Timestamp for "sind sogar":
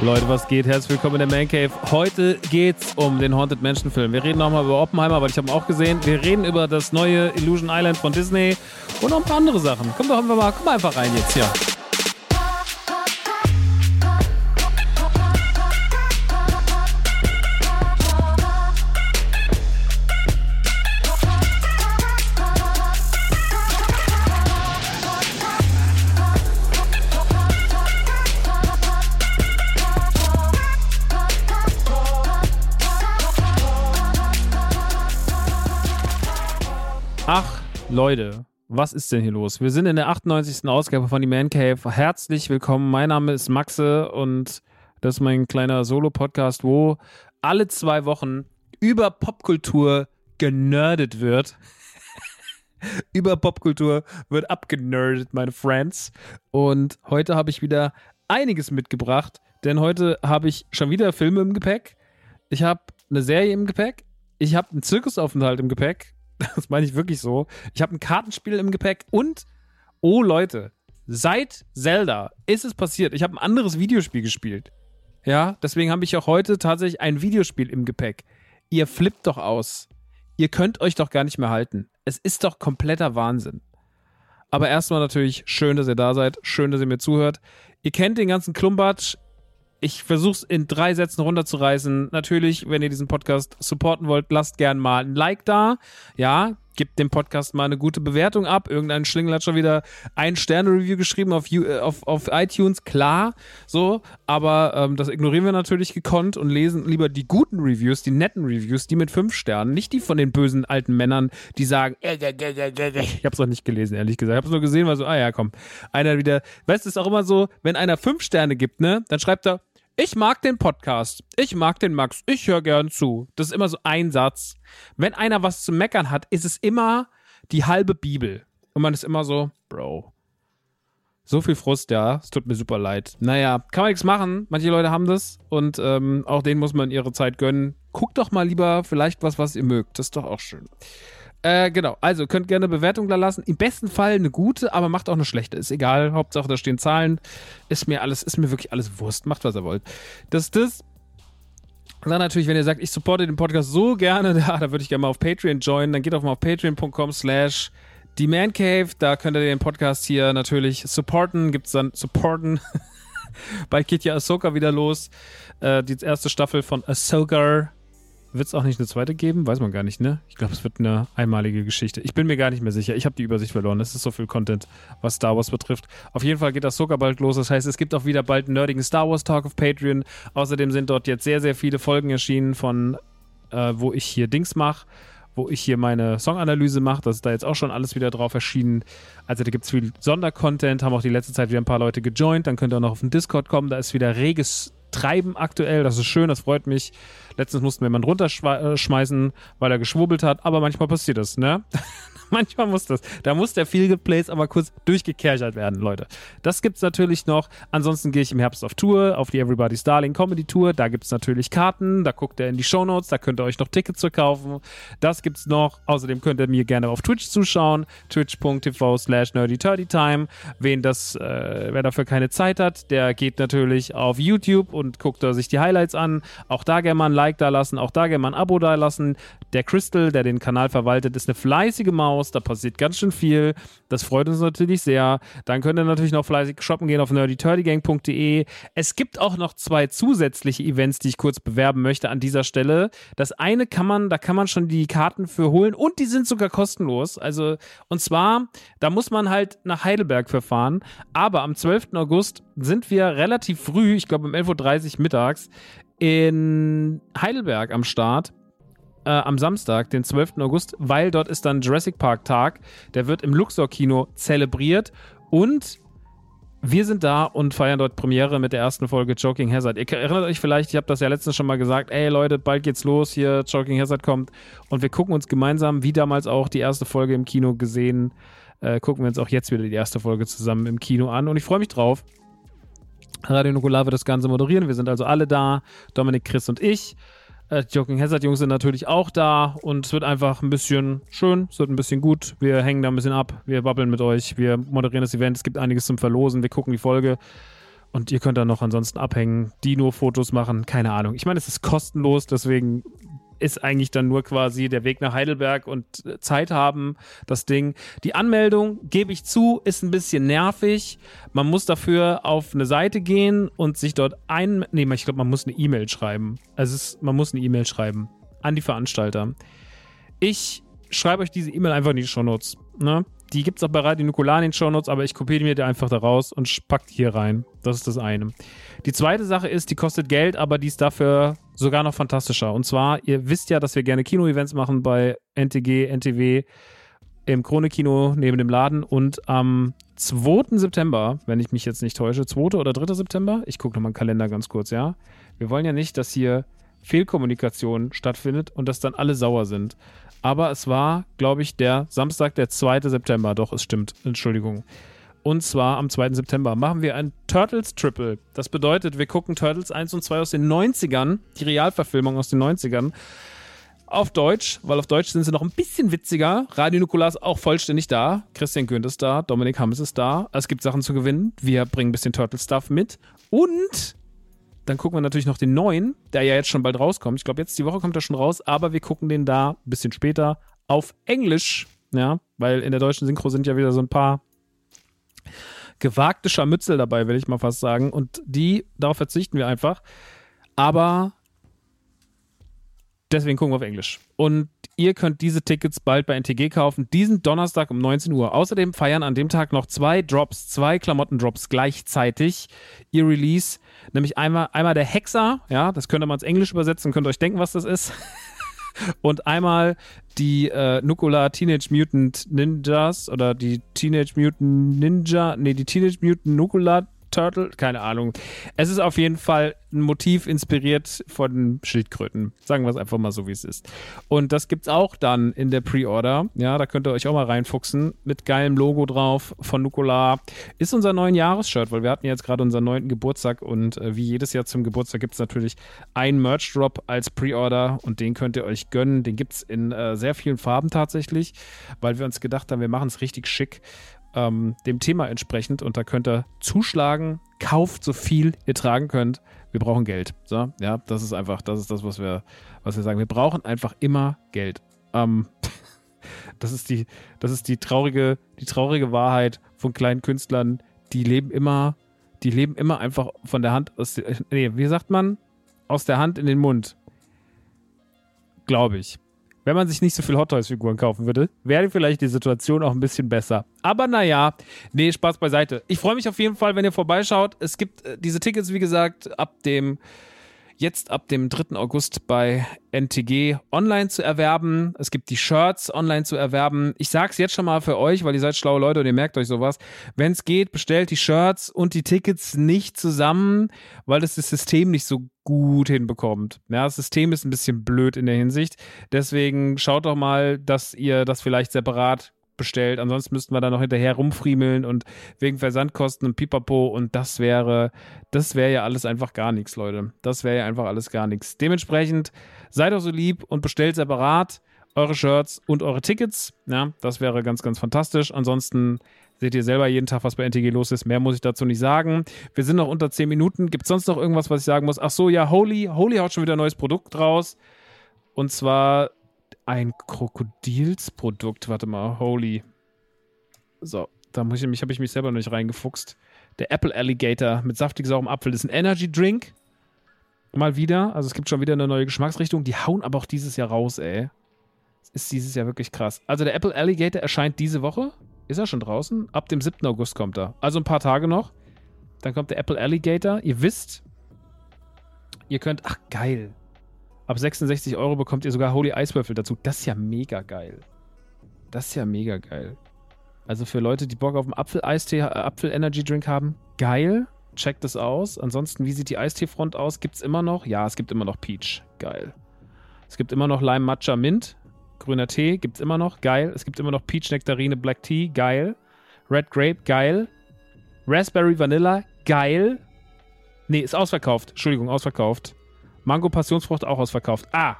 246.06-246.50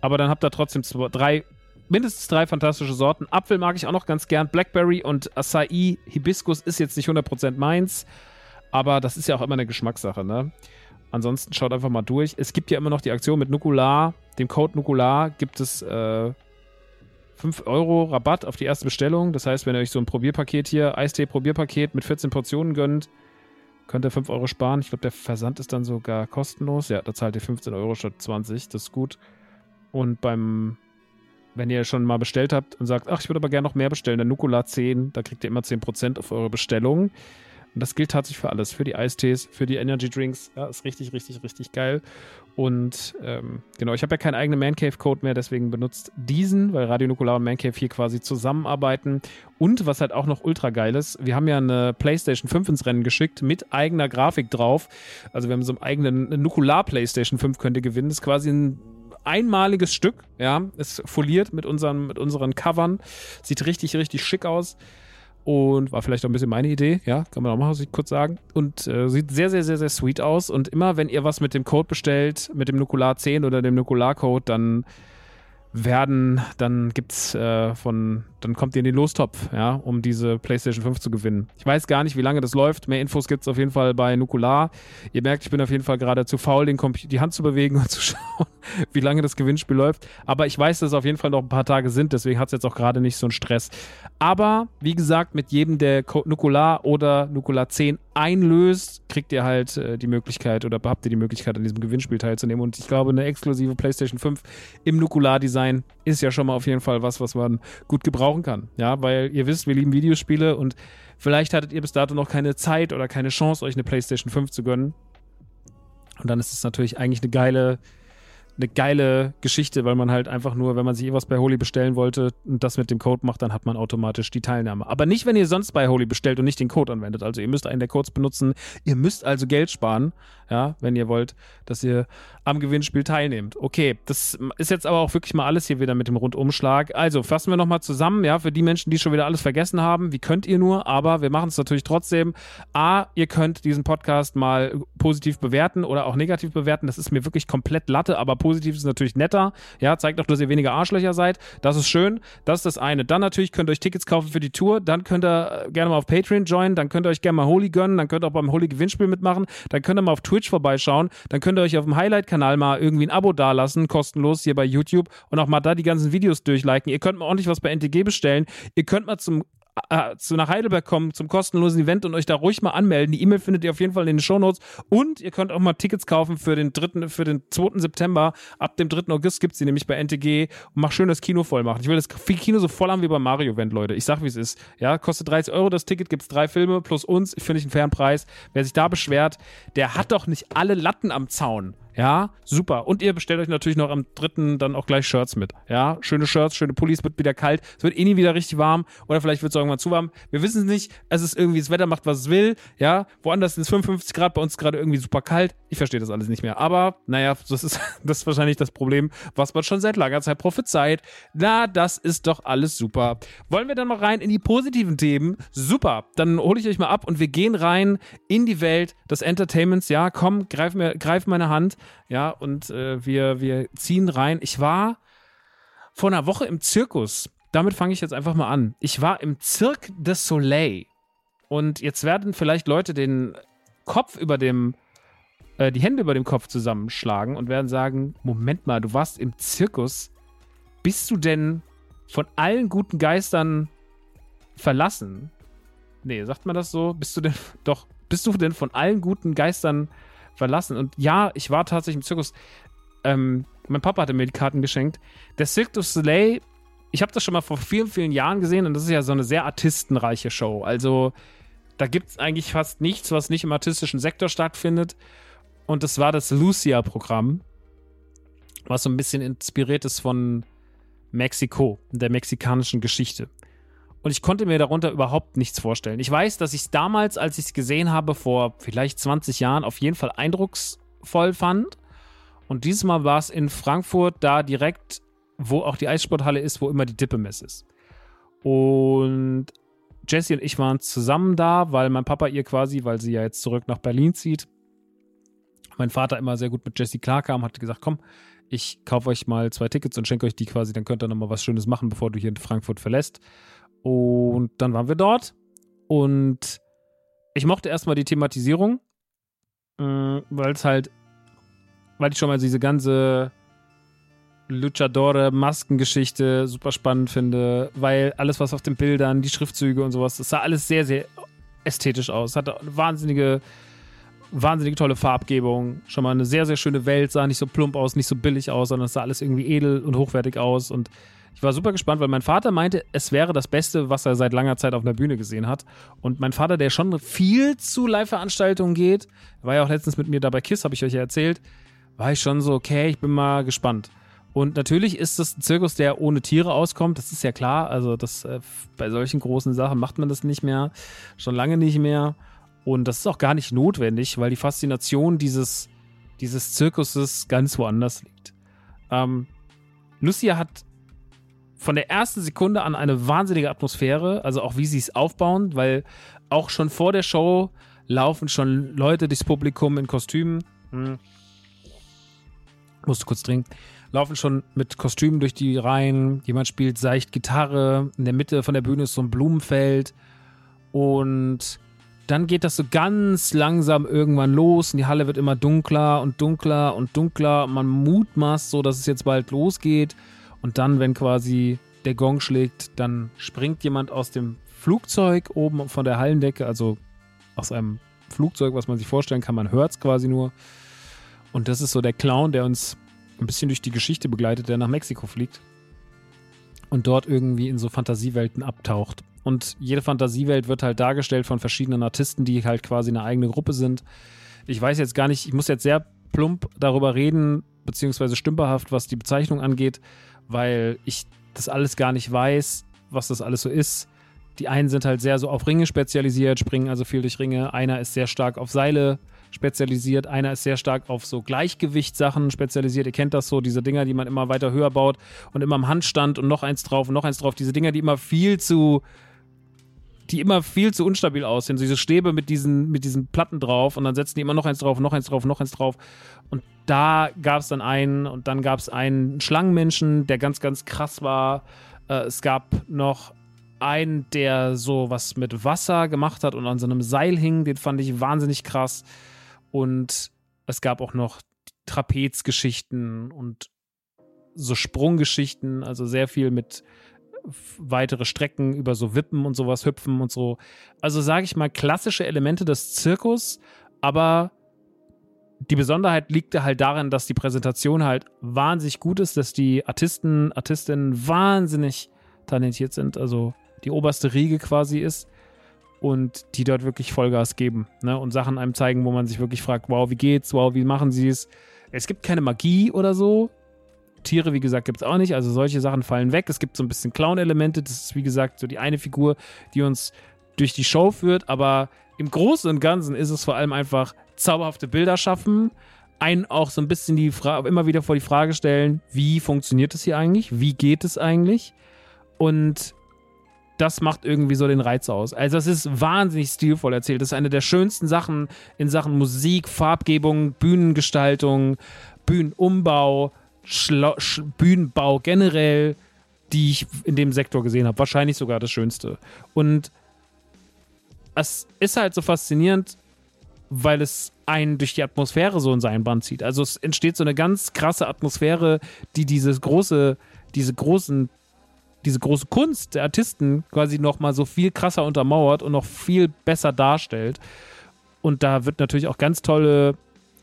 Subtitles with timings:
[0.00, 1.44] Aber dann habt ihr trotzdem zwei, drei,
[1.88, 3.26] mindestens drei fantastische Sorten.
[3.30, 4.48] Apfel mag ich auch noch ganz gern.
[4.48, 8.06] Blackberry und Acai Hibiskus ist jetzt nicht 100% meins.
[8.70, 10.52] Aber das ist ja auch immer eine Geschmackssache, ne?
[11.10, 12.34] Ansonsten schaut einfach mal durch.
[12.36, 14.14] Es gibt ja immer noch die Aktion mit Nukular.
[14.38, 16.32] Dem Code Nukular gibt es äh,
[17.36, 19.32] 5 Euro Rabatt auf die erste Bestellung.
[19.32, 23.10] Das heißt, wenn ihr euch so ein Probierpaket hier, Eistee-Probierpaket mit 14 Portionen gönnt,
[23.86, 24.80] Könnt ihr 5 Euro sparen.
[24.80, 26.88] Ich glaube, der Versand ist dann sogar kostenlos.
[26.88, 28.68] Ja, da zahlt ihr 15 Euro statt 20.
[28.68, 29.18] Das ist gut.
[29.90, 30.78] Und beim,
[31.54, 33.90] wenn ihr schon mal bestellt habt und sagt, ach, ich würde aber gerne noch mehr
[33.90, 37.10] bestellen, der Nukular 10, da kriegt ihr immer 10% auf eure Bestellung.
[37.74, 38.72] Und das gilt tatsächlich für alles.
[38.72, 40.50] Für die Eistees, für die Energy Drinks.
[40.56, 42.02] Ja, ist richtig, richtig, richtig geil.
[42.54, 47.08] Und ähm, genau, ich habe ja keinen eigenen Mancave-Code mehr, deswegen benutzt diesen, weil Radio
[47.08, 49.22] Nukular und Mancave hier quasi zusammenarbeiten.
[49.58, 52.84] Und was halt auch noch ultra geil ist, wir haben ja eine PlayStation 5 ins
[52.84, 54.88] Rennen geschickt mit eigener Grafik drauf.
[55.32, 58.10] Also wir haben so einen eigenen Nukular PlayStation 5 könnt ihr gewinnen.
[58.10, 58.78] Das ist quasi ein
[59.24, 62.98] einmaliges Stück, ja, ist foliert mit unseren, mit unseren Covern.
[63.42, 64.76] Sieht richtig, richtig schick aus
[65.44, 68.38] und war vielleicht auch ein bisschen meine Idee, ja, kann man auch mal kurz sagen.
[68.54, 70.50] Und äh, sieht sehr, sehr, sehr, sehr sweet aus.
[70.50, 73.74] Und immer, wenn ihr was mit dem Code bestellt, mit dem Nukular 10 oder dem
[73.74, 74.84] Nukular-Code, dann
[75.72, 80.82] werden, dann gibt's äh, von, dann kommt ihr in den Lostopf, ja, um diese PlayStation
[80.82, 81.48] 5 zu gewinnen.
[81.56, 82.88] Ich weiß gar nicht, wie lange das läuft.
[82.88, 84.70] Mehr Infos gibt's auf jeden Fall bei Nukular.
[85.12, 87.76] Ihr merkt, ich bin auf jeden Fall gerade zu faul, den die Hand zu bewegen
[87.76, 88.46] und zu schauen,
[88.92, 90.06] wie lange das Gewinnspiel läuft.
[90.26, 92.52] Aber ich weiß, dass es auf jeden Fall noch ein paar Tage sind, deswegen hat's
[92.52, 93.70] jetzt auch gerade nicht so einen Stress.
[94.18, 99.98] Aber wie gesagt, mit jedem, der Nukular oder Nukular 10 einlöst, kriegt ihr halt äh,
[99.98, 102.62] die Möglichkeit oder habt ihr die Möglichkeit, an diesem Gewinnspiel teilzunehmen.
[102.62, 104.42] Und ich glaube, eine exklusive PlayStation 5
[104.84, 108.68] im Nukular-Design ist ja schon mal auf jeden Fall was, was man gut gebrauchen kann.
[108.76, 110.74] Ja, weil ihr wisst, wir lieben Videospiele und
[111.18, 114.50] vielleicht hattet ihr bis dato noch keine Zeit oder keine Chance, euch eine PlayStation 5
[114.50, 114.94] zu gönnen.
[116.20, 117.78] Und dann ist es natürlich eigentlich eine geile
[118.56, 121.96] eine geile Geschichte, weil man halt einfach nur, wenn man sich irgendwas bei Holy bestellen
[121.96, 124.86] wollte und das mit dem Code macht, dann hat man automatisch die Teilnahme.
[124.86, 127.22] Aber nicht, wenn ihr sonst bei Holy bestellt und nicht den Code anwendet.
[127.22, 128.54] Also ihr müsst einen der Codes benutzen.
[128.84, 130.12] Ihr müsst also Geld sparen,
[130.50, 132.06] ja, wenn ihr wollt, dass ihr
[132.44, 133.56] am Gewinnspiel teilnehmt.
[133.56, 136.94] Okay, das ist jetzt aber auch wirklich mal alles hier wieder mit dem Rundumschlag.
[136.94, 140.12] Also fassen wir nochmal zusammen, ja, für die Menschen, die schon wieder alles vergessen haben.
[140.12, 140.86] Wie könnt ihr nur?
[140.86, 142.34] Aber wir machen es natürlich trotzdem.
[142.72, 146.86] A, ihr könnt diesen Podcast mal positiv bewerten oder auch negativ bewerten.
[146.86, 149.52] Das ist mir wirklich komplett Latte, aber positiv, ist natürlich netter.
[149.80, 151.38] Ja, zeigt auch, dass ihr weniger Arschlöcher seid.
[151.60, 152.20] Das ist schön.
[152.44, 153.04] Das ist das eine.
[153.04, 154.80] Dann natürlich könnt ihr euch Tickets kaufen für die Tour.
[154.80, 156.74] Dann könnt ihr äh, gerne mal auf Patreon joinen.
[156.74, 157.96] Dann könnt ihr euch gerne mal Holy gönnen.
[157.96, 159.46] Dann könnt ihr auch beim Holy Gewinnspiel mitmachen.
[159.70, 161.08] Dann könnt ihr mal auf Twitch vorbeischauen.
[161.28, 164.64] Dann könnt ihr euch auf dem Highlight-Kanal mal irgendwie ein Abo dalassen, kostenlos hier bei
[164.64, 166.90] YouTube und auch mal da die ganzen Videos durchliken.
[166.90, 168.46] Ihr könnt mal ordentlich was bei NTG bestellen.
[168.74, 169.44] Ihr könnt mal zum
[169.88, 173.12] äh, zu nach Heidelberg kommen zum kostenlosen Event und euch da ruhig mal anmelden.
[173.12, 174.60] Die E-Mail findet ihr auf jeden Fall in den Shownotes
[174.90, 177.78] und ihr könnt auch mal Tickets kaufen für den dritten, für den 2.
[177.78, 178.32] September.
[178.58, 179.12] Ab dem 3.
[179.12, 181.80] August gibt es die nämlich bei NTG und mach schön das Kino voll machen.
[181.82, 183.94] Ich will das Kino so voll haben wie beim Mario-Event, Leute.
[183.94, 184.58] Ich sag, wie es ist.
[184.78, 187.34] Ja, kostet 30 Euro das Ticket, gibt's drei Filme plus uns.
[187.38, 188.26] Finde ich einen fairen Preis.
[188.52, 189.38] Wer sich da beschwert,
[189.76, 191.74] der hat doch nicht alle Latten am Zaun.
[191.96, 192.86] Ja, super.
[192.86, 195.52] Und ihr bestellt euch natürlich noch am dritten dann auch gleich Shirts mit.
[195.68, 197.60] Ja, schöne Shirts, schöne Pullis, wird wieder kalt.
[197.76, 198.86] Es wird eh nie wieder richtig warm.
[199.08, 200.10] Oder vielleicht wird es irgendwann zu warm.
[200.30, 200.92] Wir wissen es nicht.
[201.08, 202.56] Es ist irgendwie, das Wetter macht, was es will.
[202.78, 205.54] Ja, woanders sind es 55 Grad, bei uns gerade irgendwie super kalt.
[205.68, 206.58] Ich verstehe das alles nicht mehr.
[206.58, 210.38] Aber, naja, das ist, das ist wahrscheinlich das Problem, was man schon seit langer Zeit
[210.38, 211.02] prophezeit.
[211.34, 213.18] Na, das ist doch alles super.
[213.48, 215.36] Wollen wir dann mal rein in die positiven Themen?
[215.50, 216.06] Super.
[216.16, 219.88] Dann hole ich euch mal ab und wir gehen rein in die Welt des Entertainments.
[219.88, 221.76] Ja, komm, greif, mir, greif meine Hand.
[222.08, 224.38] Ja, und äh, wir, wir ziehen rein.
[224.42, 224.98] Ich war
[225.92, 227.30] vor einer Woche im Zirkus.
[227.52, 228.74] Damit fange ich jetzt einfach mal an.
[228.80, 230.86] Ich war im Cirque de Soleil.
[231.48, 233.36] Und jetzt werden vielleicht Leute den
[233.84, 234.74] Kopf über dem,
[235.58, 239.36] äh, die Hände über dem Kopf zusammenschlagen und werden sagen: Moment mal, du warst im
[239.38, 240.10] Zirkus.
[240.82, 241.62] Bist du denn
[242.08, 243.68] von allen guten Geistern
[244.56, 245.30] verlassen?
[246.04, 246.94] Nee, sagt man das so?
[246.94, 247.34] Bist du denn
[247.64, 250.11] doch, bist du denn von allen guten Geistern verlassen?
[250.36, 250.76] Verlassen.
[250.76, 252.32] Und ja, ich war tatsächlich im Zirkus.
[253.04, 255.00] Ähm, mein Papa hatte mir die Karten geschenkt.
[255.38, 256.40] Der Cirque du Soleil,
[256.90, 259.12] ich habe das schon mal vor vielen, vielen Jahren gesehen und das ist ja so
[259.12, 260.62] eine sehr artistenreiche Show.
[260.62, 261.12] Also
[261.78, 264.96] da gibt es eigentlich fast nichts, was nicht im artistischen Sektor stattfindet.
[265.66, 267.40] Und das war das Lucia-Programm,
[268.66, 270.44] was so ein bisschen inspiriert ist von
[271.12, 273.28] Mexiko, der mexikanischen Geschichte.
[274.02, 276.00] Und ich konnte mir darunter überhaupt nichts vorstellen.
[276.00, 279.64] Ich weiß, dass ich es damals, als ich es gesehen habe, vor vielleicht 20 Jahren,
[279.64, 281.78] auf jeden Fall eindrucksvoll fand.
[282.48, 285.00] Und dieses Mal war es in Frankfurt, da direkt,
[285.38, 287.64] wo auch die Eissporthalle ist, wo immer die Dippemess ist.
[288.42, 289.46] Und
[290.08, 293.42] Jessie und ich waren zusammen da, weil mein Papa ihr quasi, weil sie ja jetzt
[293.42, 294.48] zurück nach Berlin zieht,
[295.78, 297.98] mein Vater immer sehr gut mit Jessie klarkam, hat gesagt, komm,
[298.48, 301.30] ich kaufe euch mal zwei Tickets und schenke euch die quasi, dann könnt ihr nochmal
[301.30, 303.20] was Schönes machen, bevor du hier in Frankfurt verlässt.
[303.82, 305.34] Und dann waren wir dort
[305.88, 306.60] und
[307.34, 308.80] ich mochte erstmal die Thematisierung,
[309.78, 309.84] äh,
[310.30, 310.90] weil es halt,
[311.98, 313.32] weil ich schon mal diese ganze
[314.48, 320.28] Luchadore-Maskengeschichte super spannend finde, weil alles, was auf den Bildern, die Schriftzüge und sowas, das
[320.28, 321.06] sah alles sehr, sehr
[321.64, 322.36] ästhetisch aus.
[322.36, 323.40] Hatte eine wahnsinnige,
[324.30, 325.80] wahnsinnige tolle Farbgebung.
[325.86, 328.50] Schon mal eine sehr, sehr schöne Welt, sah nicht so plump aus, nicht so billig
[328.50, 330.90] aus, sondern es sah alles irgendwie edel und hochwertig aus und
[331.34, 334.32] ich war super gespannt, weil mein Vater meinte, es wäre das Beste, was er seit
[334.32, 335.64] langer Zeit auf einer Bühne gesehen hat.
[336.00, 339.08] Und mein Vater, der schon viel zu Live-Veranstaltungen geht,
[339.42, 341.40] war ja auch letztens mit mir da bei KISS, habe ich euch ja erzählt,
[341.96, 343.90] war ich schon so, okay, ich bin mal gespannt.
[344.32, 347.68] Und natürlich ist das ein Zirkus, der ohne Tiere auskommt, das ist ja klar.
[347.68, 348.40] Also das, äh,
[348.76, 350.70] bei solchen großen Sachen macht man das nicht mehr,
[351.18, 352.14] schon lange nicht mehr.
[352.64, 355.68] Und das ist auch gar nicht notwendig, weil die Faszination dieses,
[356.20, 358.32] dieses Zirkuses ganz woanders liegt.
[358.90, 359.26] Ähm,
[360.00, 360.64] Lucia hat
[361.62, 365.84] von der ersten Sekunde an eine wahnsinnige Atmosphäre, also auch wie sie es aufbauen, weil
[366.28, 367.50] auch schon vor der Show
[367.86, 370.42] laufen schon Leute durchs Publikum in Kostümen.
[370.70, 370.98] Hm.
[372.84, 373.48] Musste kurz trinken.
[373.92, 376.22] Laufen schon mit Kostümen durch die Reihen.
[376.24, 377.90] Jemand spielt seicht Gitarre.
[377.96, 379.94] In der Mitte von der Bühne ist so ein Blumenfeld.
[380.72, 381.60] Und
[382.08, 386.20] dann geht das so ganz langsam irgendwann los und die Halle wird immer dunkler und
[386.20, 387.46] dunkler und dunkler.
[387.46, 389.94] Man mutmaßt so, dass es jetzt bald losgeht.
[390.42, 395.84] Und dann, wenn quasi der Gong schlägt, dann springt jemand aus dem Flugzeug oben von
[395.84, 396.76] der Hallendecke, also
[397.34, 397.78] aus einem
[398.08, 400.32] Flugzeug, was man sich vorstellen kann, man hört es quasi nur.
[401.32, 402.76] Und das ist so der Clown, der uns
[403.18, 405.40] ein bisschen durch die Geschichte begleitet, der nach Mexiko fliegt
[406.68, 409.02] und dort irgendwie in so Fantasiewelten abtaucht.
[409.24, 413.52] Und jede Fantasiewelt wird halt dargestellt von verschiedenen Artisten, die halt quasi eine eigene Gruppe
[413.52, 413.84] sind.
[414.46, 418.88] Ich weiß jetzt gar nicht, ich muss jetzt sehr plump darüber reden, beziehungsweise stümperhaft, was
[418.88, 419.80] die Bezeichnung angeht
[420.32, 423.88] weil ich das alles gar nicht weiß, was das alles so ist.
[424.38, 427.52] Die einen sind halt sehr so auf Ringe spezialisiert, springen also viel durch Ringe.
[427.52, 428.98] Einer ist sehr stark auf Seile
[429.30, 430.06] spezialisiert.
[430.06, 432.86] Einer ist sehr stark auf so Gleichgewichtssachen spezialisiert.
[432.86, 434.96] Ihr kennt das so, diese Dinger, die man immer weiter höher baut
[435.32, 437.34] und immer am Handstand und noch eins drauf und noch eins drauf.
[437.34, 438.82] Diese Dinger, die immer viel zu,
[440.12, 441.56] die immer viel zu unstabil aussehen.
[441.56, 444.46] So diese Stäbe mit diesen, mit diesen Platten drauf und dann setzen die immer noch
[444.46, 445.76] eins drauf, noch eins drauf, noch eins drauf.
[446.30, 450.64] Und da gab es dann einen und dann gab es einen Schlangenmenschen, der ganz, ganz
[450.64, 451.44] krass war.
[451.88, 453.14] Äh, es gab noch
[453.58, 457.44] einen, der so was mit Wasser gemacht hat und an so einem Seil hing.
[457.44, 458.84] Den fand ich wahnsinnig krass.
[459.50, 460.10] Und
[460.46, 461.20] es gab auch noch
[461.66, 463.50] Trapezgeschichten und
[464.34, 466.64] so Sprunggeschichten, also sehr viel mit
[467.58, 470.38] weitere Strecken über so Wippen und sowas hüpfen und so.
[470.80, 473.40] Also sage ich mal klassische Elemente des Zirkus,
[473.80, 474.32] aber
[475.50, 480.32] die Besonderheit liegt halt darin, dass die Präsentation halt wahnsinnig gut ist, dass die Artisten,
[480.32, 481.90] Artistinnen wahnsinnig
[482.26, 485.08] talentiert sind, also die oberste Riege quasi ist
[485.80, 487.98] und die dort wirklich Vollgas geben ne?
[487.98, 490.92] und Sachen einem zeigen, wo man sich wirklich fragt, wow, wie geht's, wow, wie machen
[490.92, 491.28] sie es?
[491.72, 493.30] Es gibt keine Magie oder so.
[494.02, 495.14] Tiere, wie gesagt, gibt es auch nicht.
[495.14, 496.26] Also solche Sachen fallen weg.
[496.28, 497.62] Es gibt so ein bisschen Clown-Elemente.
[497.62, 499.16] Das ist, wie gesagt, so die eine Figur,
[499.54, 499.92] die uns
[500.36, 501.28] durch die Show führt.
[501.28, 505.50] Aber im Großen und Ganzen ist es vor allem einfach zauberhafte Bilder schaffen.
[505.98, 509.74] Einen auch so ein bisschen die Frage, immer wieder vor die Frage stellen, wie funktioniert
[509.74, 510.40] es hier eigentlich?
[510.40, 511.54] Wie geht es eigentlich?
[512.18, 512.74] Und
[513.58, 515.14] das macht irgendwie so den Reiz aus.
[515.14, 517.00] Also es ist wahnsinnig stilvoll erzählt.
[517.00, 521.56] Das ist eine der schönsten Sachen in Sachen Musik, Farbgebung, Bühnengestaltung,
[522.04, 523.12] Bühnenumbau,
[523.44, 525.76] Schla Sch Bühnenbau generell,
[526.32, 527.78] die ich in dem Sektor gesehen habe.
[527.78, 528.98] Wahrscheinlich sogar das Schönste.
[529.34, 529.70] Und
[531.14, 532.78] es ist halt so faszinierend,
[533.50, 536.22] weil es einen durch die Atmosphäre so in seinen Band zieht.
[536.22, 538.60] Also es entsteht so eine ganz krasse Atmosphäre,
[538.96, 539.98] die dieses große,
[540.34, 541.10] diese großen
[541.84, 546.08] diese große Kunst der Artisten quasi noch mal so viel krasser untermauert und noch viel
[546.24, 547.18] besser darstellt.
[548.02, 549.76] Und da wird natürlich auch ganz tolle,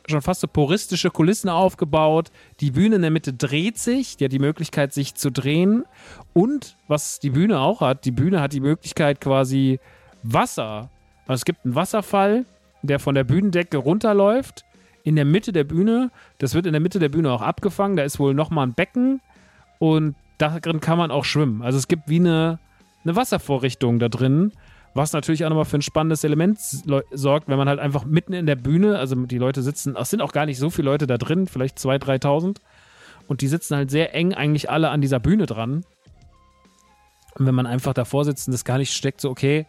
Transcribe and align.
schon 0.10 0.22
fast 0.22 0.42
so 0.42 0.48
puristische 0.48 1.10
Kulissen 1.10 1.50
aufgebaut. 1.50 2.32
Die 2.60 2.72
Bühne 2.72 2.98
in 2.98 3.02
der 3.02 3.12
Mitte 3.12 3.34
dreht 3.34 3.78
sich, 3.78 4.18
die 4.18 4.26
hat 4.26 4.32
die 4.32 4.40
Möglichkeit, 4.40 4.94
sich 4.94 5.16
zu 5.16 5.32
drehen. 5.32 5.86
Und 6.34 6.78
was 6.88 7.20
die 7.20 7.30
Bühne 7.30 7.60
auch 7.60 7.82
hat, 7.82 8.06
die 8.06 8.12
Bühne 8.12 8.42
hat 8.42 8.54
die 8.54 8.60
Möglichkeit 8.60 9.22
quasi 9.22 9.80
Wasser. 10.24 10.90
Also 11.28 11.42
es 11.42 11.46
gibt 11.46 11.66
einen 11.66 11.76
Wasserfall, 11.76 12.46
der 12.82 13.00
von 13.00 13.16
der 13.16 13.24
Bühnendecke 13.24 13.78
runterläuft. 13.78 14.66
In 15.04 15.16
der 15.16 15.26
Mitte 15.26 15.52
der 15.54 15.64
Bühne, 15.64 16.12
das 16.40 16.54
wird 16.54 16.66
in 16.66 16.74
der 16.74 16.82
Mitte 16.82 17.00
der 17.00 17.10
Bühne 17.10 17.32
auch 17.32 17.42
abgefangen. 17.42 17.96
Da 17.96 18.04
ist 18.04 18.20
wohl 18.20 18.34
nochmal 18.34 18.68
ein 18.68 18.74
Becken 18.74 19.22
und 19.80 20.16
darin 20.38 20.80
kann 20.82 20.98
man 20.98 21.12
auch 21.12 21.26
schwimmen. 21.26 21.62
Also 21.62 21.78
es 21.78 21.88
gibt 21.88 22.10
wie 22.10 22.20
eine, 22.20 22.60
eine 23.04 23.16
Wasservorrichtung 23.16 24.00
da 24.00 24.10
drin, 24.10 24.52
was 24.94 25.14
natürlich 25.14 25.46
auch 25.46 25.50
nochmal 25.50 25.66
für 25.66 25.78
ein 25.78 25.82
spannendes 25.82 26.24
Element 26.24 26.60
sorgt, 27.12 27.48
wenn 27.48 27.58
man 27.58 27.70
halt 27.70 27.80
einfach 27.80 28.06
mitten 28.06 28.34
in 28.34 28.46
der 28.46 28.56
Bühne, 28.56 28.98
also 28.98 29.16
die 29.16 29.38
Leute 29.38 29.62
sitzen, 29.62 29.96
es 29.96 30.10
sind 30.10 30.22
auch 30.22 30.32
gar 30.32 30.46
nicht 30.46 30.58
so 30.58 30.70
viele 30.70 30.90
Leute 30.90 31.08
da 31.08 31.18
drin, 31.18 31.48
vielleicht 31.48 31.78
2.000, 31.78 32.22
3.000 32.24 32.58
und 33.28 33.42
die 33.42 33.48
sitzen 33.48 33.76
halt 33.76 33.92
sehr 33.92 34.16
eng 34.16 34.34
eigentlich 34.34 34.70
alle 34.70 34.90
an 34.90 35.02
dieser 35.02 35.20
Bühne 35.20 35.46
dran. 35.46 35.86
Und 37.36 37.46
wenn 37.46 37.56
man 37.56 37.68
einfach 37.68 37.94
davor 37.94 38.26
sitzt 38.26 38.48
und 38.48 38.52
das 38.54 38.66
gar 38.66 38.80
nicht 38.80 38.92
steckt, 38.92 39.22
so 39.22 39.30
okay, 39.30 39.68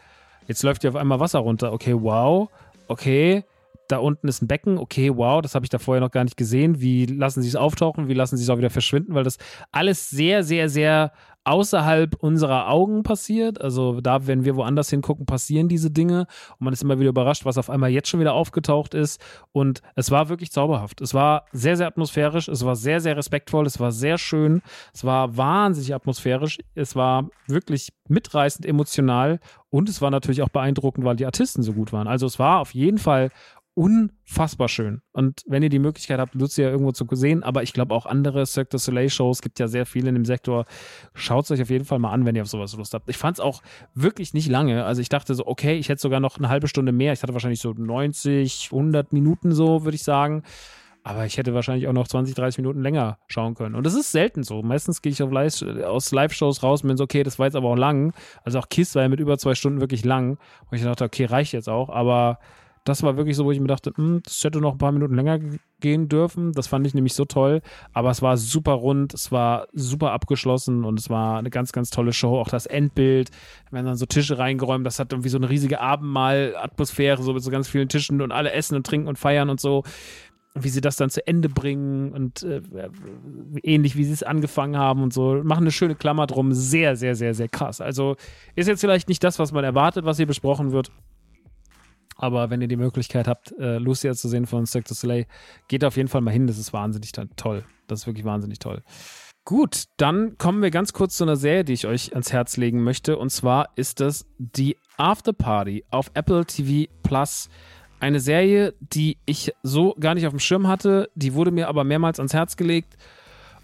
jetzt 0.48 0.62
läuft 0.62 0.80
hier 0.82 0.90
auf 0.90 0.96
einmal 0.96 1.20
Wasser 1.20 1.40
runter, 1.40 1.72
okay, 1.72 1.94
wow, 1.96 2.48
okay, 2.88 3.44
da 3.90 3.98
unten 3.98 4.28
ist 4.28 4.42
ein 4.42 4.46
Becken, 4.46 4.78
okay, 4.78 5.10
wow, 5.14 5.42
das 5.42 5.54
habe 5.54 5.64
ich 5.64 5.70
da 5.70 5.78
vorher 5.78 6.00
noch 6.00 6.10
gar 6.10 6.24
nicht 6.24 6.36
gesehen. 6.36 6.80
Wie 6.80 7.06
lassen 7.06 7.42
sie 7.42 7.48
es 7.48 7.56
auftauchen? 7.56 8.08
Wie 8.08 8.14
lassen 8.14 8.36
sie 8.36 8.44
es 8.44 8.50
auch 8.50 8.58
wieder 8.58 8.70
verschwinden? 8.70 9.14
Weil 9.14 9.24
das 9.24 9.38
alles 9.72 10.10
sehr, 10.10 10.44
sehr, 10.44 10.68
sehr 10.68 11.12
außerhalb 11.44 12.16
unserer 12.16 12.68
Augen 12.68 13.02
passiert. 13.02 13.60
Also 13.60 14.00
da, 14.00 14.26
wenn 14.26 14.44
wir 14.44 14.56
woanders 14.56 14.90
hingucken, 14.90 15.26
passieren 15.26 15.68
diese 15.68 15.90
Dinge 15.90 16.26
und 16.58 16.64
man 16.64 16.72
ist 16.72 16.82
immer 16.82 16.98
wieder 16.98 17.10
überrascht, 17.10 17.44
was 17.44 17.58
auf 17.58 17.70
einmal 17.70 17.90
jetzt 17.90 18.08
schon 18.08 18.20
wieder 18.20 18.34
aufgetaucht 18.34 18.94
ist. 18.94 19.20
Und 19.52 19.80
es 19.94 20.10
war 20.10 20.28
wirklich 20.28 20.52
zauberhaft. 20.52 21.00
Es 21.00 21.14
war 21.14 21.46
sehr, 21.52 21.76
sehr 21.76 21.86
atmosphärisch. 21.86 22.48
Es 22.48 22.64
war 22.64 22.76
sehr, 22.76 23.00
sehr 23.00 23.16
respektvoll. 23.16 23.66
Es 23.66 23.80
war 23.80 23.92
sehr 23.92 24.18
schön. 24.18 24.62
Es 24.92 25.04
war 25.04 25.36
wahnsinnig 25.36 25.94
atmosphärisch. 25.94 26.58
Es 26.74 26.94
war 26.94 27.28
wirklich 27.46 27.92
mitreißend 28.08 28.66
emotional 28.66 29.40
und 29.70 29.88
es 29.88 30.02
war 30.02 30.10
natürlich 30.10 30.42
auch 30.42 30.48
beeindruckend, 30.48 31.04
weil 31.04 31.16
die 31.16 31.26
Artisten 31.26 31.62
so 31.62 31.72
gut 31.72 31.92
waren. 31.92 32.08
Also 32.08 32.26
es 32.26 32.38
war 32.38 32.60
auf 32.60 32.74
jeden 32.74 32.98
Fall 32.98 33.30
unfassbar 33.74 34.68
schön. 34.68 35.00
Und 35.12 35.42
wenn 35.46 35.62
ihr 35.62 35.68
die 35.68 35.78
Möglichkeit 35.78 36.18
habt, 36.18 36.34
Lucia 36.34 36.68
irgendwo 36.68 36.92
zu 36.92 37.06
sehen, 37.12 37.42
aber 37.42 37.62
ich 37.62 37.72
glaube 37.72 37.94
auch 37.94 38.06
andere 38.06 38.44
Cirque 38.46 38.70
du 38.70 38.78
Soleil-Shows, 38.78 39.42
gibt 39.42 39.58
ja 39.58 39.68
sehr 39.68 39.86
viele 39.86 40.08
in 40.08 40.14
dem 40.14 40.24
Sektor. 40.24 40.66
Schaut 41.14 41.44
es 41.44 41.50
euch 41.50 41.62
auf 41.62 41.70
jeden 41.70 41.84
Fall 41.84 41.98
mal 41.98 42.12
an, 42.12 42.24
wenn 42.24 42.36
ihr 42.36 42.42
auf 42.42 42.48
sowas 42.48 42.74
Lust 42.76 42.94
habt. 42.94 43.08
Ich 43.08 43.16
fand 43.16 43.38
es 43.38 43.40
auch 43.40 43.62
wirklich 43.94 44.34
nicht 44.34 44.48
lange. 44.48 44.84
Also 44.84 45.00
ich 45.00 45.08
dachte 45.08 45.34
so, 45.34 45.46
okay, 45.46 45.78
ich 45.78 45.88
hätte 45.88 46.00
sogar 46.00 46.20
noch 46.20 46.38
eine 46.38 46.48
halbe 46.48 46.68
Stunde 46.68 46.92
mehr. 46.92 47.12
Ich 47.12 47.22
hatte 47.22 47.32
wahrscheinlich 47.32 47.60
so 47.60 47.72
90, 47.72 48.70
100 48.72 49.12
Minuten 49.12 49.52
so, 49.52 49.84
würde 49.84 49.94
ich 49.94 50.02
sagen. 50.02 50.42
Aber 51.02 51.24
ich 51.24 51.38
hätte 51.38 51.54
wahrscheinlich 51.54 51.88
auch 51.88 51.94
noch 51.94 52.08
20, 52.08 52.34
30 52.34 52.58
Minuten 52.58 52.82
länger 52.82 53.18
schauen 53.26 53.54
können. 53.54 53.74
Und 53.74 53.86
das 53.86 53.94
ist 53.94 54.12
selten 54.12 54.42
so. 54.42 54.62
Meistens 54.62 55.00
gehe 55.00 55.12
ich 55.12 55.18
Live, 55.20 55.62
aus 55.62 56.12
Live-Shows 56.12 56.62
raus 56.62 56.82
und 56.82 56.88
bin 56.88 56.96
so, 56.98 57.04
okay, 57.04 57.22
das 57.22 57.38
war 57.38 57.46
jetzt 57.46 57.56
aber 57.56 57.70
auch 57.70 57.76
lang. 57.76 58.12
Also 58.44 58.58
auch 58.58 58.68
Kiss 58.68 58.94
war 58.94 59.02
ja 59.02 59.08
mit 59.08 59.20
über 59.20 59.38
zwei 59.38 59.54
Stunden 59.54 59.80
wirklich 59.80 60.04
lang. 60.04 60.38
Und 60.70 60.76
ich 60.76 60.82
dachte, 60.82 61.04
okay, 61.04 61.24
reicht 61.24 61.52
jetzt 61.54 61.68
auch. 61.70 61.88
Aber 61.88 62.38
das 62.84 63.02
war 63.02 63.16
wirklich 63.16 63.36
so, 63.36 63.44
wo 63.44 63.52
ich 63.52 63.60
mir 63.60 63.66
dachte, 63.66 63.92
hm, 63.94 64.22
das 64.24 64.42
hätte 64.42 64.60
noch 64.60 64.72
ein 64.72 64.78
paar 64.78 64.92
Minuten 64.92 65.14
länger 65.14 65.38
gehen 65.80 66.08
dürfen. 66.08 66.52
Das 66.52 66.66
fand 66.66 66.86
ich 66.86 66.94
nämlich 66.94 67.14
so 67.14 67.24
toll. 67.24 67.60
Aber 67.92 68.10
es 68.10 68.22
war 68.22 68.36
super 68.36 68.72
rund, 68.72 69.12
es 69.12 69.30
war 69.30 69.68
super 69.72 70.12
abgeschlossen 70.12 70.84
und 70.84 70.98
es 70.98 71.10
war 71.10 71.38
eine 71.38 71.50
ganz, 71.50 71.72
ganz 71.72 71.90
tolle 71.90 72.12
Show. 72.12 72.38
Auch 72.38 72.48
das 72.48 72.66
Endbild, 72.66 73.30
haben 73.66 73.84
dann 73.84 73.96
so 73.96 74.06
Tische 74.06 74.38
reingeräumt, 74.38 74.86
das 74.86 74.98
hat 74.98 75.12
irgendwie 75.12 75.28
so 75.28 75.38
eine 75.38 75.50
riesige 75.50 75.80
Abendmahl-Atmosphäre, 75.80 77.22
so 77.22 77.34
mit 77.34 77.42
so 77.42 77.50
ganz 77.50 77.68
vielen 77.68 77.88
Tischen 77.88 78.22
und 78.22 78.32
alle 78.32 78.52
essen 78.52 78.76
und 78.76 78.86
trinken 78.86 79.08
und 79.08 79.18
feiern 79.18 79.50
und 79.50 79.60
so 79.60 79.84
wie 80.54 80.68
sie 80.68 80.80
das 80.80 80.96
dann 80.96 81.10
zu 81.10 81.24
Ende 81.26 81.48
bringen 81.48 82.12
und 82.12 82.42
äh, 82.42 82.60
ähnlich 83.62 83.96
wie 83.96 84.04
sie 84.04 84.12
es 84.12 84.22
angefangen 84.22 84.76
haben 84.76 85.02
und 85.02 85.12
so. 85.12 85.40
Machen 85.44 85.62
eine 85.62 85.70
schöne 85.70 85.94
Klammer 85.94 86.26
drum. 86.26 86.52
Sehr, 86.52 86.96
sehr, 86.96 87.14
sehr, 87.14 87.34
sehr 87.34 87.48
krass. 87.48 87.80
Also 87.80 88.16
ist 88.56 88.66
jetzt 88.66 88.80
vielleicht 88.80 89.08
nicht 89.08 89.22
das, 89.22 89.38
was 89.38 89.52
man 89.52 89.62
erwartet, 89.62 90.04
was 90.04 90.16
hier 90.16 90.26
besprochen 90.26 90.72
wird. 90.72 90.90
Aber 92.16 92.50
wenn 92.50 92.60
ihr 92.60 92.68
die 92.68 92.76
Möglichkeit 92.76 93.26
habt, 93.26 93.52
äh, 93.58 93.78
Lucia 93.78 94.14
zu 94.14 94.28
sehen 94.28 94.46
von 94.46 94.66
Cirque 94.66 94.88
du 94.88 94.94
Soleil, 94.94 95.26
geht 95.68 95.84
auf 95.84 95.96
jeden 95.96 96.08
Fall 96.08 96.20
mal 96.20 96.32
hin. 96.32 96.46
Das 96.46 96.58
ist 96.58 96.72
wahnsinnig 96.72 97.12
toll. 97.12 97.64
Das 97.86 98.00
ist 98.00 98.06
wirklich 98.06 98.24
wahnsinnig 98.24 98.58
toll. 98.58 98.82
Gut, 99.44 99.84
dann 99.96 100.36
kommen 100.36 100.62
wir 100.62 100.70
ganz 100.70 100.92
kurz 100.92 101.16
zu 101.16 101.24
einer 101.24 101.36
Serie, 101.36 101.64
die 101.64 101.72
ich 101.72 101.86
euch 101.86 102.12
ans 102.12 102.32
Herz 102.32 102.56
legen 102.56 102.84
möchte. 102.84 103.16
Und 103.16 103.30
zwar 103.30 103.70
ist 103.74 104.00
das 104.00 104.26
die 104.38 104.76
After 104.96 105.32
Party 105.32 105.84
auf 105.90 106.10
Apple 106.14 106.44
TV 106.44 106.90
Plus. 107.02 107.48
Eine 108.00 108.20
Serie, 108.20 108.74
die 108.80 109.16
ich 109.26 109.52
so 109.62 109.94
gar 109.98 110.14
nicht 110.14 110.26
auf 110.26 110.32
dem 110.32 110.40
Schirm 110.40 110.68
hatte. 110.68 111.10
Die 111.14 111.34
wurde 111.34 111.50
mir 111.50 111.68
aber 111.68 111.84
mehrmals 111.84 112.20
ans 112.20 112.34
Herz 112.34 112.56
gelegt. 112.56 112.96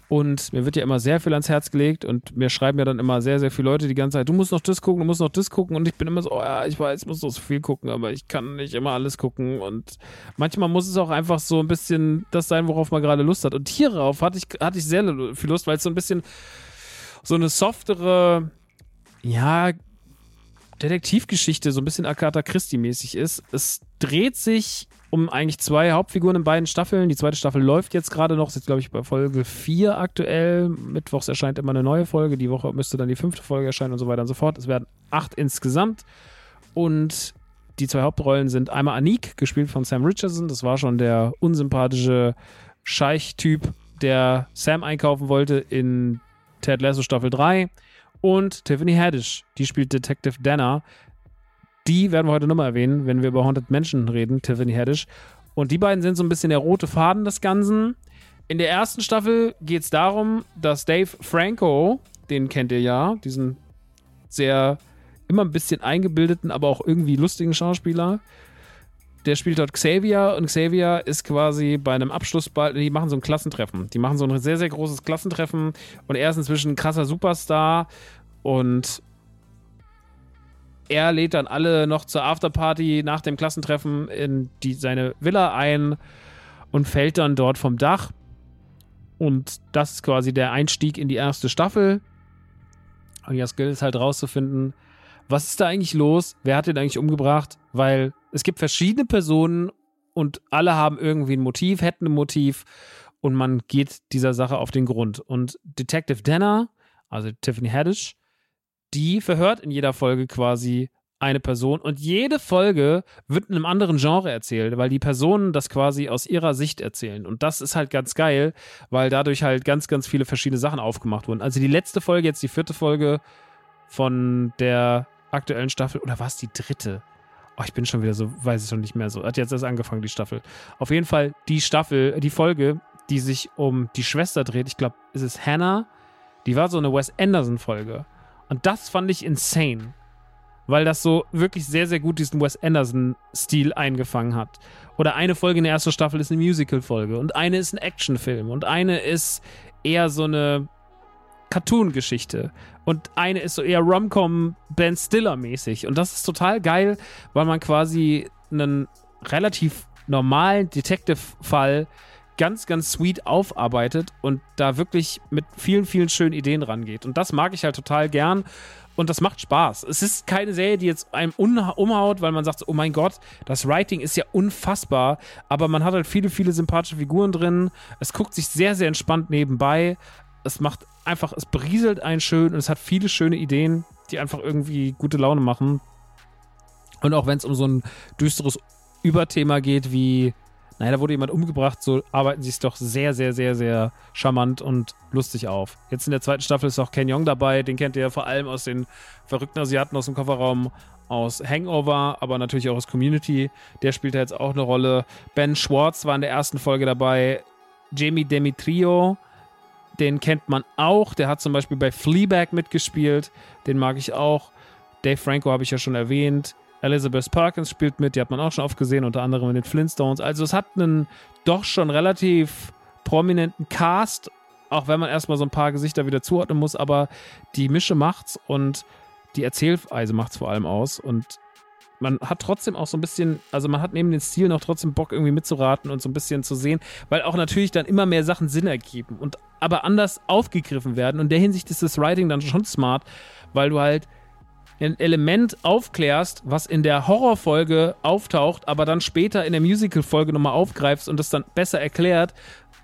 Und 0.09 0.53
mir 0.53 0.63
wird 0.63 0.77
ja 0.77 0.83
immer 0.83 0.99
sehr 0.99 1.19
viel 1.19 1.33
ans 1.33 1.49
Herz 1.49 1.69
gelegt 1.69 2.05
und 2.05 2.35
mir 2.35 2.49
schreiben 2.49 2.79
ja 2.79 2.85
dann 2.85 2.97
immer 2.97 3.21
sehr, 3.21 3.39
sehr 3.39 3.51
viele 3.51 3.69
Leute 3.69 3.89
die 3.89 3.93
ganze 3.93 4.17
Zeit, 4.17 4.29
du 4.29 4.33
musst 4.33 4.53
noch 4.53 4.61
das 4.61 4.81
gucken, 4.81 5.01
du 5.01 5.05
musst 5.05 5.19
noch 5.19 5.29
das 5.29 5.49
gucken. 5.49 5.75
Und 5.75 5.85
ich 5.85 5.95
bin 5.95 6.07
immer 6.07 6.21
so, 6.21 6.31
oh 6.31 6.39
ja, 6.41 6.65
ich 6.65 6.79
weiß, 6.79 7.01
ich 7.01 7.07
muss 7.07 7.21
noch 7.21 7.29
so 7.29 7.41
viel 7.41 7.59
gucken, 7.59 7.89
aber 7.89 8.11
ich 8.11 8.27
kann 8.29 8.55
nicht 8.55 8.73
immer 8.73 8.91
alles 8.91 9.17
gucken. 9.17 9.59
Und 9.59 9.97
manchmal 10.37 10.69
muss 10.69 10.87
es 10.87 10.95
auch 10.95 11.09
einfach 11.09 11.39
so 11.39 11.59
ein 11.59 11.67
bisschen 11.67 12.25
das 12.31 12.47
sein, 12.47 12.67
worauf 12.69 12.89
man 12.91 13.01
gerade 13.01 13.21
Lust 13.21 13.43
hat. 13.43 13.53
Und 13.53 13.67
hierauf 13.67 14.21
hatte 14.21 14.37
ich, 14.37 14.45
hatte 14.61 14.77
ich 14.77 14.85
sehr 14.85 15.03
viel 15.35 15.49
Lust, 15.49 15.67
weil 15.67 15.75
es 15.75 15.83
so 15.83 15.89
ein 15.89 15.95
bisschen 15.95 16.23
so 17.23 17.35
eine 17.35 17.49
softere, 17.49 18.51
ja, 19.23 19.71
Detektivgeschichte, 20.81 21.71
so 21.71 21.81
ein 21.81 21.85
bisschen 21.85 22.05
Agatha 22.05 22.41
Christie-mäßig 22.41 23.17
ist. 23.17 23.43
Es 23.51 23.81
dreht 23.99 24.37
sich 24.37 24.87
um 25.09 25.29
eigentlich 25.29 25.59
zwei 25.59 25.91
Hauptfiguren 25.91 26.35
in 26.35 26.43
beiden 26.43 26.67
Staffeln. 26.67 27.09
Die 27.09 27.15
zweite 27.15 27.37
Staffel 27.37 27.61
läuft 27.61 27.93
jetzt 27.93 28.11
gerade 28.11 28.35
noch, 28.35 28.49
ist 28.49 28.55
jetzt 28.55 28.65
glaube 28.65 28.81
ich 28.81 28.91
bei 28.91 29.03
Folge 29.03 29.45
4 29.45 29.97
aktuell. 29.97 30.69
Mittwochs 30.69 31.27
erscheint 31.27 31.59
immer 31.59 31.71
eine 31.71 31.83
neue 31.83 32.05
Folge. 32.05 32.37
Die 32.37 32.49
Woche 32.49 32.73
müsste 32.73 32.97
dann 32.97 33.07
die 33.07 33.15
fünfte 33.15 33.41
Folge 33.41 33.67
erscheinen 33.67 33.93
und 33.93 33.99
so 33.99 34.07
weiter 34.07 34.21
und 34.21 34.27
so 34.27 34.33
fort. 34.33 34.57
Es 34.57 34.67
werden 34.67 34.85
acht 35.09 35.33
insgesamt. 35.35 36.03
Und 36.73 37.33
die 37.79 37.87
zwei 37.87 38.01
Hauptrollen 38.01 38.49
sind 38.49 38.69
einmal 38.69 38.97
Anik, 38.97 39.37
gespielt 39.37 39.69
von 39.69 39.83
Sam 39.83 40.03
Richardson. 40.03 40.47
Das 40.47 40.63
war 40.63 40.77
schon 40.77 40.97
der 40.97 41.33
unsympathische 41.39 42.35
Scheich-Typ, 42.83 43.73
der 44.01 44.47
Sam 44.53 44.83
einkaufen 44.83 45.29
wollte 45.29 45.57
in 45.57 46.19
Ted 46.61 46.81
Lasso 46.81 47.01
Staffel 47.01 47.29
3. 47.29 47.69
Und 48.21 48.65
Tiffany 48.65 48.95
Haddish, 48.95 49.43
die 49.57 49.65
spielt 49.65 49.93
Detective 49.93 50.35
Dana. 50.41 50.83
Die 51.87 52.11
werden 52.11 52.27
wir 52.27 52.33
heute 52.33 52.47
nochmal 52.47 52.67
erwähnen, 52.67 53.05
wenn 53.05 53.21
wir 53.21 53.29
über 53.29 53.41
100 53.41 53.71
Menschen 53.71 54.09
reden, 54.09 54.41
Tiffany 54.41 54.73
Haddish. 54.73 55.07
Und 55.55 55.71
die 55.71 55.77
beiden 55.77 56.01
sind 56.01 56.15
so 56.15 56.23
ein 56.23 56.29
bisschen 56.29 56.49
der 56.49 56.59
rote 56.59 56.85
Faden 56.85 57.23
des 57.23 57.41
Ganzen. 57.41 57.95
In 58.47 58.57
der 58.57 58.69
ersten 58.69 59.01
Staffel 59.01 59.55
geht 59.61 59.83
es 59.83 59.89
darum, 59.89 60.45
dass 60.55 60.85
Dave 60.85 61.09
Franco, 61.21 61.99
den 62.29 62.49
kennt 62.49 62.71
ihr 62.71 62.81
ja, 62.81 63.15
diesen 63.23 63.57
sehr 64.29 64.77
immer 65.27 65.43
ein 65.43 65.51
bisschen 65.51 65.81
eingebildeten, 65.81 66.51
aber 66.51 66.67
auch 66.67 66.81
irgendwie 66.85 67.15
lustigen 67.15 67.53
Schauspieler. 67.53 68.19
Der 69.25 69.35
spielt 69.35 69.59
dort 69.59 69.73
Xavier 69.73 70.35
und 70.37 70.45
Xavier 70.45 71.03
ist 71.05 71.23
quasi 71.23 71.77
bei 71.77 71.93
einem 71.93 72.11
Abschlussball, 72.11 72.73
die 72.73 72.89
machen 72.89 73.09
so 73.09 73.17
ein 73.17 73.21
Klassentreffen. 73.21 73.89
Die 73.89 73.99
machen 73.99 74.17
so 74.17 74.25
ein 74.25 74.39
sehr, 74.39 74.57
sehr 74.57 74.69
großes 74.69 75.03
Klassentreffen 75.03 75.73
und 76.07 76.15
er 76.15 76.29
ist 76.29 76.37
inzwischen 76.37 76.71
ein 76.71 76.75
krasser 76.75 77.05
Superstar 77.05 77.87
und 78.43 79.01
er 80.89 81.11
lädt 81.11 81.33
dann 81.33 81.47
alle 81.47 81.87
noch 81.87 82.05
zur 82.05 82.23
Afterparty 82.23 83.03
nach 83.03 83.21
dem 83.21 83.37
Klassentreffen 83.37 84.07
in 84.09 84.49
die, 84.63 84.73
seine 84.73 85.15
Villa 85.19 85.53
ein 85.53 85.97
und 86.71 86.87
fällt 86.87 87.17
dann 87.17 87.35
dort 87.35 87.57
vom 87.57 87.77
Dach. 87.77 88.11
Und 89.17 89.59
das 89.71 89.93
ist 89.93 90.03
quasi 90.03 90.33
der 90.33 90.51
Einstieg 90.51 90.97
in 90.97 91.07
die 91.07 91.15
erste 91.15 91.49
Staffel. 91.49 92.01
Und 93.25 93.37
das 93.37 93.55
gilt 93.55 93.71
es 93.73 93.81
halt 93.81 93.95
rauszufinden, 93.95 94.73
was 95.29 95.49
ist 95.49 95.59
da 95.59 95.67
eigentlich 95.67 95.93
los? 95.93 96.37
Wer 96.43 96.55
hat 96.55 96.67
den 96.67 96.77
eigentlich 96.77 96.97
umgebracht? 96.97 97.57
Weil 97.73 98.13
es 98.31 98.43
gibt 98.43 98.59
verschiedene 98.59 99.05
Personen 99.05 99.71
und 100.13 100.41
alle 100.51 100.73
haben 100.73 100.97
irgendwie 100.97 101.35
ein 101.35 101.41
Motiv, 101.41 101.81
hätten 101.81 102.05
ein 102.05 102.13
Motiv 102.13 102.63
und 103.19 103.33
man 103.33 103.61
geht 103.67 103.97
dieser 104.13 104.33
Sache 104.33 104.57
auf 104.57 104.71
den 104.71 104.85
Grund. 104.85 105.19
Und 105.19 105.59
Detective 105.63 106.21
Danner, 106.21 106.69
also 107.09 107.29
Tiffany 107.41 107.69
Haddish, 107.69 108.15
die 108.93 109.21
verhört 109.21 109.59
in 109.59 109.71
jeder 109.71 109.93
Folge 109.93 110.27
quasi 110.27 110.89
eine 111.19 111.39
Person 111.39 111.81
und 111.81 111.99
jede 111.99 112.37
Folge 112.39 113.03
wird 113.27 113.49
in 113.49 113.55
einem 113.55 113.65
anderen 113.65 113.97
Genre 113.97 114.31
erzählt, 114.31 114.77
weil 114.77 114.89
die 114.89 114.99
Personen 114.99 115.51
das 115.51 115.69
quasi 115.69 116.09
aus 116.09 116.27
ihrer 116.27 116.53
Sicht 116.53 116.79
erzählen. 116.79 117.25
Und 117.25 117.41
das 117.41 117.59
ist 117.59 117.75
halt 117.75 117.89
ganz 117.89 118.13
geil, 118.13 118.53
weil 118.89 119.09
dadurch 119.09 119.41
halt 119.41 119.65
ganz, 119.65 119.87
ganz 119.87 120.07
viele 120.07 120.25
verschiedene 120.25 120.59
Sachen 120.59 120.79
aufgemacht 120.79 121.27
wurden. 121.27 121.41
Also 121.41 121.59
die 121.59 121.67
letzte 121.67 122.01
Folge, 122.01 122.27
jetzt 122.27 122.43
die 122.43 122.47
vierte 122.47 122.73
Folge 122.73 123.19
von 123.87 124.53
der 124.59 125.07
aktuellen 125.31 125.69
Staffel, 125.69 126.01
oder 126.01 126.19
war 126.19 126.27
es 126.27 126.37
die 126.37 126.49
dritte? 126.53 127.01
Oh, 127.57 127.63
ich 127.65 127.73
bin 127.73 127.85
schon 127.85 128.03
wieder 128.03 128.13
so, 128.13 128.31
weiß 128.43 128.63
ich 128.63 128.69
schon 128.69 128.81
nicht 128.81 128.95
mehr 128.95 129.09
so. 129.09 129.23
Hat 129.23 129.37
jetzt 129.37 129.51
erst 129.51 129.63
angefangen, 129.63 130.03
die 130.03 130.09
Staffel. 130.09 130.41
Auf 130.77 130.91
jeden 130.91 131.07
Fall 131.07 131.33
die 131.47 131.61
Staffel, 131.61 132.19
die 132.19 132.29
Folge, 132.29 132.79
die 133.09 133.19
sich 133.19 133.49
um 133.55 133.89
die 133.95 134.03
Schwester 134.03 134.43
dreht. 134.43 134.67
Ich 134.67 134.77
glaube, 134.77 134.95
ist 135.13 135.23
es 135.23 135.43
Hannah? 135.43 135.87
Die 136.45 136.55
war 136.55 136.69
so 136.69 136.77
eine 136.77 136.93
Wes 136.93 137.11
Anderson-Folge. 137.17 138.05
Und 138.49 138.65
das 138.65 138.89
fand 138.89 139.09
ich 139.11 139.25
insane. 139.25 139.93
Weil 140.67 140.83
das 140.83 141.01
so 141.01 141.25
wirklich 141.31 141.65
sehr, 141.65 141.87
sehr 141.87 142.01
gut 142.01 142.19
diesen 142.19 142.41
Wes 142.41 142.61
Anderson-Stil 142.61 143.73
eingefangen 143.73 144.35
hat. 144.35 144.59
Oder 144.97 145.15
eine 145.15 145.33
Folge 145.33 145.59
in 145.59 145.63
der 145.63 145.73
ersten 145.73 145.93
Staffel 145.93 146.19
ist 146.19 146.31
eine 146.31 146.41
Musical-Folge. 146.41 147.17
Und 147.17 147.35
eine 147.35 147.57
ist 147.57 147.73
ein 147.73 147.77
Actionfilm. 147.77 148.49
Und 148.49 148.65
eine 148.65 148.99
ist 148.99 149.41
eher 149.83 150.09
so 150.09 150.25
eine 150.25 150.67
Cartoon-Geschichte. 151.49 152.51
Und 152.83 153.11
eine 153.15 153.39
ist 153.39 153.55
so 153.55 153.61
eher 153.61 153.79
Rom-Com 153.79 154.55
Ben 154.69 154.97
Stiller-mäßig. 154.97 155.87
Und 155.87 155.97
das 155.97 156.13
ist 156.13 156.23
total 156.23 156.59
geil, 156.59 156.97
weil 157.33 157.45
man 157.45 157.59
quasi 157.59 158.29
einen 158.51 158.87
relativ 159.23 159.87
normalen 160.07 160.69
Detective-Fall 160.69 161.87
ganz, 162.37 162.65
ganz 162.65 162.91
sweet 162.91 163.25
aufarbeitet 163.25 164.11
und 164.21 164.41
da 164.55 164.77
wirklich 164.77 165.21
mit 165.29 165.45
vielen, 165.57 165.85
vielen 165.85 166.09
schönen 166.09 166.33
Ideen 166.33 166.63
rangeht. 166.63 167.05
Und 167.05 167.17
das 167.17 167.33
mag 167.33 167.53
ich 167.53 167.63
halt 167.63 167.75
total 167.75 168.09
gern. 168.09 168.43
Und 168.95 169.11
das 169.11 169.21
macht 169.21 169.39
Spaß. 169.39 169.83
Es 169.83 170.01
ist 170.01 170.25
keine 170.25 170.53
Serie, 170.53 170.79
die 170.79 170.87
jetzt 170.87 171.13
einem 171.13 171.31
umhaut, 171.37 172.21
weil 172.21 172.31
man 172.31 172.43
sagt, 172.43 172.63
oh 172.67 172.73
mein 172.73 172.93
Gott, 172.93 173.19
das 173.45 173.67
Writing 173.67 173.99
ist 173.99 174.17
ja 174.17 174.23
unfassbar. 174.31 175.19
Aber 175.49 175.67
man 175.67 175.83
hat 175.83 175.93
halt 175.93 176.07
viele, 176.07 176.31
viele 176.31 176.51
sympathische 176.51 176.95
Figuren 176.95 177.31
drin. 177.31 177.69
Es 177.99 178.11
guckt 178.11 178.33
sich 178.33 178.47
sehr, 178.47 178.73
sehr 178.73 178.87
entspannt 178.87 179.29
nebenbei 179.29 179.97
es 180.47 180.59
macht 180.59 180.87
einfach, 181.05 181.33
es 181.33 181.45
berieselt 181.45 182.01
einen 182.01 182.21
schön 182.21 182.53
und 182.53 182.59
es 182.59 182.69
hat 182.69 182.79
viele 182.79 183.09
schöne 183.09 183.35
Ideen, 183.35 183.85
die 184.09 184.17
einfach 184.17 184.39
irgendwie 184.39 184.93
gute 184.93 185.17
Laune 185.17 185.41
machen. 185.41 185.81
Und 187.01 187.13
auch 187.13 187.27
wenn 187.27 187.37
es 187.37 187.45
um 187.45 187.53
so 187.53 187.67
ein 187.67 187.83
düsteres 188.19 188.57
Überthema 189.03 189.59
geht, 189.59 189.91
wie, 189.91 190.33
naja, 190.79 190.91
da 190.91 190.99
wurde 190.99 191.13
jemand 191.13 191.31
umgebracht, 191.31 191.81
so 191.81 192.03
arbeiten 192.11 192.41
sie 192.41 192.49
es 192.49 192.59
doch 192.59 192.75
sehr, 192.75 193.13
sehr, 193.13 193.33
sehr, 193.33 193.55
sehr 193.55 193.91
charmant 194.13 194.61
und 194.61 194.95
lustig 195.11 195.47
auf. 195.47 195.77
Jetzt 195.89 196.07
in 196.07 196.11
der 196.11 196.21
zweiten 196.21 196.41
Staffel 196.41 196.67
ist 196.67 196.77
auch 196.79 196.91
Ken 196.91 197.09
Yong 197.09 197.25
dabei, 197.25 197.63
den 197.63 197.77
kennt 197.77 197.95
ihr 197.95 198.11
vor 198.11 198.27
allem 198.27 198.47
aus 198.47 198.65
den 198.65 198.85
verrückten 199.25 199.59
Asiaten 199.59 199.97
aus 199.97 200.05
dem 200.05 200.13
Kofferraum, 200.13 200.71
aus 201.09 201.41
Hangover, 201.41 202.17
aber 202.19 202.37
natürlich 202.37 202.69
auch 202.69 202.75
aus 202.75 202.87
Community. 202.87 203.49
Der 203.81 203.91
spielt 203.91 204.15
da 204.15 204.19
jetzt 204.19 204.37
auch 204.37 204.51
eine 204.51 204.61
Rolle. 204.61 205.05
Ben 205.35 205.55
Schwartz 205.55 206.05
war 206.05 206.15
in 206.15 206.21
der 206.21 206.29
ersten 206.29 206.59
Folge 206.59 206.85
dabei. 206.85 207.43
Jamie 207.91 208.25
Demetrio, 208.25 209.17
den 209.99 210.19
kennt 210.19 210.49
man 210.49 210.63
auch. 210.75 211.13
Der 211.13 211.27
hat 211.27 211.41
zum 211.41 211.53
Beispiel 211.53 211.77
bei 211.77 211.91
Fleabag 211.91 212.51
mitgespielt. 212.51 213.31
Den 213.65 213.77
mag 213.77 213.97
ich 213.97 214.13
auch. 214.13 214.51
Dave 215.01 215.17
Franco 215.17 215.51
habe 215.51 215.63
ich 215.63 215.71
ja 215.71 215.77
schon 215.77 215.95
erwähnt. 215.95 216.55
Elizabeth 216.87 217.29
Perkins 217.31 217.69
spielt 217.69 217.99
mit, 217.99 218.15
die 218.15 218.21
hat 218.21 218.29
man 218.29 218.39
auch 218.39 218.51
schon 218.51 218.63
oft 218.63 218.77
gesehen, 218.77 219.03
unter 219.03 219.21
anderem 219.21 219.49
in 219.49 219.55
den 219.55 219.63
Flintstones. 219.63 220.19
Also 220.19 220.43
es 220.43 220.53
hat 220.53 220.65
einen 220.75 221.07
doch 221.43 221.63
schon 221.63 221.89
relativ 221.89 222.73
prominenten 223.03 223.69
Cast, 223.69 224.31
auch 224.69 224.87
wenn 224.87 224.99
man 224.99 225.09
erstmal 225.09 225.37
so 225.37 225.45
ein 225.45 225.49
paar 225.49 225.71
Gesichter 225.71 226.05
wieder 226.05 226.21
zuordnen 226.21 226.57
muss, 226.57 226.75
aber 226.75 227.07
die 227.55 227.69
Mische 227.69 227.95
macht's 227.95 228.39
und 228.47 228.85
die 229.35 229.43
Erzählweise 229.43 230.13
macht's 230.13 230.37
vor 230.37 230.49
allem 230.49 230.65
aus. 230.65 230.99
Und 230.99 231.39
man 231.99 232.19
hat 232.19 232.39
trotzdem 232.39 232.75
auch 232.75 232.87
so 232.87 232.97
ein 232.97 233.01
bisschen, 233.01 233.39
also 233.51 233.67
man 233.69 233.81
hat 233.81 233.93
neben 233.93 234.11
den 234.11 234.19
Stilen 234.19 234.51
auch 234.51 234.59
trotzdem 234.59 234.93
Bock 234.93 235.11
irgendwie 235.11 235.31
mitzuraten 235.31 235.89
und 235.91 236.01
so 236.01 236.09
ein 236.09 236.13
bisschen 236.13 236.43
zu 236.43 236.55
sehen, 236.55 236.79
weil 237.09 237.21
auch 237.21 237.35
natürlich 237.35 237.71
dann 237.71 237.85
immer 237.85 238.05
mehr 238.05 238.23
Sachen 238.23 238.49
Sinn 238.49 238.67
ergeben 238.67 239.17
und 239.19 239.37
aber 239.59 239.83
anders 239.83 240.21
aufgegriffen 240.27 240.95
werden. 240.95 241.19
Und 241.19 241.25
in 241.25 241.29
der 241.29 241.39
Hinsicht 241.39 241.69
ist 241.71 241.81
das 241.81 241.97
Writing 241.97 242.29
dann 242.29 242.41
schon 242.41 242.65
smart, 242.65 243.03
weil 243.53 243.69
du 243.69 243.79
halt 243.79 244.07
ein 244.79 244.99
Element 244.99 245.57
aufklärst, 245.63 246.43
was 246.45 246.65
in 246.65 246.83
der 246.83 247.07
Horrorfolge 247.07 247.95
auftaucht, 248.03 248.67
aber 248.67 248.85
dann 248.85 249.01
später 249.01 249.45
in 249.45 249.51
der 249.51 249.61
Musical-Folge 249.61 250.33
nochmal 250.33 250.53
aufgreifst 250.53 251.09
und 251.09 251.17
das 251.17 251.29
dann 251.29 251.45
besser 251.55 251.81
erklärt, 251.81 252.33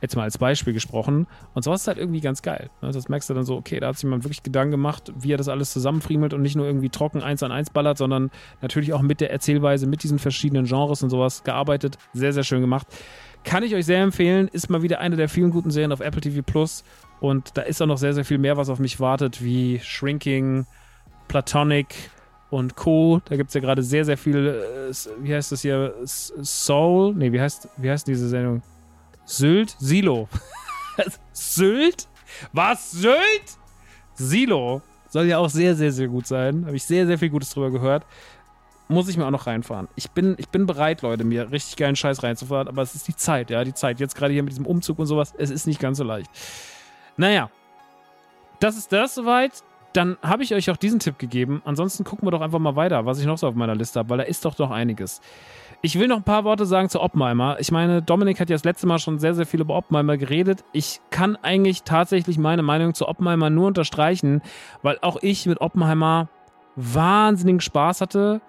Jetzt 0.04 0.18
mal 0.18 0.24
als 0.24 0.38
Beispiel 0.38 0.74
gesprochen. 0.74 1.28
Und 1.54 1.64
sowas 1.64 1.84
ist 1.84 1.88
halt 1.88 1.98
irgendwie 1.98 2.20
ganz 2.20 2.42
geil. 2.42 2.70
Ne? 2.82 2.92
Das 2.92 3.08
merkst 3.08 3.30
du 3.30 3.34
dann 3.34 3.46
so, 3.46 3.56
okay, 3.56 3.80
da 3.80 3.88
hat 3.88 3.96
sich 3.96 4.04
jemand 4.04 4.26
wirklich 4.26 4.44
Gedanken 4.44 4.72
gemacht, 4.72 5.14
wie 5.18 5.32
er 5.32 5.38
das 5.38 5.48
alles 5.48 5.72
zusammenfriemelt 5.72 6.34
und 6.34 6.42
nicht 6.42 6.58
nur 6.58 6.66
irgendwie 6.66 6.90
trocken 6.90 7.24
eins 7.24 7.42
an 7.42 7.54
eins 7.54 7.70
ballert, 7.70 7.98
sondern 7.98 8.30
natürlich 8.62 8.92
auch 8.92 9.02
mit 9.02 9.22
der 9.22 9.32
Erzählweise, 9.32 9.88
mit 9.88 10.04
diesen 10.04 10.20
verschiedenen 10.20 10.66
Genres 10.66 11.04
und 11.04 11.10
sowas 11.10 11.46
gearbeitet. 11.46 11.98
Sehr, 12.12 12.34
sehr 12.34 12.44
schön 12.44 12.60
gemacht. 12.60 12.86
Kann 13.46 13.64
ich 13.64 13.76
euch 13.76 13.86
sehr 13.86 14.04
empfehlen. 14.04 14.50
Ist 14.50 14.70
mal 14.70 14.82
wieder 14.82 15.00
eine 15.00 15.16
der 15.16 15.30
vielen 15.30 15.52
guten 15.52 15.72
Serien 15.72 15.94
auf 15.94 16.02
Apple 16.02 16.20
TV 16.20 16.42
Plus. 16.42 16.84
Und 17.22 17.58
da 17.58 17.62
ist 17.62 17.82
auch 17.82 17.88
noch 17.88 17.98
sehr, 17.98 18.14
sehr 18.14 18.26
viel 18.26 18.40
mehr, 18.40 18.58
was 18.58 18.68
auf 18.68 18.80
mich 18.80 19.00
wartet, 19.00 19.42
wie 19.42 19.80
Shrinking, 19.80 20.66
Platonic 21.34 21.96
und 22.52 22.76
Co. 22.76 23.20
Da 23.26 23.36
gibt 23.36 23.48
es 23.48 23.56
ja 23.56 23.62
gerade 23.62 23.82
sehr, 23.82 24.06
sehr 24.06 24.20
viel, 24.20 24.36
äh, 24.36 24.94
wie 25.24 25.34
heißt 25.34 25.52
das 25.52 25.64
hier? 25.64 25.96
Soul? 26.06 27.16
Nee, 27.16 27.32
wie 27.32 27.42
heißt, 27.42 27.68
wie 27.78 27.90
heißt 27.90 28.08
diese 28.08 28.30
Sendung? 28.30 28.62
Sylt, 29.26 29.76
Silo. 29.80 30.30
Sylt? 31.34 32.08
Was? 32.52 32.92
Sylt? 32.92 33.58
Silo. 34.14 34.84
Soll 35.10 35.26
ja 35.26 35.40
auch 35.40 35.50
sehr, 35.50 35.74
sehr, 35.74 35.92
sehr 35.92 36.08
gut 36.08 36.28
sein. 36.28 36.68
Habe 36.68 36.76
ich 36.76 36.84
sehr, 36.84 37.08
sehr 37.08 37.18
viel 37.18 37.32
Gutes 37.32 37.50
drüber 37.50 37.72
gehört. 37.72 38.06
Muss 38.90 39.10
ich 39.10 39.18
mir 39.18 39.26
auch 39.26 39.32
noch 39.32 39.48
reinfahren. 39.48 39.88
Ich 39.96 40.12
bin, 40.12 40.36
ich 40.38 40.50
bin 40.50 40.68
bereit, 40.68 41.02
Leute, 41.02 41.24
mir 41.24 41.52
richtig 41.52 41.78
geilen 41.78 41.96
Scheiß 41.96 42.22
reinzufahren, 42.22 42.68
aber 42.68 42.84
es 42.84 42.94
ist 42.94 43.08
die 43.08 43.16
Zeit, 43.16 43.50
ja, 43.50 43.64
die 43.64 43.74
Zeit. 43.74 44.00
Jetzt 44.00 44.14
gerade 44.14 44.34
hier 44.34 44.44
mit 44.44 44.52
diesem 44.52 44.68
Umzug 44.68 45.00
und 45.00 45.08
sowas, 45.08 45.34
es 45.36 45.50
ist 45.50 45.66
nicht 45.66 45.80
ganz 45.80 45.98
so 45.98 46.04
leicht. 46.04 46.30
Naja, 47.18 47.50
das 48.60 48.78
ist 48.78 48.92
das 48.92 49.16
soweit. 49.16 49.64
Dann 49.94 50.18
habe 50.24 50.44
ich 50.44 50.54
euch 50.56 50.72
auch 50.72 50.78
diesen 50.78 51.00
Tipp 51.00 51.20
gegeben. 51.20 51.62
Ansonsten 51.66 52.04
gucken 52.04 52.28
wir 52.28 52.32
doch 52.32 52.42
einfach 52.42 52.60
mal 52.60 52.76
weiter, 52.76 53.06
was 53.06 53.20
ich 53.20 53.26
noch 53.26 53.38
so 53.38 53.48
auf 53.48 53.56
meiner 53.56 53.76
Liste 53.76 54.00
habe, 54.00 54.10
weil 54.10 54.18
da 54.18 54.24
ist 54.24 54.44
doch 54.44 54.56
doch 54.56 54.72
einiges. 54.72 55.22
Ich 55.86 56.00
will 56.00 56.08
noch 56.08 56.18
ein 56.18 56.24
paar 56.24 56.46
Worte 56.46 56.66
sagen 56.66 56.90
zu 56.90 57.02
Oppenheimer. 57.02 57.58
Ich 57.60 57.72
meine, 57.72 58.02
Dominik 58.02 58.40
hat 58.40 58.50
ja 58.50 58.56
das 58.56 58.64
letzte 58.64 58.88
Mal 58.88 59.00
schon 59.00 59.20
sehr, 59.20 59.36
sehr 59.36 59.46
viel 59.46 59.62
über 59.62 59.76
Oppenheimer 59.76 60.18
geredet. 60.18 60.64
Ich 60.72 61.02
kann 61.10 61.36
eigentlich 61.36 61.84
tatsächlich 61.84 62.38
meine 62.38 62.64
Meinung 62.64 62.94
zu 62.94 63.08
Oppenheimer 63.08 63.50
nur 63.50 63.68
unterstreichen, 63.68 64.42
weil 64.82 64.98
auch 65.02 65.18
ich 65.22 65.46
mit 65.46 65.62
Oppenheimer 65.62 66.30
wahnsinnigen 66.76 67.60
Spaß 67.60 68.02
hatte. 68.02 68.42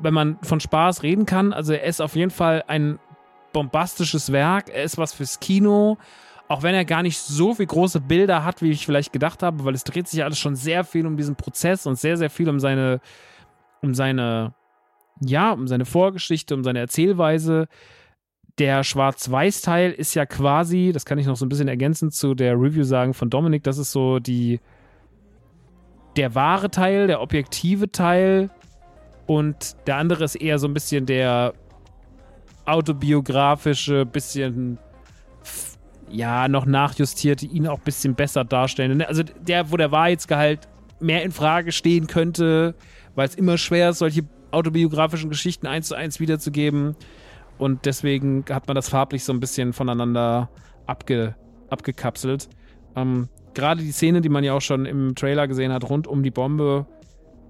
Wenn 0.00 0.14
man 0.14 0.38
von 0.42 0.60
Spaß 0.60 1.02
reden 1.02 1.26
kann. 1.26 1.52
Also 1.52 1.74
er 1.74 1.84
ist 1.84 2.00
auf 2.00 2.16
jeden 2.16 2.30
Fall 2.30 2.64
ein 2.66 2.98
bombastisches 3.52 4.32
Werk. 4.32 4.70
Er 4.70 4.84
ist 4.84 4.98
was 4.98 5.12
fürs 5.12 5.40
Kino. 5.40 5.98
Auch 6.52 6.62
wenn 6.62 6.74
er 6.74 6.84
gar 6.84 7.02
nicht 7.02 7.16
so 7.16 7.54
viele 7.54 7.68
große 7.68 7.98
Bilder 7.98 8.44
hat, 8.44 8.60
wie 8.60 8.70
ich 8.70 8.84
vielleicht 8.84 9.10
gedacht 9.10 9.42
habe, 9.42 9.64
weil 9.64 9.72
es 9.72 9.84
dreht 9.84 10.06
sich 10.06 10.18
ja 10.18 10.26
alles 10.26 10.38
schon 10.38 10.54
sehr 10.54 10.84
viel 10.84 11.06
um 11.06 11.16
diesen 11.16 11.34
Prozess 11.34 11.86
und 11.86 11.98
sehr, 11.98 12.18
sehr 12.18 12.28
viel 12.28 12.46
um 12.50 12.60
seine 12.60 13.00
um 13.80 13.94
seine, 13.94 14.52
ja, 15.18 15.52
um 15.52 15.66
seine 15.66 15.86
Vorgeschichte, 15.86 16.54
um 16.54 16.62
seine 16.62 16.80
Erzählweise. 16.80 17.68
Der 18.58 18.84
Schwarz-Weiß-Teil 18.84 19.92
ist 19.92 20.12
ja 20.12 20.26
quasi, 20.26 20.90
das 20.92 21.06
kann 21.06 21.16
ich 21.16 21.24
noch 21.24 21.36
so 21.36 21.46
ein 21.46 21.48
bisschen 21.48 21.68
ergänzend 21.68 22.12
zu 22.12 22.34
der 22.34 22.52
Review 22.52 22.84
sagen 22.84 23.14
von 23.14 23.30
Dominik, 23.30 23.62
das 23.62 23.78
ist 23.78 23.90
so 23.90 24.18
die, 24.18 24.60
der 26.16 26.34
wahre 26.34 26.70
Teil, 26.70 27.06
der 27.06 27.22
objektive 27.22 27.90
Teil 27.90 28.50
und 29.26 29.74
der 29.86 29.96
andere 29.96 30.24
ist 30.24 30.34
eher 30.34 30.58
so 30.58 30.68
ein 30.68 30.74
bisschen 30.74 31.06
der 31.06 31.54
autobiografische, 32.66 34.04
bisschen 34.04 34.78
ja, 36.12 36.46
noch 36.48 36.66
nachjustierte, 36.66 37.46
ihn 37.46 37.66
auch 37.66 37.78
ein 37.78 37.84
bisschen 37.84 38.14
besser 38.14 38.44
darstellen. 38.44 39.02
Also 39.02 39.22
der, 39.22 39.72
wo 39.72 39.76
der 39.76 39.90
Wahrheitsgehalt 39.90 40.68
mehr 41.00 41.22
in 41.22 41.32
Frage 41.32 41.72
stehen 41.72 42.06
könnte, 42.06 42.74
weil 43.14 43.26
es 43.26 43.34
immer 43.34 43.58
schwer 43.58 43.90
ist, 43.90 43.98
solche 43.98 44.22
autobiografischen 44.50 45.30
Geschichten 45.30 45.66
eins 45.66 45.88
zu 45.88 45.94
eins 45.94 46.20
wiederzugeben. 46.20 46.94
Und 47.58 47.86
deswegen 47.86 48.44
hat 48.50 48.66
man 48.68 48.74
das 48.74 48.88
farblich 48.88 49.24
so 49.24 49.32
ein 49.32 49.40
bisschen 49.40 49.72
voneinander 49.72 50.50
abge, 50.86 51.34
abgekapselt. 51.70 52.48
Ähm, 52.96 53.28
Gerade 53.54 53.82
die 53.82 53.92
Szene, 53.92 54.22
die 54.22 54.30
man 54.30 54.44
ja 54.44 54.54
auch 54.54 54.62
schon 54.62 54.86
im 54.86 55.14
Trailer 55.14 55.46
gesehen 55.46 55.72
hat, 55.72 55.88
rund 55.88 56.06
um 56.06 56.22
die 56.22 56.30
Bombe, 56.30 56.86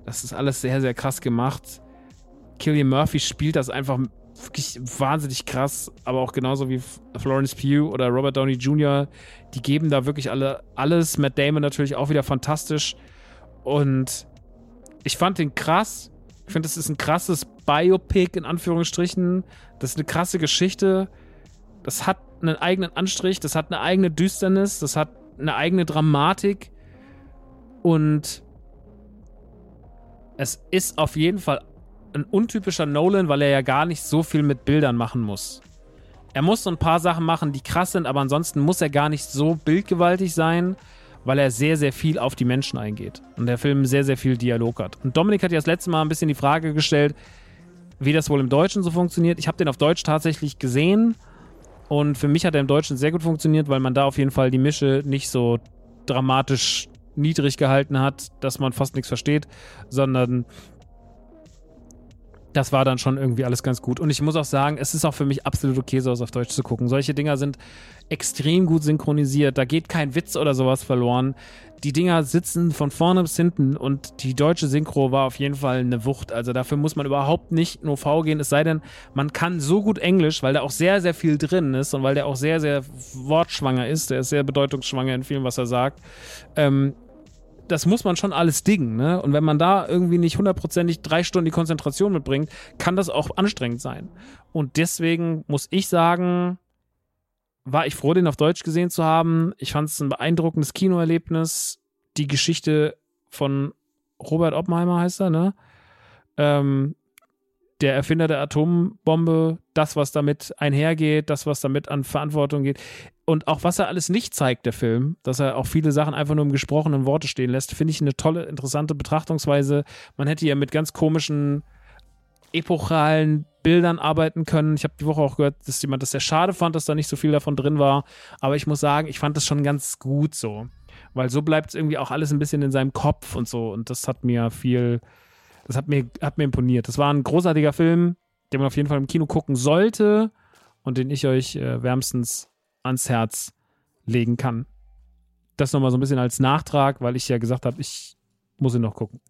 das 0.04 0.24
ist 0.24 0.32
alles 0.32 0.60
sehr, 0.60 0.80
sehr 0.80 0.94
krass 0.94 1.20
gemacht. 1.20 1.80
Killian 2.58 2.88
Murphy 2.88 3.20
spielt 3.20 3.56
das 3.56 3.70
einfach 3.70 3.98
wirklich 4.42 4.80
wahnsinnig 4.98 5.46
krass, 5.46 5.90
aber 6.04 6.20
auch 6.20 6.32
genauso 6.32 6.68
wie 6.68 6.80
Florence 7.16 7.54
Pugh 7.54 7.90
oder 7.90 8.08
Robert 8.08 8.36
Downey 8.36 8.54
Jr., 8.54 9.08
die 9.54 9.62
geben 9.62 9.90
da 9.90 10.04
wirklich 10.06 10.30
alle 10.30 10.62
alles. 10.74 11.18
Matt 11.18 11.38
Damon 11.38 11.62
natürlich 11.62 11.96
auch 11.96 12.08
wieder 12.08 12.22
fantastisch. 12.22 12.96
Und 13.64 14.26
ich 15.04 15.16
fand 15.16 15.38
den 15.38 15.54
krass. 15.54 16.10
Ich 16.46 16.52
finde, 16.52 16.66
das 16.66 16.76
ist 16.76 16.88
ein 16.88 16.96
krasses 16.96 17.46
Biopic 17.66 18.36
in 18.36 18.44
Anführungsstrichen. 18.44 19.44
Das 19.78 19.90
ist 19.90 19.96
eine 19.96 20.04
krasse 20.04 20.38
Geschichte. 20.38 21.08
Das 21.82 22.06
hat 22.06 22.18
einen 22.40 22.56
eigenen 22.56 22.96
Anstrich, 22.96 23.40
das 23.40 23.54
hat 23.54 23.72
eine 23.72 23.80
eigene 23.80 24.10
Düsternis, 24.10 24.78
das 24.80 24.96
hat 24.96 25.10
eine 25.38 25.54
eigene 25.54 25.84
Dramatik. 25.84 26.70
Und 27.82 28.42
es 30.36 30.62
ist 30.70 30.98
auf 30.98 31.16
jeden 31.16 31.38
Fall 31.38 31.60
ein 32.14 32.24
untypischer 32.24 32.86
Nolan, 32.86 33.28
weil 33.28 33.42
er 33.42 33.48
ja 33.48 33.62
gar 33.62 33.86
nicht 33.86 34.02
so 34.02 34.22
viel 34.22 34.42
mit 34.42 34.64
Bildern 34.64 34.96
machen 34.96 35.20
muss. 35.20 35.62
Er 36.34 36.42
muss 36.42 36.62
so 36.62 36.70
ein 36.70 36.78
paar 36.78 36.98
Sachen 36.98 37.24
machen, 37.24 37.52
die 37.52 37.60
krass 37.60 37.92
sind, 37.92 38.06
aber 38.06 38.20
ansonsten 38.20 38.60
muss 38.60 38.80
er 38.80 38.88
gar 38.88 39.08
nicht 39.08 39.24
so 39.24 39.54
bildgewaltig 39.54 40.34
sein, 40.34 40.76
weil 41.24 41.38
er 41.38 41.50
sehr, 41.50 41.76
sehr 41.76 41.92
viel 41.92 42.18
auf 42.18 42.34
die 42.34 42.44
Menschen 42.44 42.78
eingeht. 42.78 43.22
Und 43.36 43.46
der 43.46 43.58
Film 43.58 43.84
sehr, 43.84 44.04
sehr 44.04 44.16
viel 44.16 44.36
Dialog 44.36 44.80
hat. 44.80 44.98
Und 45.04 45.16
Dominik 45.16 45.42
hat 45.42 45.52
ja 45.52 45.58
das 45.58 45.66
letzte 45.66 45.90
Mal 45.90 46.02
ein 46.02 46.08
bisschen 46.08 46.28
die 46.28 46.34
Frage 46.34 46.72
gestellt, 46.72 47.14
wie 48.00 48.12
das 48.12 48.30
wohl 48.30 48.40
im 48.40 48.48
Deutschen 48.48 48.82
so 48.82 48.90
funktioniert. 48.90 49.38
Ich 49.38 49.46
habe 49.46 49.58
den 49.58 49.68
auf 49.68 49.76
Deutsch 49.76 50.02
tatsächlich 50.02 50.58
gesehen 50.58 51.14
und 51.88 52.16
für 52.16 52.28
mich 52.28 52.44
hat 52.44 52.54
er 52.54 52.60
im 52.60 52.66
Deutschen 52.66 52.96
sehr 52.96 53.12
gut 53.12 53.22
funktioniert, 53.22 53.68
weil 53.68 53.80
man 53.80 53.94
da 53.94 54.04
auf 54.04 54.18
jeden 54.18 54.30
Fall 54.30 54.50
die 54.50 54.58
Mische 54.58 55.02
nicht 55.04 55.28
so 55.28 55.58
dramatisch 56.06 56.88
niedrig 57.14 57.56
gehalten 57.58 58.00
hat, 58.00 58.28
dass 58.40 58.58
man 58.58 58.72
fast 58.72 58.94
nichts 58.94 59.08
versteht, 59.08 59.46
sondern 59.88 60.46
das 62.52 62.72
war 62.72 62.84
dann 62.84 62.98
schon 62.98 63.16
irgendwie 63.18 63.44
alles 63.44 63.62
ganz 63.62 63.82
gut. 63.82 64.00
Und 64.00 64.10
ich 64.10 64.20
muss 64.22 64.36
auch 64.36 64.44
sagen, 64.44 64.76
es 64.78 64.94
ist 64.94 65.04
auch 65.04 65.14
für 65.14 65.24
mich 65.24 65.46
absolut 65.46 65.78
okay, 65.78 66.00
sowas 66.00 66.20
auf 66.20 66.30
Deutsch 66.30 66.50
zu 66.50 66.62
gucken. 66.62 66.88
Solche 66.88 67.14
Dinger 67.14 67.36
sind 67.36 67.58
extrem 68.08 68.66
gut 68.66 68.82
synchronisiert. 68.82 69.56
Da 69.58 69.64
geht 69.64 69.88
kein 69.88 70.14
Witz 70.14 70.36
oder 70.36 70.54
sowas 70.54 70.82
verloren. 70.82 71.34
Die 71.82 71.92
Dinger 71.92 72.22
sitzen 72.22 72.70
von 72.70 72.92
vorne 72.92 73.22
bis 73.22 73.36
hinten 73.36 73.76
und 73.76 74.22
die 74.22 74.34
deutsche 74.34 74.68
Synchro 74.68 75.10
war 75.10 75.26
auf 75.26 75.40
jeden 75.40 75.56
Fall 75.56 75.78
eine 75.78 76.04
Wucht. 76.04 76.30
Also 76.30 76.52
dafür 76.52 76.76
muss 76.76 76.94
man 76.94 77.06
überhaupt 77.06 77.50
nicht 77.50 77.82
nur 77.82 77.96
V 77.96 78.22
gehen, 78.22 78.38
es 78.38 78.50
sei 78.50 78.62
denn, 78.62 78.82
man 79.14 79.32
kann 79.32 79.58
so 79.58 79.82
gut 79.82 79.98
Englisch, 79.98 80.44
weil 80.44 80.52
da 80.52 80.60
auch 80.60 80.70
sehr, 80.70 81.00
sehr 81.00 81.12
viel 81.12 81.38
drin 81.38 81.74
ist 81.74 81.92
und 81.92 82.04
weil 82.04 82.14
der 82.14 82.26
auch 82.26 82.36
sehr, 82.36 82.60
sehr 82.60 82.84
wortschwanger 83.14 83.88
ist. 83.88 84.10
Der 84.10 84.20
ist 84.20 84.28
sehr 84.28 84.44
bedeutungsschwanger 84.44 85.12
in 85.12 85.24
vielem, 85.24 85.42
was 85.42 85.58
er 85.58 85.66
sagt. 85.66 86.00
Ähm, 86.54 86.94
das 87.72 87.86
muss 87.86 88.04
man 88.04 88.16
schon 88.16 88.32
alles 88.32 88.62
dingen, 88.62 88.96
ne? 88.96 89.20
Und 89.20 89.32
wenn 89.32 89.42
man 89.42 89.58
da 89.58 89.88
irgendwie 89.88 90.18
nicht 90.18 90.36
hundertprozentig 90.36 91.00
drei 91.00 91.24
Stunden 91.24 91.46
die 91.46 91.50
Konzentration 91.50 92.12
mitbringt, 92.12 92.50
kann 92.78 92.96
das 92.96 93.08
auch 93.08 93.30
anstrengend 93.36 93.80
sein. 93.80 94.10
Und 94.52 94.76
deswegen 94.76 95.44
muss 95.48 95.68
ich 95.70 95.88
sagen, 95.88 96.58
war 97.64 97.86
ich 97.86 97.94
froh, 97.94 98.12
den 98.12 98.26
auf 98.26 98.36
Deutsch 98.36 98.62
gesehen 98.62 98.90
zu 98.90 99.02
haben. 99.02 99.54
Ich 99.56 99.72
fand 99.72 99.88
es 99.88 100.00
ein 100.00 100.10
beeindruckendes 100.10 100.74
Kinoerlebnis. 100.74 101.80
Die 102.18 102.26
Geschichte 102.26 102.96
von 103.30 103.72
Robert 104.22 104.52
Oppenheimer 104.52 105.00
heißt 105.00 105.20
er, 105.20 105.30
ne? 105.30 105.54
Ähm, 106.36 106.94
der 107.80 107.94
Erfinder 107.94 108.28
der 108.28 108.40
Atombombe, 108.40 109.58
das, 109.74 109.96
was 109.96 110.12
damit 110.12 110.54
einhergeht, 110.58 111.30
das, 111.30 111.46
was 111.46 111.60
damit 111.60 111.88
an 111.88 112.04
Verantwortung 112.04 112.62
geht 112.62 112.78
und 113.32 113.48
auch 113.48 113.64
was 113.64 113.78
er 113.78 113.88
alles 113.88 114.10
nicht 114.10 114.34
zeigt, 114.34 114.66
der 114.66 114.74
Film, 114.74 115.16
dass 115.22 115.40
er 115.40 115.56
auch 115.56 115.66
viele 115.66 115.90
Sachen 115.90 116.12
einfach 116.12 116.34
nur 116.34 116.44
im 116.44 116.52
gesprochenen 116.52 117.06
Worte 117.06 117.28
stehen 117.28 117.48
lässt, 117.48 117.74
finde 117.74 117.90
ich 117.90 118.02
eine 118.02 118.14
tolle, 118.14 118.42
interessante 118.42 118.94
Betrachtungsweise. 118.94 119.84
Man 120.18 120.28
hätte 120.28 120.46
ja 120.46 120.54
mit 120.54 120.70
ganz 120.70 120.92
komischen, 120.92 121.62
epochalen 122.52 123.46
Bildern 123.62 123.98
arbeiten 123.98 124.44
können. 124.44 124.74
Ich 124.74 124.84
habe 124.84 124.92
die 125.00 125.06
Woche 125.06 125.22
auch 125.22 125.38
gehört, 125.38 125.56
dass 125.66 125.80
jemand 125.80 126.02
das 126.02 126.10
sehr 126.10 126.20
schade 126.20 126.52
fand, 126.52 126.76
dass 126.76 126.84
da 126.84 126.94
nicht 126.94 127.08
so 127.08 127.16
viel 127.16 127.32
davon 127.32 127.56
drin 127.56 127.78
war. 127.78 128.04
Aber 128.40 128.54
ich 128.54 128.66
muss 128.66 128.80
sagen, 128.80 129.08
ich 129.08 129.18
fand 129.18 129.34
das 129.34 129.46
schon 129.46 129.62
ganz 129.62 129.98
gut 129.98 130.34
so. 130.34 130.66
Weil 131.14 131.30
so 131.30 131.40
bleibt 131.40 131.70
es 131.70 131.74
irgendwie 131.74 131.96
auch 131.96 132.10
alles 132.10 132.34
ein 132.34 132.38
bisschen 132.38 132.60
in 132.60 132.70
seinem 132.70 132.92
Kopf 132.92 133.34
und 133.34 133.48
so. 133.48 133.72
Und 133.72 133.88
das 133.88 134.06
hat 134.08 134.24
mir 134.24 134.50
viel, 134.50 135.00
das 135.66 135.78
hat 135.78 135.88
mir, 135.88 136.10
hat 136.20 136.36
mir 136.36 136.44
imponiert. 136.44 136.86
Das 136.86 136.98
war 136.98 137.10
ein 137.10 137.24
großartiger 137.24 137.72
Film, 137.72 138.16
den 138.52 138.60
man 138.60 138.66
auf 138.66 138.76
jeden 138.76 138.90
Fall 138.90 138.98
im 138.98 139.06
Kino 139.06 139.24
gucken 139.24 139.56
sollte 139.56 140.30
und 140.82 140.98
den 140.98 141.10
ich 141.10 141.26
euch 141.26 141.56
äh, 141.56 141.82
wärmstens 141.82 142.51
ans 142.82 143.08
Herz 143.08 143.52
legen 144.06 144.36
kann. 144.36 144.66
Das 145.56 145.72
nochmal 145.72 145.90
so 145.90 145.96
ein 145.96 146.00
bisschen 146.00 146.18
als 146.18 146.40
Nachtrag, 146.40 147.00
weil 147.00 147.16
ich 147.16 147.28
ja 147.28 147.38
gesagt 147.38 147.66
habe, 147.66 147.80
ich 147.80 148.16
muss 148.58 148.74
ihn 148.74 148.80
noch 148.80 148.94
gucken. 148.94 149.20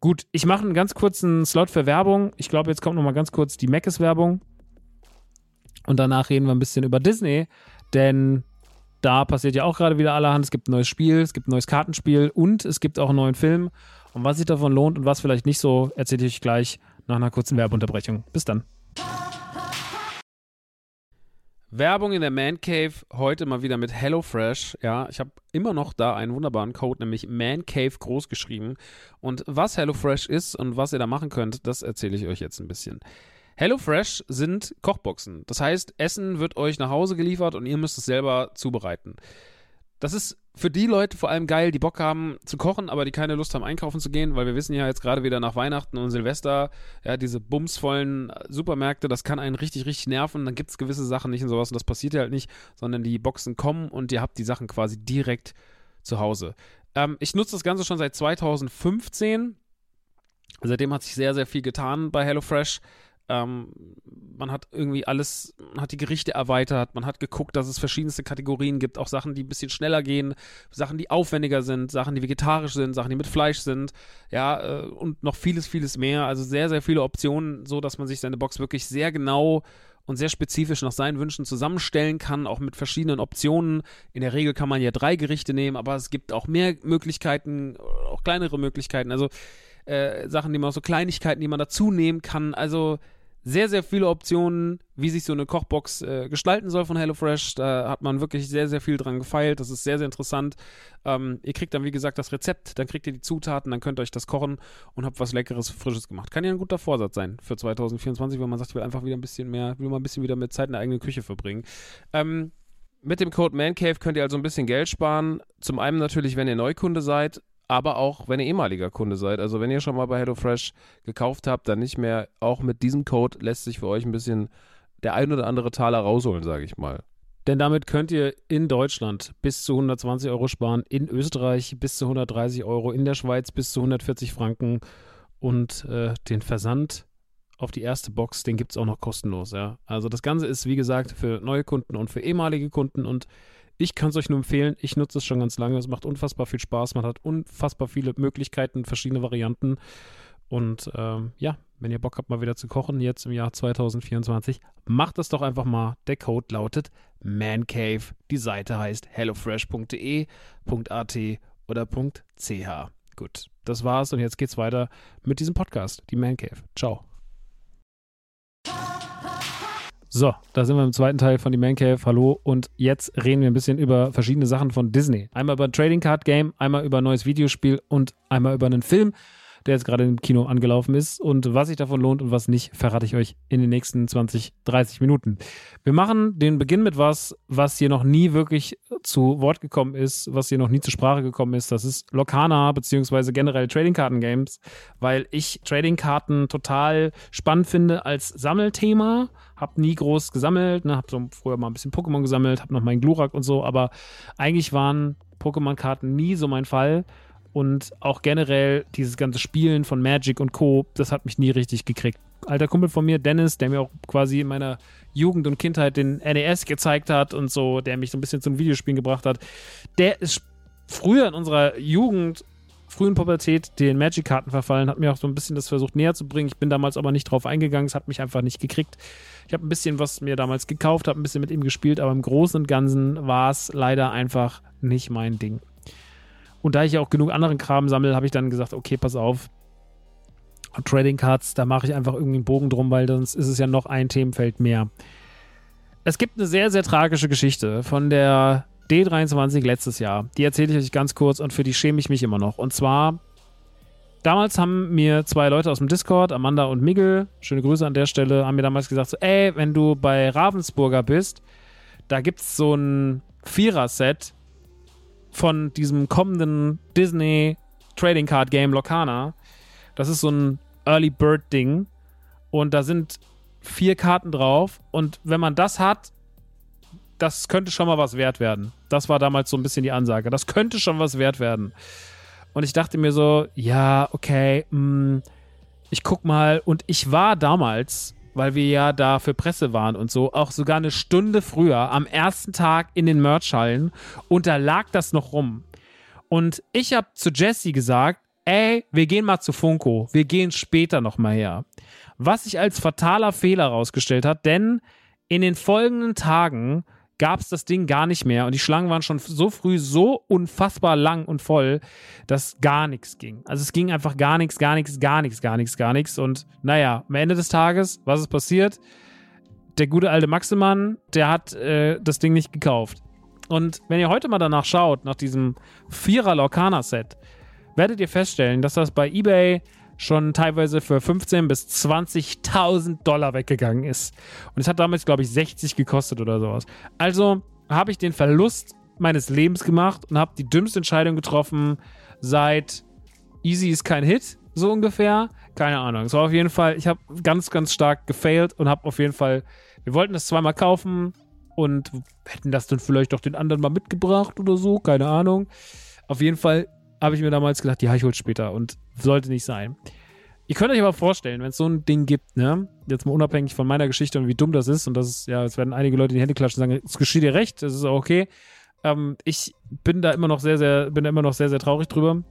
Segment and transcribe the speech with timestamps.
[0.00, 2.32] Gut, ich mache einen ganz kurzen Slot für Werbung.
[2.36, 4.40] Ich glaube, jetzt kommt nochmal ganz kurz die Meckes-Werbung.
[5.86, 7.48] Und danach reden wir ein bisschen über Disney,
[7.94, 8.44] denn
[9.00, 10.44] da passiert ja auch gerade wieder allerhand.
[10.44, 13.16] Es gibt ein neues Spiel, es gibt ein neues Kartenspiel und es gibt auch einen
[13.16, 13.70] neuen Film.
[14.12, 17.16] Und was sich davon lohnt und was vielleicht nicht so, erzähle ich euch gleich nach
[17.16, 18.24] einer kurzen Werbeunterbrechung.
[18.32, 18.64] Bis dann.
[21.70, 24.78] Werbung in der Man Cave, heute mal wieder mit HelloFresh.
[24.80, 28.76] Ja, ich habe immer noch da einen wunderbaren Code, nämlich Man Cave groß geschrieben.
[29.20, 32.58] Und was HelloFresh ist und was ihr da machen könnt, das erzähle ich euch jetzt
[32.58, 33.00] ein bisschen.
[33.56, 35.42] HelloFresh sind Kochboxen.
[35.46, 39.16] Das heißt, Essen wird euch nach Hause geliefert und ihr müsst es selber zubereiten.
[40.00, 43.10] Das ist für die Leute vor allem geil, die Bock haben zu kochen, aber die
[43.10, 45.96] keine Lust haben, einkaufen zu gehen, weil wir wissen ja jetzt gerade wieder nach Weihnachten
[45.96, 46.70] und Silvester,
[47.04, 50.44] ja, diese bumsvollen Supermärkte, das kann einen richtig, richtig nerven.
[50.44, 53.02] Dann gibt es gewisse Sachen nicht und sowas und das passiert ja halt nicht, sondern
[53.02, 55.54] die Boxen kommen und ihr habt die Sachen quasi direkt
[56.02, 56.54] zu Hause.
[56.94, 59.56] Ähm, ich nutze das Ganze schon seit 2015.
[60.62, 62.80] Seitdem hat sich sehr, sehr viel getan bei HelloFresh.
[63.28, 63.68] Ähm,
[64.38, 68.22] man hat irgendwie alles, man hat die Gerichte erweitert, man hat geguckt, dass es verschiedenste
[68.22, 70.34] Kategorien gibt, auch Sachen, die ein bisschen schneller gehen,
[70.70, 73.92] Sachen, die aufwendiger sind, Sachen, die vegetarisch sind, Sachen, die mit Fleisch sind,
[74.30, 76.24] ja, äh, und noch vieles, vieles mehr.
[76.24, 79.62] Also sehr, sehr viele Optionen, so dass man sich seine Box wirklich sehr genau
[80.06, 83.82] und sehr spezifisch nach seinen Wünschen zusammenstellen kann, auch mit verschiedenen Optionen.
[84.14, 87.76] In der Regel kann man ja drei Gerichte nehmen, aber es gibt auch mehr Möglichkeiten,
[87.76, 89.12] auch kleinere Möglichkeiten.
[89.12, 89.28] Also
[89.84, 92.54] äh, Sachen, die man so Kleinigkeiten, die man dazu nehmen kann.
[92.54, 92.98] Also
[93.48, 97.54] sehr, sehr viele Optionen, wie sich so eine Kochbox äh, gestalten soll von HelloFresh.
[97.54, 99.58] Da hat man wirklich sehr, sehr viel dran gefeilt.
[99.58, 100.56] Das ist sehr, sehr interessant.
[101.06, 103.98] Ähm, ihr kriegt dann, wie gesagt, das Rezept, dann kriegt ihr die Zutaten, dann könnt
[103.98, 104.58] ihr euch das kochen
[104.94, 106.30] und habt was Leckeres, Frisches gemacht.
[106.30, 109.16] Kann ja ein guter Vorsatz sein für 2024, wenn man sagt, ich will einfach wieder
[109.16, 111.64] ein bisschen mehr, will mal ein bisschen wieder mit Zeit in der eigenen Küche verbringen.
[112.12, 112.52] Ähm,
[113.00, 115.40] mit dem Code ManCave könnt ihr also ein bisschen Geld sparen.
[115.60, 119.40] Zum einen natürlich, wenn ihr Neukunde seid, aber auch wenn ihr ehemaliger Kunde seid.
[119.40, 120.72] Also wenn ihr schon mal bei HelloFresh
[121.04, 122.28] gekauft habt, dann nicht mehr.
[122.40, 124.48] Auch mit diesem Code lässt sich für euch ein bisschen
[125.02, 127.00] der ein oder andere Taler rausholen, sage ich mal.
[127.46, 132.06] Denn damit könnt ihr in Deutschland bis zu 120 Euro sparen, in Österreich bis zu
[132.06, 134.80] 130 Euro, in der Schweiz bis zu 140 Franken
[135.38, 137.06] und äh, den Versand
[137.56, 139.78] auf die erste Box, den gibt es auch noch kostenlos, ja.
[139.86, 143.26] Also das Ganze ist, wie gesagt, für neue Kunden und für ehemalige Kunden und
[143.78, 144.76] ich kann es euch nur empfehlen.
[144.80, 145.78] Ich nutze es schon ganz lange.
[145.78, 146.94] Es macht unfassbar viel Spaß.
[146.94, 149.76] Man hat unfassbar viele Möglichkeiten, verschiedene Varianten.
[150.48, 154.60] Und ähm, ja, wenn ihr Bock habt, mal wieder zu kochen, jetzt im Jahr 2024,
[154.86, 155.96] macht das doch einfach mal.
[156.06, 156.90] Der Code lautet
[157.22, 158.14] ManCave.
[158.30, 161.18] Die Seite heißt hellofresh.de.at
[161.68, 162.90] oder .ch.
[163.16, 164.88] Gut, das war's und jetzt geht's weiter
[165.24, 166.62] mit diesem Podcast, die ManCave.
[166.74, 167.07] Ciao.
[170.10, 171.98] So, da sind wir im zweiten Teil von die Man Cave.
[172.06, 172.40] Hallo.
[172.42, 175.28] Und jetzt reden wir ein bisschen über verschiedene Sachen von Disney.
[175.32, 178.80] Einmal über ein Trading Card Game, einmal über ein neues Videospiel und einmal über einen
[178.80, 179.12] Film,
[179.66, 181.20] der jetzt gerade im Kino angelaufen ist.
[181.20, 184.54] Und was sich davon lohnt und was nicht, verrate ich euch in den nächsten 20,
[184.64, 185.36] 30 Minuten.
[185.84, 190.32] Wir machen den Beginn mit was, was hier noch nie wirklich zu Wort gekommen ist,
[190.32, 191.70] was hier noch nie zur Sprache gekommen ist.
[191.70, 194.58] Das ist Lokana, beziehungsweise generell Trading Karten Games,
[195.00, 199.28] weil ich Trading Karten total spannend finde als Sammelthema
[199.58, 202.82] hab nie groß gesammelt, ne, hab so früher mal ein bisschen Pokémon gesammelt, hab noch
[202.82, 203.90] meinen Glurak und so, aber
[204.36, 207.04] eigentlich waren Pokémon-Karten nie so mein Fall.
[207.52, 211.84] Und auch generell dieses ganze Spielen von Magic und Co., das hat mich nie richtig
[211.84, 212.18] gekriegt.
[212.46, 214.78] Alter Kumpel von mir, Dennis, der mir auch quasi in meiner
[215.12, 218.58] Jugend und Kindheit den NES gezeigt hat und so, der mich so ein bisschen zum
[218.58, 219.40] Videospielen gebracht hat,
[219.98, 220.42] der ist
[220.86, 222.44] früher in unserer Jugend
[222.88, 226.26] frühen Pubertät den Magic-Karten verfallen, hat mir auch so ein bisschen das versucht näher zu
[226.26, 226.48] bringen.
[226.48, 228.96] Ich bin damals aber nicht drauf eingegangen, es hat mich einfach nicht gekriegt.
[229.46, 232.12] Ich habe ein bisschen was mir damals gekauft, habe ein bisschen mit ihm gespielt, aber
[232.12, 235.60] im Großen und Ganzen war es leider einfach nicht mein Ding.
[236.62, 239.16] Und da ich ja auch genug anderen Kram sammle, habe ich dann gesagt, okay, pass
[239.16, 239.48] auf.
[240.84, 243.66] Trading Cards, da mache ich einfach irgendwie einen Bogen drum, weil sonst ist es ja
[243.66, 244.88] noch ein Themenfeld mehr.
[246.04, 250.28] Es gibt eine sehr, sehr tragische Geschichte von der D23 letztes Jahr.
[250.36, 252.58] Die erzähle ich euch ganz kurz und für die schäme ich mich immer noch.
[252.58, 253.18] Und zwar,
[254.22, 258.06] damals haben mir zwei Leute aus dem Discord, Amanda und Miguel, schöne Grüße an der
[258.06, 261.42] Stelle, haben mir damals gesagt, so, ey, wenn du bei Ravensburger bist,
[262.08, 264.34] da gibt es so ein Vierer-Set
[265.30, 267.56] von diesem kommenden Disney
[267.96, 269.34] Trading Card Game Locana.
[269.94, 271.86] Das ist so ein Early Bird Ding
[272.50, 273.18] und da sind
[273.60, 276.12] vier Karten drauf und wenn man das hat,
[277.18, 278.72] das könnte schon mal was wert werden.
[278.88, 280.30] Das war damals so ein bisschen die Ansage.
[280.30, 281.72] Das könnte schon was wert werden.
[282.54, 285.22] Und ich dachte mir so, ja, okay, mh, hm,
[285.90, 286.62] ich guck mal.
[286.64, 290.76] Und ich war damals, weil wir ja da für Presse waren und so, auch sogar
[290.76, 293.92] eine Stunde früher, am ersten Tag in den Merchhallen.
[294.28, 295.64] Und da lag das noch rum.
[296.28, 300.08] Und ich habe zu Jesse gesagt, ey, wir gehen mal zu Funko.
[300.12, 301.64] Wir gehen später nochmal her.
[302.16, 304.80] Was sich als fataler Fehler herausgestellt hat, denn
[305.28, 306.84] in den folgenden Tagen
[307.18, 310.22] gab es das Ding gar nicht mehr und die Schlangen waren schon so früh so
[310.28, 311.80] unfassbar lang und voll,
[312.26, 313.42] dass gar nichts ging.
[313.44, 316.46] Also es ging einfach gar nichts, gar nichts, gar nichts, gar nichts, gar nichts und
[316.62, 318.78] naja, am Ende des Tages, was ist passiert?
[319.78, 322.98] Der gute alte Maximann, der hat äh, das Ding nicht gekauft.
[323.48, 325.54] Und wenn ihr heute mal danach schaut, nach diesem
[325.88, 327.16] Vierer Lorcaner Set,
[327.76, 329.62] werdet ihr feststellen, dass das bei eBay
[329.98, 334.14] schon teilweise für 15.000 bis 20.000 Dollar weggegangen ist.
[334.54, 336.64] Und es hat damals, glaube ich, 60 gekostet oder sowas.
[336.96, 341.78] Also habe ich den Verlust meines Lebens gemacht und habe die dümmste Entscheidung getroffen
[342.20, 342.84] seit
[343.42, 345.28] Easy ist kein Hit, so ungefähr.
[345.54, 346.04] Keine Ahnung.
[346.04, 349.12] Es war auf jeden Fall, ich habe ganz, ganz stark gefailt und habe auf jeden
[349.12, 349.42] Fall,
[349.84, 351.12] wir wollten das zweimal kaufen
[351.56, 351.90] und
[352.26, 355.48] hätten das dann vielleicht doch den anderen mal mitgebracht oder so, keine Ahnung.
[356.06, 356.68] Auf jeden Fall
[357.00, 359.76] habe ich mir damals gedacht, ja, ich hole später und sollte nicht sein.
[360.46, 363.54] Ihr könnt euch aber vorstellen, wenn es so ein Ding gibt, ne, jetzt mal unabhängig
[363.54, 365.96] von meiner Geschichte und wie dumm das ist, und das ist, ja, es werden einige
[365.96, 368.28] Leute in die Hände klatschen und sagen, es geschieht dir recht, das ist auch okay.
[368.82, 369.52] Ähm, ich
[369.84, 372.22] bin da immer noch sehr, sehr, bin da immer noch sehr, sehr traurig drüber.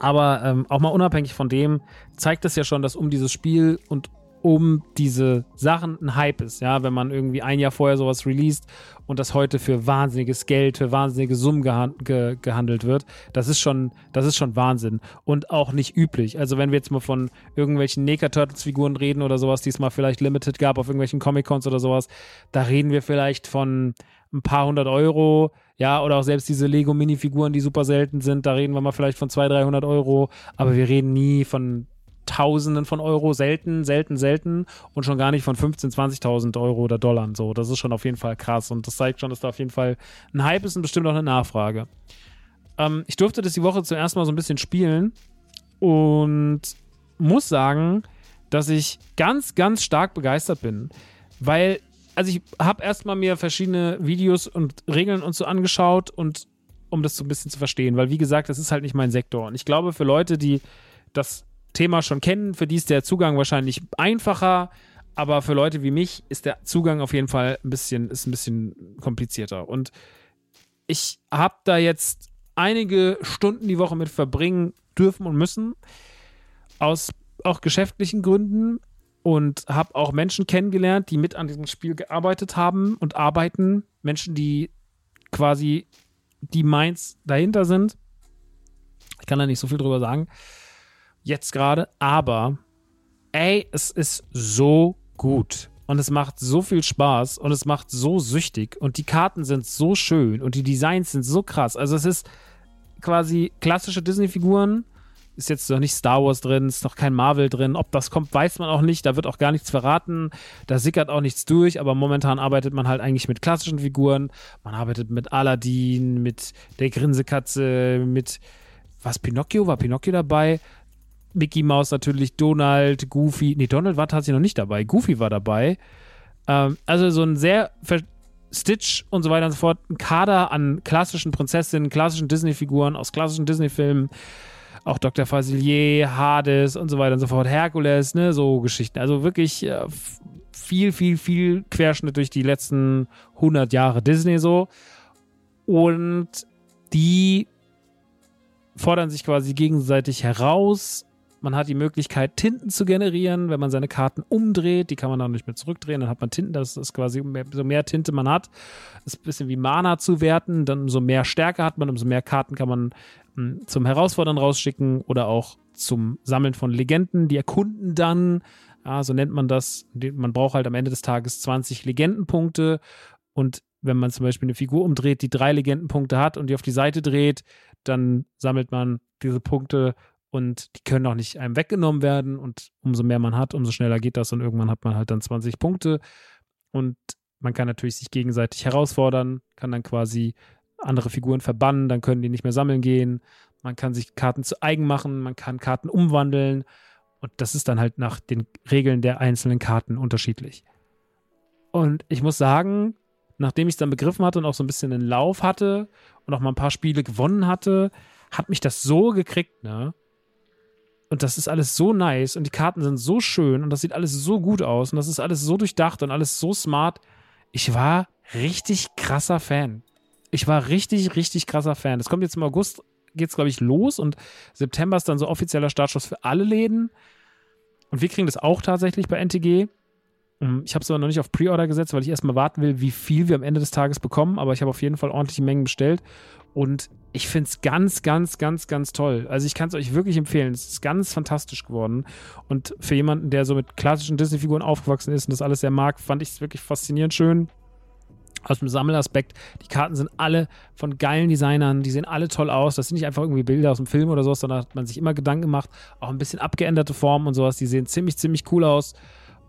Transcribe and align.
Aber 0.00 0.42
ähm, 0.44 0.66
auch 0.68 0.80
mal 0.80 0.88
unabhängig 0.88 1.34
von 1.34 1.48
dem 1.48 1.80
zeigt 2.16 2.44
es 2.44 2.56
ja 2.56 2.64
schon, 2.64 2.82
dass 2.82 2.96
um 2.96 3.10
dieses 3.10 3.30
Spiel 3.30 3.78
und 3.88 4.10
um 4.42 4.82
diese 4.96 5.44
Sachen 5.54 5.98
ein 6.00 6.16
Hype 6.16 6.40
ist, 6.40 6.60
ja, 6.60 6.82
wenn 6.82 6.92
man 6.92 7.10
irgendwie 7.10 7.42
ein 7.42 7.58
Jahr 7.58 7.70
vorher 7.70 7.96
sowas 7.96 8.26
released 8.26 8.66
und 9.06 9.18
das 9.18 9.34
heute 9.34 9.58
für 9.58 9.86
wahnsinniges 9.86 10.46
Geld, 10.46 10.78
für 10.78 10.92
wahnsinnige 10.92 11.34
Summen 11.34 11.62
gehand 11.62 12.04
ge 12.04 12.36
gehandelt 12.40 12.84
wird, 12.84 13.04
das 13.32 13.48
ist 13.48 13.60
schon, 13.60 13.92
das 14.12 14.26
ist 14.26 14.36
schon 14.36 14.56
Wahnsinn 14.56 15.00
und 15.24 15.50
auch 15.50 15.72
nicht 15.72 15.96
üblich. 15.96 16.38
Also 16.38 16.58
wenn 16.58 16.70
wir 16.70 16.78
jetzt 16.78 16.90
mal 16.90 17.00
von 17.00 17.30
irgendwelchen 17.56 18.04
Neka 18.04 18.28
Turtles 18.28 18.62
Figuren 18.62 18.96
reden 18.96 19.22
oder 19.22 19.38
sowas, 19.38 19.62
die 19.62 19.70
es 19.70 19.78
mal 19.78 19.90
vielleicht 19.90 20.20
limited 20.20 20.58
gab 20.58 20.78
auf 20.78 20.86
irgendwelchen 20.86 21.20
Comic 21.20 21.46
Cons 21.46 21.66
oder 21.66 21.80
sowas, 21.80 22.08
da 22.52 22.62
reden 22.62 22.90
wir 22.90 23.02
vielleicht 23.02 23.46
von 23.46 23.94
ein 24.32 24.42
paar 24.42 24.66
hundert 24.66 24.86
Euro, 24.86 25.52
ja, 25.76 26.02
oder 26.02 26.16
auch 26.16 26.22
selbst 26.22 26.48
diese 26.48 26.66
Lego 26.66 26.94
Minifiguren, 26.94 27.52
die 27.52 27.60
super 27.60 27.84
selten 27.84 28.20
sind, 28.20 28.46
da 28.46 28.52
reden 28.52 28.74
wir 28.74 28.80
mal 28.80 28.92
vielleicht 28.92 29.18
von 29.18 29.30
200, 29.30 29.62
300 29.62 29.84
Euro, 29.84 30.28
aber 30.56 30.76
wir 30.76 30.88
reden 30.88 31.12
nie 31.12 31.44
von 31.44 31.86
Tausenden 32.30 32.84
von 32.84 33.00
Euro, 33.00 33.32
selten, 33.32 33.84
selten, 33.84 34.16
selten 34.16 34.66
und 34.94 35.04
schon 35.04 35.18
gar 35.18 35.32
nicht 35.32 35.42
von 35.42 35.56
15.000, 35.56 36.22
20.000 36.22 36.60
Euro 36.60 36.82
oder 36.82 36.96
Dollar. 36.96 37.28
So, 37.34 37.54
das 37.54 37.68
ist 37.68 37.78
schon 37.78 37.92
auf 37.92 38.04
jeden 38.04 38.16
Fall 38.16 38.36
krass 38.36 38.70
und 38.70 38.86
das 38.86 38.96
zeigt 38.96 39.18
schon, 39.18 39.30
dass 39.30 39.40
da 39.40 39.48
auf 39.48 39.58
jeden 39.58 39.72
Fall 39.72 39.96
ein 40.32 40.44
Hype 40.44 40.64
ist 40.64 40.76
und 40.76 40.82
bestimmt 40.82 41.08
auch 41.08 41.10
eine 41.10 41.24
Nachfrage. 41.24 41.88
Ähm, 42.78 43.02
ich 43.08 43.16
durfte 43.16 43.42
das 43.42 43.54
die 43.54 43.64
Woche 43.64 43.82
zuerst 43.82 44.14
mal 44.14 44.24
so 44.24 44.30
ein 44.30 44.36
bisschen 44.36 44.58
spielen 44.58 45.12
und 45.80 46.60
muss 47.18 47.48
sagen, 47.48 48.04
dass 48.48 48.68
ich 48.68 49.00
ganz, 49.16 49.56
ganz 49.56 49.82
stark 49.82 50.14
begeistert 50.14 50.62
bin, 50.62 50.90
weil 51.40 51.80
also 52.14 52.30
ich 52.30 52.42
habe 52.60 52.84
erstmal 52.84 53.16
mir 53.16 53.36
verschiedene 53.36 53.98
Videos 54.00 54.46
und 54.46 54.84
Regeln 54.86 55.22
und 55.22 55.34
so 55.34 55.46
angeschaut 55.46 56.10
und 56.10 56.46
um 56.90 57.02
das 57.02 57.16
so 57.16 57.24
ein 57.24 57.28
bisschen 57.28 57.50
zu 57.50 57.58
verstehen, 57.58 57.96
weil 57.96 58.10
wie 58.10 58.18
gesagt, 58.18 58.48
das 58.48 58.58
ist 58.58 58.70
halt 58.70 58.84
nicht 58.84 58.94
mein 58.94 59.10
Sektor 59.10 59.48
und 59.48 59.56
ich 59.56 59.64
glaube 59.64 59.92
für 59.92 60.04
Leute, 60.04 60.38
die 60.38 60.60
das 61.12 61.44
Thema 61.72 62.02
schon 62.02 62.20
kennen, 62.20 62.54
für 62.54 62.66
die 62.66 62.76
ist 62.76 62.90
der 62.90 63.02
Zugang 63.02 63.36
wahrscheinlich 63.36 63.80
einfacher, 63.96 64.70
aber 65.14 65.42
für 65.42 65.54
Leute 65.54 65.82
wie 65.82 65.90
mich 65.90 66.24
ist 66.28 66.46
der 66.46 66.64
Zugang 66.64 67.00
auf 67.00 67.12
jeden 67.12 67.28
Fall 67.28 67.58
ein 67.64 67.70
bisschen, 67.70 68.10
ist 68.10 68.26
ein 68.26 68.30
bisschen 68.30 68.96
komplizierter. 69.00 69.68
Und 69.68 69.90
ich 70.86 71.18
habe 71.32 71.54
da 71.64 71.76
jetzt 71.76 72.30
einige 72.54 73.18
Stunden 73.22 73.68
die 73.68 73.78
Woche 73.78 73.96
mit 73.96 74.08
verbringen 74.08 74.72
dürfen 74.98 75.26
und 75.26 75.36
müssen, 75.36 75.74
aus 76.78 77.10
auch 77.44 77.60
geschäftlichen 77.60 78.22
Gründen 78.22 78.80
und 79.22 79.64
habe 79.68 79.94
auch 79.94 80.12
Menschen 80.12 80.46
kennengelernt, 80.46 81.10
die 81.10 81.18
mit 81.18 81.36
an 81.36 81.46
diesem 81.46 81.66
Spiel 81.66 81.94
gearbeitet 81.94 82.56
haben 82.56 82.96
und 82.96 83.16
arbeiten. 83.16 83.84
Menschen, 84.02 84.34
die 84.34 84.70
quasi 85.30 85.86
die 86.40 86.62
Minds 86.62 87.18
dahinter 87.24 87.64
sind. 87.64 87.96
Ich 89.20 89.26
kann 89.26 89.38
da 89.38 89.46
nicht 89.46 89.58
so 89.58 89.66
viel 89.66 89.78
drüber 89.78 90.00
sagen 90.00 90.28
jetzt 91.22 91.52
gerade, 91.52 91.88
aber 91.98 92.58
ey, 93.32 93.66
es 93.72 93.90
ist 93.90 94.24
so 94.32 94.96
gut 95.16 95.70
und 95.86 95.98
es 95.98 96.10
macht 96.10 96.38
so 96.38 96.62
viel 96.62 96.82
Spaß 96.82 97.38
und 97.38 97.52
es 97.52 97.64
macht 97.64 97.90
so 97.90 98.18
süchtig 98.18 98.76
und 98.80 98.96
die 98.96 99.04
Karten 99.04 99.44
sind 99.44 99.66
so 99.66 99.94
schön 99.94 100.40
und 100.40 100.54
die 100.54 100.62
Designs 100.62 101.12
sind 101.12 101.24
so 101.24 101.42
krass. 101.42 101.76
Also 101.76 101.96
es 101.96 102.04
ist 102.04 102.28
quasi 103.00 103.52
klassische 103.60 104.02
Disney-Figuren. 104.02 104.84
Ist 105.36 105.48
jetzt 105.48 105.70
noch 105.70 105.78
nicht 105.78 105.94
Star 105.94 106.22
Wars 106.22 106.40
drin, 106.40 106.66
ist 106.66 106.84
noch 106.84 106.96
kein 106.96 107.14
Marvel 107.14 107.48
drin. 107.48 107.74
Ob 107.74 107.90
das 107.92 108.10
kommt, 108.10 108.32
weiß 108.34 108.58
man 108.58 108.68
auch 108.68 108.82
nicht. 108.82 109.06
Da 109.06 109.16
wird 109.16 109.26
auch 109.26 109.38
gar 109.38 109.52
nichts 109.52 109.70
verraten. 109.70 110.30
Da 110.66 110.78
sickert 110.78 111.08
auch 111.08 111.22
nichts 111.22 111.44
durch. 111.44 111.80
Aber 111.80 111.94
momentan 111.94 112.38
arbeitet 112.38 112.74
man 112.74 112.86
halt 112.86 113.00
eigentlich 113.00 113.26
mit 113.26 113.40
klassischen 113.40 113.78
Figuren. 113.78 114.30
Man 114.64 114.74
arbeitet 114.74 115.08
mit 115.08 115.32
Aladdin, 115.32 116.22
mit 116.22 116.52
der 116.78 116.90
Grinsekatze, 116.90 118.04
mit 118.06 118.38
was 119.02 119.18
Pinocchio? 119.18 119.66
War 119.66 119.78
Pinocchio 119.78 120.12
dabei? 120.12 120.60
Mickey 121.32 121.62
Mouse 121.62 121.90
natürlich, 121.90 122.34
Donald, 122.34 123.08
Goofy. 123.08 123.54
Nee, 123.56 123.66
Donald 123.66 123.96
war 123.96 124.08
tatsächlich 124.08 124.34
noch 124.34 124.42
nicht 124.42 124.58
dabei. 124.58 124.84
Goofy 124.84 125.18
war 125.18 125.30
dabei. 125.30 125.78
Ähm, 126.46 126.76
also 126.86 127.10
so 127.10 127.22
ein 127.22 127.36
sehr 127.36 127.70
Stitch 128.52 129.04
und 129.10 129.22
so 129.22 129.30
weiter 129.30 129.46
und 129.46 129.52
so 129.52 129.58
fort. 129.58 129.78
Ein 129.88 129.98
Kader 129.98 130.50
an 130.52 130.82
klassischen 130.84 131.30
Prinzessinnen, 131.30 131.88
klassischen 131.88 132.28
Disney-Figuren 132.28 132.96
aus 132.96 133.12
klassischen 133.12 133.46
Disney-Filmen. 133.46 134.10
Auch 134.84 134.98
Dr. 134.98 135.26
Facilier, 135.26 136.16
Hades 136.16 136.74
und 136.76 136.88
so 136.88 136.98
weiter 136.98 137.14
und 137.14 137.20
so 137.20 137.26
fort. 137.26 137.46
Herkules, 137.46 138.14
ne, 138.14 138.32
so 138.32 138.60
Geschichten. 138.60 138.98
Also 138.98 139.22
wirklich 139.22 139.64
äh, 139.64 139.84
viel, 140.52 140.92
viel, 140.92 141.16
viel 141.16 141.64
Querschnitt 141.70 142.16
durch 142.16 142.30
die 142.30 142.42
letzten 142.42 143.06
100 143.36 143.72
Jahre 143.72 144.02
Disney 144.02 144.38
so. 144.38 144.68
Und 145.66 146.28
die 146.92 147.46
fordern 148.76 149.10
sich 149.10 149.22
quasi 149.22 149.54
gegenseitig 149.54 150.24
heraus 150.24 151.04
man 151.40 151.56
hat 151.56 151.68
die 151.68 151.74
Möglichkeit, 151.74 152.36
Tinten 152.36 152.70
zu 152.70 152.84
generieren, 152.84 153.48
wenn 153.48 153.60
man 153.60 153.70
seine 153.70 153.88
Karten 153.88 154.22
umdreht. 154.28 154.90
Die 154.90 154.96
kann 154.96 155.10
man 155.10 155.18
dann 155.18 155.32
nicht 155.32 155.46
mehr 155.46 155.56
zurückdrehen. 155.56 156.00
Dann 156.00 156.10
hat 156.10 156.20
man 156.20 156.30
Tinten. 156.30 156.52
Das 156.52 156.76
ist 156.76 156.92
quasi, 156.92 157.22
so 157.52 157.64
mehr 157.64 157.84
Tinte 157.84 158.12
man 158.12 158.28
hat, 158.28 158.50
ist 159.04 159.20
ein 159.20 159.24
bisschen 159.24 159.48
wie 159.48 159.56
Mana 159.56 159.98
zu 159.98 160.20
werten. 160.20 160.64
Dann 160.64 160.82
umso 160.82 161.00
mehr 161.00 161.24
Stärke 161.24 161.64
hat 161.64 161.78
man, 161.78 161.88
umso 161.88 162.06
mehr 162.06 162.22
Karten 162.22 162.54
kann 162.54 162.68
man 162.68 162.90
hm, 163.36 163.66
zum 163.66 163.86
Herausfordern 163.86 164.38
rausschicken 164.38 165.00
oder 165.02 165.26
auch 165.26 165.56
zum 165.72 166.18
Sammeln 166.22 166.54
von 166.54 166.70
Legenden. 166.70 167.28
Die 167.28 167.36
erkunden 167.36 167.94
dann, 167.94 168.42
ja, 168.84 169.02
so 169.02 169.14
nennt 169.14 169.32
man 169.32 169.48
das. 169.48 169.86
Man 169.94 170.32
braucht 170.32 170.54
halt 170.54 170.66
am 170.66 170.74
Ende 170.74 170.90
des 170.90 171.02
Tages 171.02 171.40
20 171.40 171.84
Legendenpunkte. 171.84 172.80
Und 173.32 173.62
wenn 173.82 173.96
man 173.96 174.10
zum 174.10 174.24
Beispiel 174.24 174.46
eine 174.46 174.54
Figur 174.54 174.84
umdreht, 174.84 175.22
die 175.22 175.30
drei 175.30 175.52
Legendenpunkte 175.52 176.18
hat 176.18 176.36
und 176.36 176.48
die 176.48 176.54
auf 176.54 176.62
die 176.62 176.70
Seite 176.70 177.00
dreht, 177.00 177.44
dann 177.84 178.26
sammelt 178.36 178.70
man 178.72 179.00
diese 179.22 179.40
Punkte 179.40 179.94
und 180.30 180.74
die 180.76 180.82
können 180.84 181.06
auch 181.06 181.14
nicht 181.14 181.38
einem 181.38 181.56
weggenommen 181.56 182.02
werden 182.02 182.38
und 182.38 182.70
umso 182.82 183.02
mehr 183.02 183.18
man 183.18 183.36
hat, 183.36 183.54
umso 183.54 183.72
schneller 183.72 183.98
geht 183.98 184.16
das 184.16 184.32
und 184.32 184.40
irgendwann 184.40 184.70
hat 184.70 184.84
man 184.84 184.94
halt 184.94 185.10
dann 185.10 185.20
20 185.20 185.58
Punkte 185.58 186.00
und 186.72 186.96
man 187.40 187.52
kann 187.52 187.66
natürlich 187.66 187.96
sich 187.96 188.10
gegenseitig 188.10 188.64
herausfordern, 188.64 189.40
kann 189.56 189.72
dann 189.72 189.82
quasi 189.82 190.34
andere 190.78 191.10
Figuren 191.10 191.40
verbannen, 191.40 191.88
dann 191.88 192.00
können 192.00 192.22
die 192.22 192.28
nicht 192.28 192.44
mehr 192.44 192.52
sammeln 192.52 192.80
gehen, 192.80 193.20
man 193.62 193.76
kann 193.76 193.92
sich 193.92 194.14
Karten 194.14 194.44
zu 194.44 194.62
eigen 194.62 194.86
machen, 194.86 195.20
man 195.20 195.36
kann 195.36 195.58
Karten 195.58 195.88
umwandeln 195.88 196.64
und 197.20 197.32
das 197.36 197.54
ist 197.54 197.68
dann 197.68 197.80
halt 197.80 197.98
nach 197.98 198.20
den 198.20 198.46
Regeln 198.70 199.02
der 199.02 199.20
einzelnen 199.20 199.58
Karten 199.58 199.98
unterschiedlich. 199.98 200.64
Und 201.72 202.04
ich 202.08 202.22
muss 202.22 202.38
sagen, 202.38 202.94
nachdem 203.38 203.68
ich 203.68 203.74
es 203.74 203.78
dann 203.78 203.90
begriffen 203.90 204.24
hatte 204.24 204.38
und 204.38 204.44
auch 204.44 204.54
so 204.54 204.64
ein 204.64 204.66
bisschen 204.66 204.92
einen 204.92 205.06
Lauf 205.06 205.42
hatte 205.42 205.88
und 206.26 206.34
auch 206.34 206.40
mal 206.40 206.50
ein 206.50 206.56
paar 206.56 206.70
Spiele 206.70 207.02
gewonnen 207.02 207.46
hatte, 207.46 207.90
hat 208.30 208.48
mich 208.48 208.60
das 208.60 208.82
so 208.82 209.10
gekriegt, 209.10 209.64
ne? 209.64 209.94
Und 211.10 211.24
das 211.24 211.38
ist 211.38 211.48
alles 211.48 211.76
so 211.76 211.92
nice 211.92 212.36
und 212.36 212.44
die 212.44 212.50
Karten 212.50 212.82
sind 212.82 212.96
so 212.96 213.18
schön 213.20 213.64
und 213.64 213.70
das 213.70 213.80
sieht 213.80 213.92
alles 213.92 214.12
so 214.12 214.40
gut 214.40 214.62
aus 214.62 214.92
und 214.92 214.96
das 214.96 215.08
ist 215.08 215.18
alles 215.18 215.42
so 215.42 215.56
durchdacht 215.56 216.04
und 216.04 216.12
alles 216.12 216.38
so 216.38 216.54
smart. 216.54 217.00
Ich 217.50 217.74
war 217.74 218.06
richtig 218.32 218.86
krasser 218.96 219.40
Fan. 219.40 219.82
Ich 220.30 220.46
war 220.46 220.68
richtig, 220.68 221.16
richtig 221.16 221.46
krasser 221.46 221.74
Fan. 221.74 221.98
Das 221.98 222.08
kommt 222.08 222.22
jetzt 222.22 222.36
im 222.36 222.44
August, 222.44 222.80
geht's 223.16 223.34
glaube 223.34 223.50
ich 223.50 223.58
los 223.58 223.98
und 223.98 224.14
September 224.54 224.96
ist 224.96 225.08
dann 225.08 225.18
so 225.18 225.26
offizieller 225.26 225.68
Startschuss 225.68 226.06
für 226.06 226.22
alle 226.22 226.44
Läden. 226.44 226.90
Und 227.90 228.02
wir 228.02 228.08
kriegen 228.08 228.26
das 228.26 228.36
auch 228.36 228.62
tatsächlich 228.62 229.08
bei 229.08 229.18
NTG. 229.18 229.66
Ähm, 230.40 230.62
ich 230.64 230.74
habe 230.74 230.82
es 230.82 230.90
aber 230.90 230.98
noch 230.98 231.06
nicht 231.06 231.20
auf 231.20 231.30
Pre-Order 231.30 231.66
gesetzt, 231.66 231.92
weil 231.92 232.02
ich 232.02 232.08
erstmal 232.08 232.34
warten 232.34 232.62
will, 232.62 232.80
wie 232.80 232.90
viel 232.90 233.28
wir 233.28 233.36
am 233.36 233.42
Ende 233.42 233.60
des 233.60 233.70
Tages 233.70 234.00
bekommen. 234.00 234.38
Aber 234.38 234.52
ich 234.52 234.60
habe 234.60 234.70
auf 234.70 234.82
jeden 234.82 234.96
Fall 234.96 235.10
ordentliche 235.10 235.42
Mengen 235.42 235.64
bestellt. 235.64 236.02
Und 236.54 236.90
ich 237.12 237.28
finde 237.28 237.48
es 237.48 237.60
ganz, 237.60 238.02
ganz, 238.02 238.38
ganz, 238.38 238.66
ganz 238.66 238.92
toll. 238.92 239.26
Also 239.28 239.46
ich 239.46 239.54
kann 239.54 239.68
es 239.68 239.74
euch 239.74 239.94
wirklich 239.94 240.16
empfehlen. 240.16 240.52
Es 240.52 240.68
ist 240.68 240.82
ganz 240.82 241.12
fantastisch 241.12 241.64
geworden. 241.64 242.04
Und 242.48 242.74
für 242.80 242.94
jemanden, 242.94 243.30
der 243.30 243.44
so 243.44 243.54
mit 243.54 243.76
klassischen 243.76 244.16
Disney-Figuren 244.16 244.62
aufgewachsen 244.62 245.12
ist 245.12 245.26
und 245.26 245.32
das 245.32 245.42
alles 245.42 245.60
sehr 245.60 245.70
mag, 245.70 246.00
fand 246.00 246.22
ich 246.22 246.30
es 246.30 246.40
wirklich 246.40 246.62
faszinierend 246.62 247.14
schön. 247.14 247.48
Aus 248.42 248.60
dem 248.60 248.68
Sammelaspekt, 248.68 249.34
die 249.62 249.68
Karten 249.68 249.94
sind 249.96 250.08
alle 250.16 250.48
von 250.74 250.96
geilen 250.96 251.28
Designern, 251.28 251.82
die 251.82 251.90
sehen 251.90 252.06
alle 252.06 252.28
toll 252.28 252.48
aus. 252.48 252.74
Das 252.74 252.88
sind 252.88 252.94
nicht 252.94 253.06
einfach 253.06 253.22
irgendwie 253.22 253.42
Bilder 253.42 253.70
aus 253.70 253.76
dem 253.76 253.86
Film 253.86 254.08
oder 254.08 254.24
sowas, 254.24 254.40
sondern 254.40 254.60
hat 254.60 254.74
man 254.74 254.86
sich 254.86 254.96
immer 254.96 255.12
Gedanken 255.12 255.42
gemacht. 255.42 255.68
Auch 255.98 256.08
ein 256.08 256.16
bisschen 256.16 256.38
abgeänderte 256.38 256.94
Formen 256.94 257.26
und 257.26 257.34
sowas, 257.34 257.58
die 257.58 257.66
sehen 257.66 257.84
ziemlich, 257.84 258.16
ziemlich 258.16 258.50
cool 258.50 258.64
aus. 258.64 258.94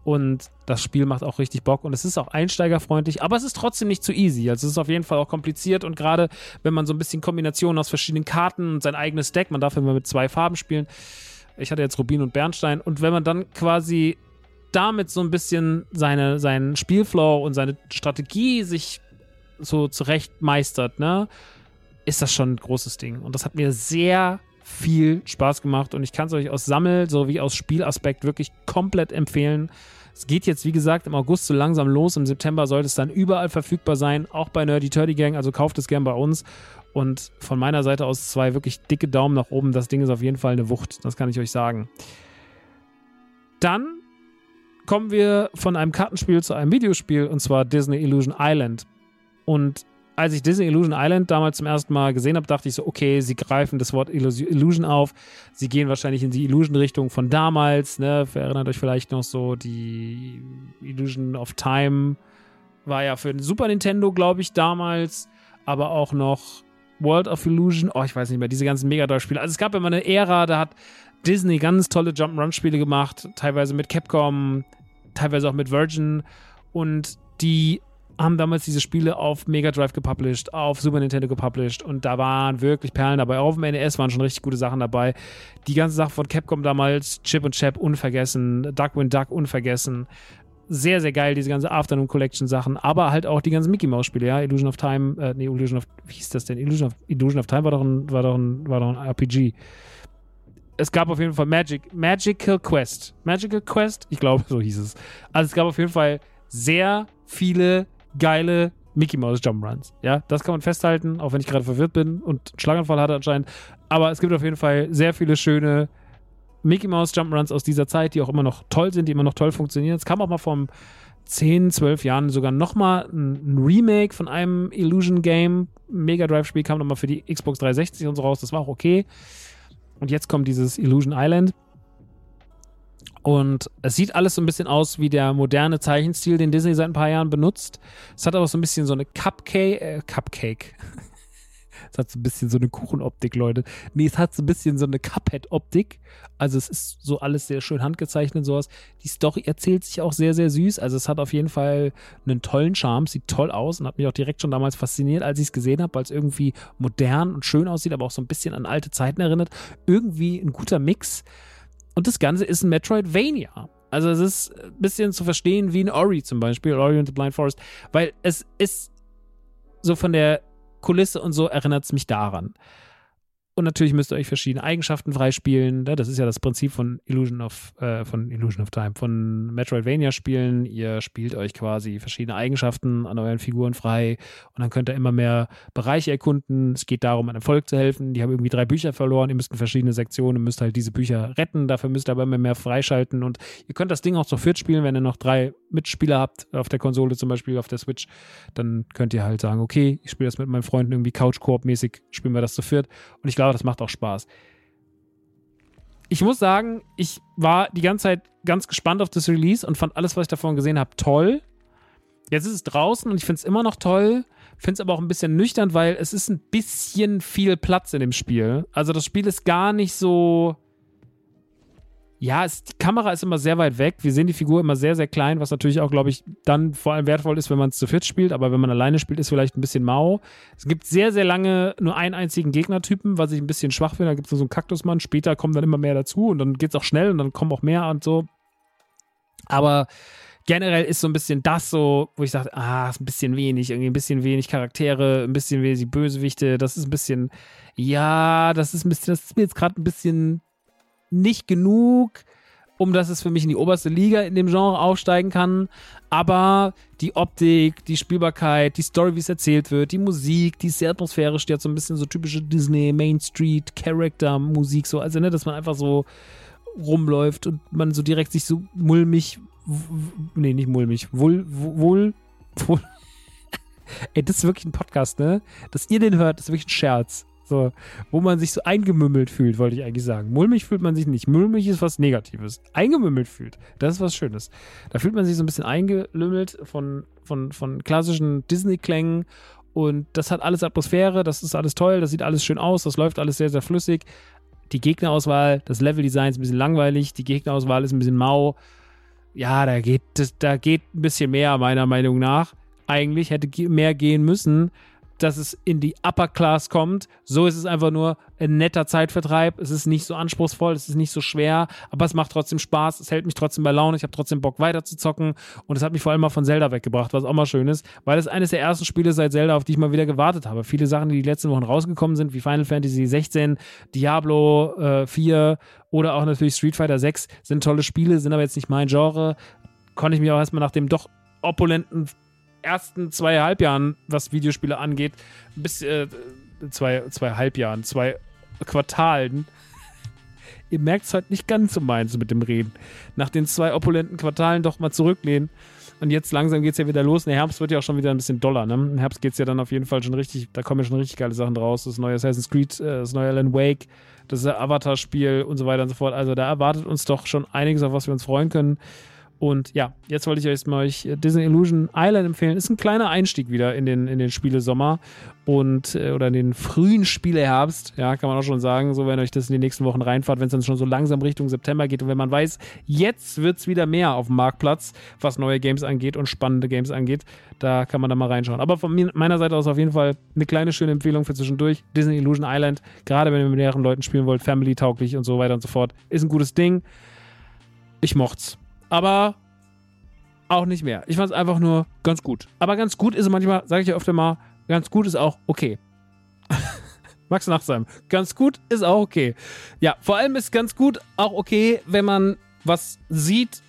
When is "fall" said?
5.04-5.20, 40.38-40.54, 101.34-101.46, 105.92-106.20, 114.58-114.88, 151.50-151.94, 349.86-350.02, 379.94-380.18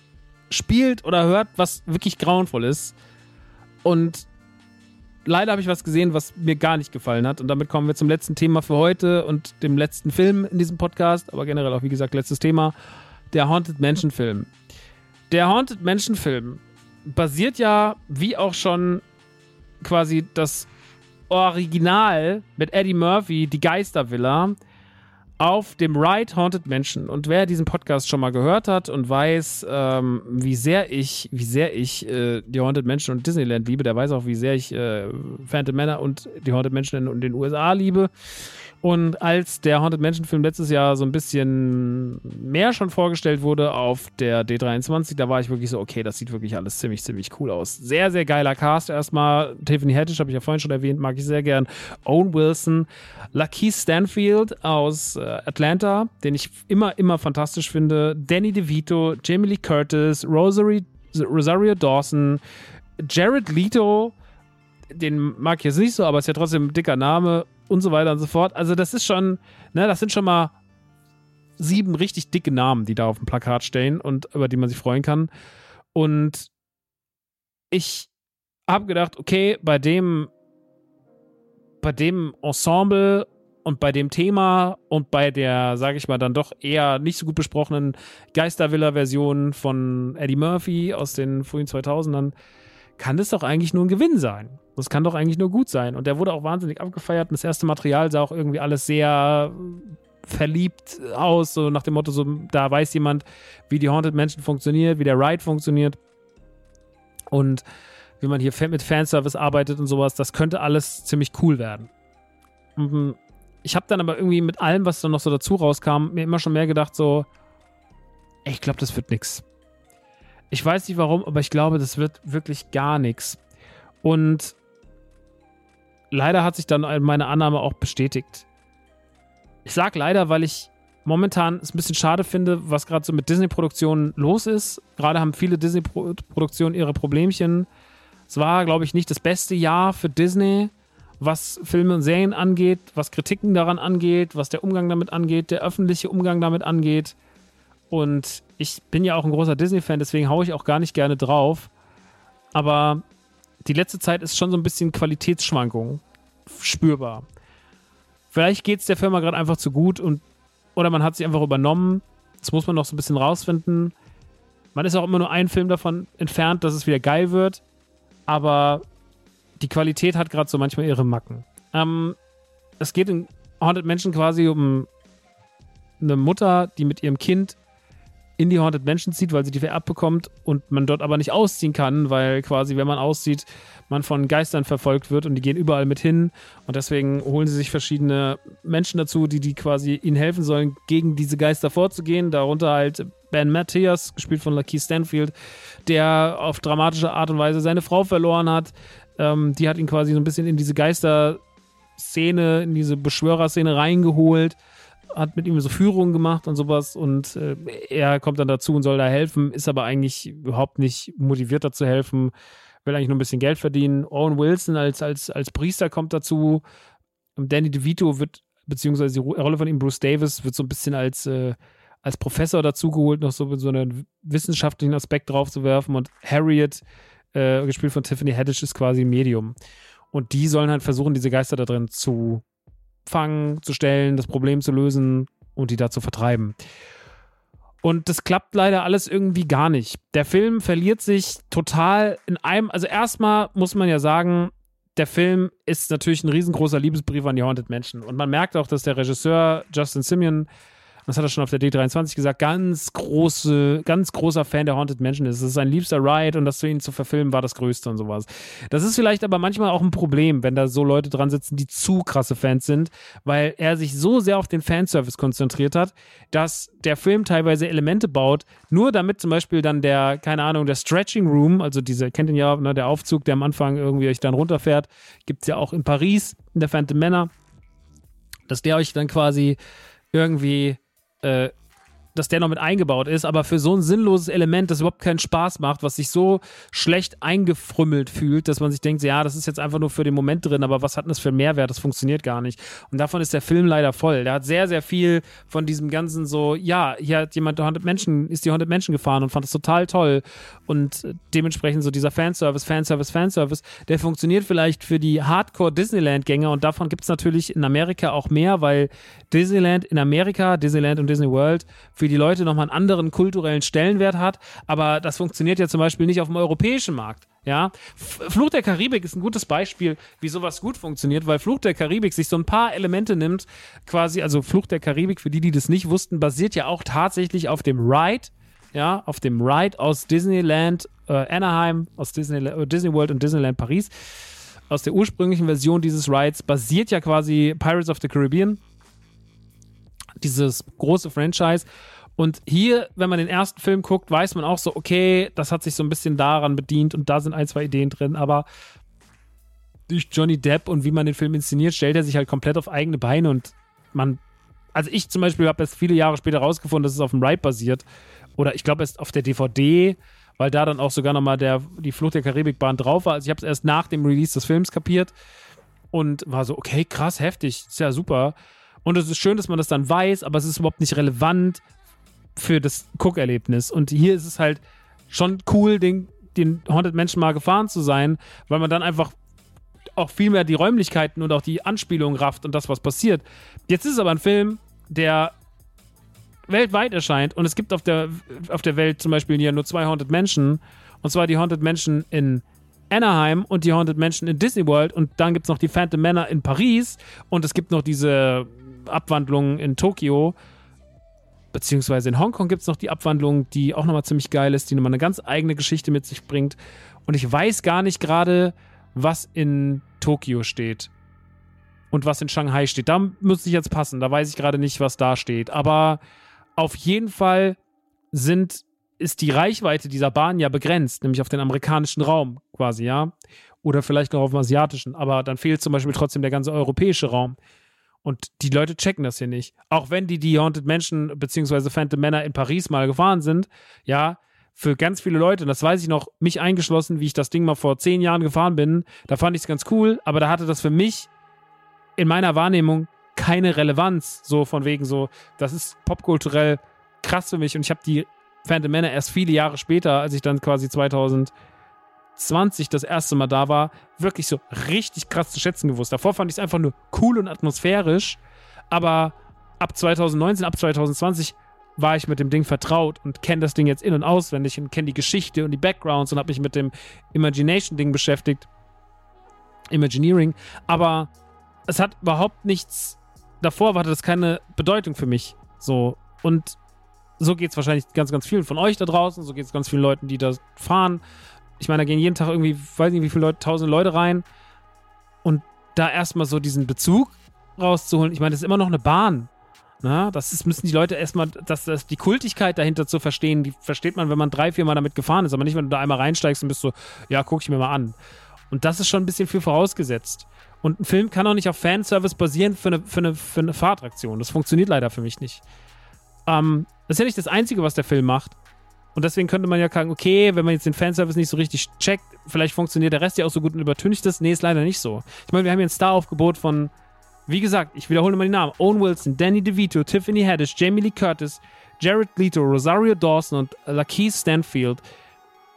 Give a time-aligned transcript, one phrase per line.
[0.51, 2.93] spielt oder hört, was wirklich grauenvoll ist.
[3.81, 4.27] Und
[5.23, 7.39] leider habe ich was gesehen, was mir gar nicht gefallen hat.
[7.39, 10.77] Und damit kommen wir zum letzten Thema für heute und dem letzten Film in diesem
[10.77, 11.31] Podcast.
[11.31, 12.73] Aber generell auch, wie gesagt, letztes Thema.
[13.31, 14.45] Der Haunted Mansion Film.
[15.33, 16.59] Der Haunted Mansion Film
[17.05, 19.01] basiert ja, wie auch schon
[19.83, 20.67] quasi das
[21.27, 24.53] Original mit Eddie Murphy, die Geistervilla,
[25.39, 27.09] auf dem Ride Haunted Mansion.
[27.09, 31.45] Und wer diesen Podcast schon mal gehört hat und weiß, ähm, wie sehr ich, wie
[31.45, 34.71] sehr ich äh, die Haunted Mansion und Disneyland liebe, der weiß auch, wie sehr ich
[34.71, 35.07] äh,
[35.47, 38.11] Phantom Manor und die Haunted Mansion in, in den USA liebe.
[38.83, 43.73] Und als der Haunted Mansion Film letztes Jahr so ein bisschen mehr schon vorgestellt wurde
[43.73, 47.29] auf der D23, da war ich wirklich so, okay, das sieht wirklich alles ziemlich, ziemlich
[47.39, 47.77] cool aus.
[47.77, 49.55] Sehr, sehr geiler Cast erstmal.
[49.63, 51.65] Tiffany Haddish habe ich ja vorhin schon erwähnt, mag ich sehr gern.
[52.03, 52.85] Owen Wilson,
[53.31, 58.17] Lucky Stanfield aus äh, Atlanta, den ich immer, immer fantastisch finde.
[58.17, 60.83] Danny DeVito, Jamie Lee Curtis, Rosary,
[61.21, 62.37] Rosario Dawson,
[63.09, 64.11] Jared Leto,
[64.93, 67.91] den mag ich jetzt nicht so, aber ist ja trotzdem ein dicker Name und so
[67.91, 68.55] weiter und so fort.
[68.55, 69.39] Also das ist schon,
[69.73, 70.51] ne, das sind schon mal
[71.57, 74.77] sieben richtig dicke Namen, die da auf dem Plakat stehen und über die man sich
[74.77, 75.29] freuen kann.
[75.93, 76.47] Und
[77.69, 78.09] ich
[78.69, 80.29] habe gedacht, okay, bei dem,
[81.81, 83.27] bei dem Ensemble
[83.63, 87.25] und bei dem Thema und bei der, sage ich mal, dann doch eher nicht so
[87.25, 87.95] gut besprochenen
[88.33, 92.31] Geistervilla-Version von Eddie Murphy aus den frühen 2000ern,
[93.03, 94.47] kann das doch eigentlich nur ein Gewinn sein.
[94.77, 95.97] Das kann doch eigentlich nur gut sein.
[95.97, 97.29] Und der wurde auch wahnsinnig abgefeiert.
[97.29, 99.51] Und das erste Material sah auch irgendwie alles sehr
[100.25, 103.25] verliebt aus, so nach dem Motto, so, da weiß jemand,
[103.67, 105.97] wie die Haunted Mansion funktioniert, wie der Ride funktioniert
[107.29, 107.65] und
[108.21, 110.15] wie man hier mit Fanservice arbeitet und sowas.
[110.15, 111.89] Das könnte alles ziemlich cool werden.
[112.77, 113.15] Mhm.
[113.63, 116.39] Ich habe dann aber irgendwie mit allem, was dann noch so dazu rauskam, mir immer
[116.39, 117.25] schon mehr gedacht, so,
[118.45, 119.43] ich glaube, das wird nix.
[120.53, 123.39] Ich weiß nicht warum, aber ich glaube, das wird wirklich gar nichts.
[124.03, 124.55] Und
[126.11, 128.45] leider hat sich dann meine Annahme auch bestätigt.
[129.63, 130.69] Ich sag leider, weil ich
[131.05, 134.79] momentan es ein bisschen schade finde, was gerade so mit Disney-Produktionen los ist.
[134.95, 137.65] Gerade haben viele Disney-Produktionen ihre Problemchen.
[138.27, 140.69] Es war, glaube ich, nicht das beste Jahr für Disney,
[141.19, 145.61] was Filme und Serien angeht, was Kritiken daran angeht, was der Umgang damit angeht, der
[145.61, 147.15] öffentliche Umgang damit angeht.
[147.93, 151.15] Und ich bin ja auch ein großer Disney-Fan, deswegen haue ich auch gar nicht gerne
[151.15, 151.69] drauf.
[152.51, 153.03] Aber
[153.67, 155.99] die letzte Zeit ist schon so ein bisschen Qualitätsschwankung
[156.59, 157.21] spürbar.
[158.31, 160.23] Vielleicht geht es der Firma gerade einfach zu gut und
[160.73, 162.01] oder man hat sich einfach übernommen.
[162.39, 163.93] Das muss man noch so ein bisschen rausfinden.
[164.73, 167.61] Man ist auch immer nur ein Film davon entfernt, dass es wieder geil wird.
[168.25, 168.81] Aber
[169.61, 171.45] die Qualität hat gerade so manchmal ihre Macken.
[171.75, 172.15] Ähm,
[172.79, 173.27] es geht in
[173.61, 174.87] Haunted Mansion quasi um
[176.01, 177.55] eine Mutter, die mit ihrem Kind
[178.37, 181.31] in die Haunted Mansion zieht, weil sie die vererbt bekommt und man dort aber nicht
[181.31, 183.45] ausziehen kann, weil quasi, wenn man auszieht,
[183.89, 186.31] man von Geistern verfolgt wird und die gehen überall mit hin
[186.65, 191.15] und deswegen holen sie sich verschiedene Menschen dazu, die, die quasi ihnen helfen sollen, gegen
[191.15, 192.31] diese Geister vorzugehen.
[192.31, 195.31] Darunter halt Ben Matthias, gespielt von Lucky Stanfield,
[195.87, 198.73] der auf dramatische Art und Weise seine Frau verloren hat.
[199.19, 204.55] Ähm, die hat ihn quasi so ein bisschen in diese Geister-Szene, in diese Beschwörerszene reingeholt
[205.15, 207.55] hat mit ihm so Führungen gemacht und sowas und äh,
[207.89, 211.85] er kommt dann dazu und soll da helfen, ist aber eigentlich überhaupt nicht motiviert dazu
[211.85, 212.31] helfen,
[212.85, 214.05] will eigentlich nur ein bisschen Geld verdienen.
[214.05, 216.61] Owen Wilson als, als, als Priester kommt dazu.
[217.35, 221.25] Danny DeVito wird, beziehungsweise die Rolle von ihm, Bruce Davis, wird so ein bisschen als,
[221.25, 221.55] äh,
[222.01, 226.81] als Professor dazugeholt, noch so, so einen wissenschaftlichen Aspekt drauf zu werfen und Harriet,
[227.33, 229.55] äh, gespielt von Tiffany Haddish, ist quasi Medium.
[230.11, 232.43] Und die sollen halt versuchen, diese Geister da drin zu
[233.05, 236.55] fangen, zu stellen, das Problem zu lösen, und die da zu vertreiben.
[237.81, 239.99] Und das klappt leider alles irgendwie gar nicht.
[240.13, 244.51] Der Film verliert sich total in einem, also erstmal muss man ja sagen,
[244.95, 248.01] der Film ist natürlich ein riesengroßer Liebesbrief an die Haunted Menschen.
[248.01, 250.47] Und man merkt auch, dass der Regisseur Justin Simeon
[251.05, 255.01] das hat er schon auf der D23 gesagt, ganz große, ganz großer Fan der Haunted
[255.01, 255.37] Mansion ist.
[255.37, 257.97] Es ist sein liebster Ride und das für ihn zu verfilmen war das Größte und
[257.97, 258.25] sowas.
[258.69, 261.67] Das ist vielleicht aber manchmal auch ein Problem, wenn da so Leute dran sitzen, die
[261.67, 262.89] zu krasse Fans sind,
[263.23, 265.93] weil er sich so sehr auf den Fanservice konzentriert hat,
[266.31, 270.75] dass der Film teilweise Elemente baut, nur damit zum Beispiel dann der, keine Ahnung, der
[270.75, 274.19] Stretching Room, also diese, kennt ihn ja, ne, der Aufzug, der am Anfang irgendwie euch
[274.19, 274.87] dann runterfährt,
[275.25, 277.29] gibt es ja auch in Paris, in der Phantom Manor,
[278.47, 279.57] dass der euch dann quasi
[280.11, 280.77] irgendwie
[281.23, 281.49] äh,
[282.15, 285.19] dass der noch mit eingebaut ist, aber für so ein sinnloses Element, das überhaupt keinen
[285.19, 286.39] Spaß macht, was sich so
[286.71, 290.13] schlecht eingefrümmelt fühlt, dass man sich denkt, ja, das ist jetzt einfach nur für den
[290.13, 291.69] Moment drin, aber was hat denn das für einen Mehrwert?
[291.69, 292.59] Das funktioniert gar nicht.
[292.91, 294.23] Und davon ist der Film leider voll.
[294.23, 298.27] Der hat sehr, sehr viel von diesem ganzen so, ja, hier hat jemand 100 Menschen,
[298.27, 300.21] ist die 100 Menschen gefahren und fand das total toll.
[300.65, 306.89] Und dementsprechend so dieser Fanservice, Fanservice, Fanservice, der funktioniert vielleicht für die Hardcore-Disneyland-Gänger und davon
[306.89, 308.89] gibt es natürlich in Amerika auch mehr, weil
[309.33, 314.15] Disneyland in Amerika, Disneyland und Disney World für die Leute nochmal einen anderen kulturellen Stellenwert
[314.15, 314.39] hat.
[314.67, 317.27] Aber das funktioniert ja zum Beispiel nicht auf dem europäischen Markt.
[317.45, 321.73] Ja, Fluch der Karibik ist ein gutes Beispiel, wie sowas gut funktioniert, weil Fluch der
[321.73, 323.47] Karibik sich so ein paar Elemente nimmt,
[323.85, 327.49] quasi, also Fluch der Karibik, für die, die das nicht wussten, basiert ja auch tatsächlich
[327.49, 328.29] auf dem Ride,
[328.71, 333.57] ja, auf dem Ride aus Disneyland äh, Anaheim, aus Disney, äh, Disney World und Disneyland
[333.57, 333.89] Paris.
[334.69, 338.57] Aus der ursprünglichen Version dieses Rides basiert ja quasi Pirates of the Caribbean,
[340.23, 341.65] dieses große Franchise.
[342.15, 345.63] Und hier, wenn man den ersten Film guckt, weiß man auch so, okay, das hat
[345.63, 348.45] sich so ein bisschen daran bedient und da sind ein, zwei Ideen drin, aber
[349.87, 352.69] durch Johnny Depp und wie man den Film inszeniert, stellt er sich halt komplett auf
[352.69, 353.53] eigene Beine und
[353.93, 354.19] man,
[354.73, 357.41] also ich zum Beispiel habe erst viele Jahre später rausgefunden, dass es auf dem Ride
[357.41, 357.83] basiert
[358.35, 359.97] oder ich glaube erst auf der DVD,
[360.37, 361.37] weil da dann auch sogar nochmal
[361.79, 363.13] die Flucht der Karibikbahn drauf war.
[363.13, 365.13] Also ich habe es erst nach dem Release des Films kapiert
[365.91, 368.33] und war so, okay, krass, heftig, ist ja super.
[368.83, 371.61] Und es ist schön, dass man das dann weiß, aber es ist überhaupt nicht relevant
[372.37, 373.71] für das Guckerlebnis.
[373.71, 374.59] Und hier ist es halt
[375.07, 376.07] schon cool, den,
[376.37, 378.17] den Haunted Menschen mal gefahren zu sein,
[378.47, 379.11] weil man dann einfach
[379.95, 383.21] auch viel mehr die Räumlichkeiten und auch die Anspielungen rafft und das, was passiert.
[383.67, 384.57] Jetzt ist es aber ein Film,
[384.89, 385.33] der
[386.47, 388.09] weltweit erscheint und es gibt auf der,
[388.49, 390.59] auf der Welt zum Beispiel hier nur zwei Haunted Menschen
[391.01, 392.41] und zwar die Haunted Menschen in
[392.89, 396.01] Anaheim und die Haunted Menschen in Disney World und dann gibt es noch die Phantom
[396.01, 396.97] Manor in Paris
[397.29, 398.45] und es gibt noch diese
[398.87, 400.35] Abwandlung in Tokio.
[401.53, 404.75] Beziehungsweise in Hongkong gibt es noch die Abwandlung, die auch nochmal ziemlich geil ist, die
[404.75, 406.57] nochmal eine ganz eigene Geschichte mit sich bringt.
[407.05, 408.53] Und ich weiß gar nicht gerade,
[408.95, 410.89] was in Tokio steht
[411.91, 412.89] und was in Shanghai steht.
[412.89, 413.99] Da müsste ich jetzt passen.
[413.99, 415.51] Da weiß ich gerade nicht, was da steht.
[415.51, 415.99] Aber
[416.55, 417.55] auf jeden Fall
[418.11, 418.61] sind,
[418.97, 423.13] ist die Reichweite dieser Bahn ja begrenzt, nämlich auf den amerikanischen Raum quasi, ja.
[423.61, 424.95] Oder vielleicht noch auf dem asiatischen.
[424.95, 427.37] Aber dann fehlt zum Beispiel trotzdem der ganze europäische Raum.
[428.03, 429.55] Und die Leute checken das hier nicht.
[429.69, 431.69] Auch wenn die die Haunted Menschen bzw.
[431.69, 433.47] Phantom Männer in Paris mal gefahren sind,
[433.85, 434.19] ja,
[434.53, 437.43] für ganz viele Leute, und das weiß ich noch, mich eingeschlossen, wie ich das Ding
[437.43, 440.45] mal vor zehn Jahren gefahren bin, da fand ich es ganz cool, aber da hatte
[440.45, 441.07] das für mich
[441.95, 444.21] in meiner Wahrnehmung keine Relevanz.
[444.23, 446.59] So von wegen so, das ist popkulturell
[447.01, 448.05] krass für mich und ich habe die
[448.45, 451.31] Phantom Männer erst viele Jahre später, als ich dann quasi 2000
[452.15, 455.91] 20 das erste Mal da war, wirklich so richtig krass zu schätzen gewusst.
[455.91, 458.17] Davor fand ich es einfach nur cool und atmosphärisch,
[458.69, 459.13] aber
[459.59, 461.35] ab 2019, ab 2020
[461.77, 464.71] war ich mit dem Ding vertraut und kenne das Ding jetzt in- und auswendig und
[464.71, 466.71] kenne die Geschichte und die Backgrounds und habe mich mit dem
[467.13, 468.47] Imagination-Ding beschäftigt.
[469.69, 470.35] Imagineering.
[470.67, 471.09] Aber
[471.65, 472.99] es hat überhaupt nichts.
[473.41, 475.35] Davor hatte das keine Bedeutung für mich.
[475.59, 475.97] So.
[476.21, 476.57] Und
[477.19, 479.23] so geht es wahrscheinlich ganz, ganz vielen von euch da draußen.
[479.23, 481.01] So geht es ganz vielen Leuten, die da fahren
[481.63, 484.23] ich meine, da gehen jeden Tag irgendwie, weiß nicht, wie viele Leute, tausend Leute rein.
[485.23, 485.41] Und
[485.75, 487.09] da erstmal so diesen Bezug
[487.57, 489.29] rauszuholen, ich meine, das ist immer noch eine Bahn.
[489.81, 490.11] Na, ne?
[490.11, 493.95] das ist, müssen die Leute erstmal, dass das, die Kultigkeit dahinter zu verstehen, die versteht
[493.95, 495.97] man, wenn man drei, vier Mal damit gefahren ist, aber nicht, wenn du da einmal
[495.97, 496.73] reinsteigst und bist so,
[497.09, 497.93] ja, guck ich mir mal an.
[498.51, 500.27] Und das ist schon ein bisschen viel vorausgesetzt.
[500.61, 503.53] Und ein Film kann auch nicht auf Fanservice basieren für eine, für eine, für eine
[503.53, 504.19] Fahrattraktion.
[504.19, 505.41] Das funktioniert leider für mich nicht.
[506.27, 508.31] Ähm, das ist ja nicht das Einzige, was der Film macht.
[508.95, 511.67] Und deswegen könnte man ja sagen, okay, wenn man jetzt den Fanservice nicht so richtig
[511.79, 514.21] checkt, vielleicht funktioniert der Rest ja auch so gut und übertüncht das.
[514.21, 515.03] Nee, ist leider nicht so.
[515.25, 516.69] Ich meine, wir haben hier ein Star-Aufgebot von,
[517.25, 520.91] wie gesagt, ich wiederhole mal die Namen: Owen Wilson, Danny DeVito, Tiffany Haddish, Jamie Lee
[520.91, 521.41] Curtis,
[521.79, 524.79] Jared Leto, Rosario Dawson und Lakeith Stanfield.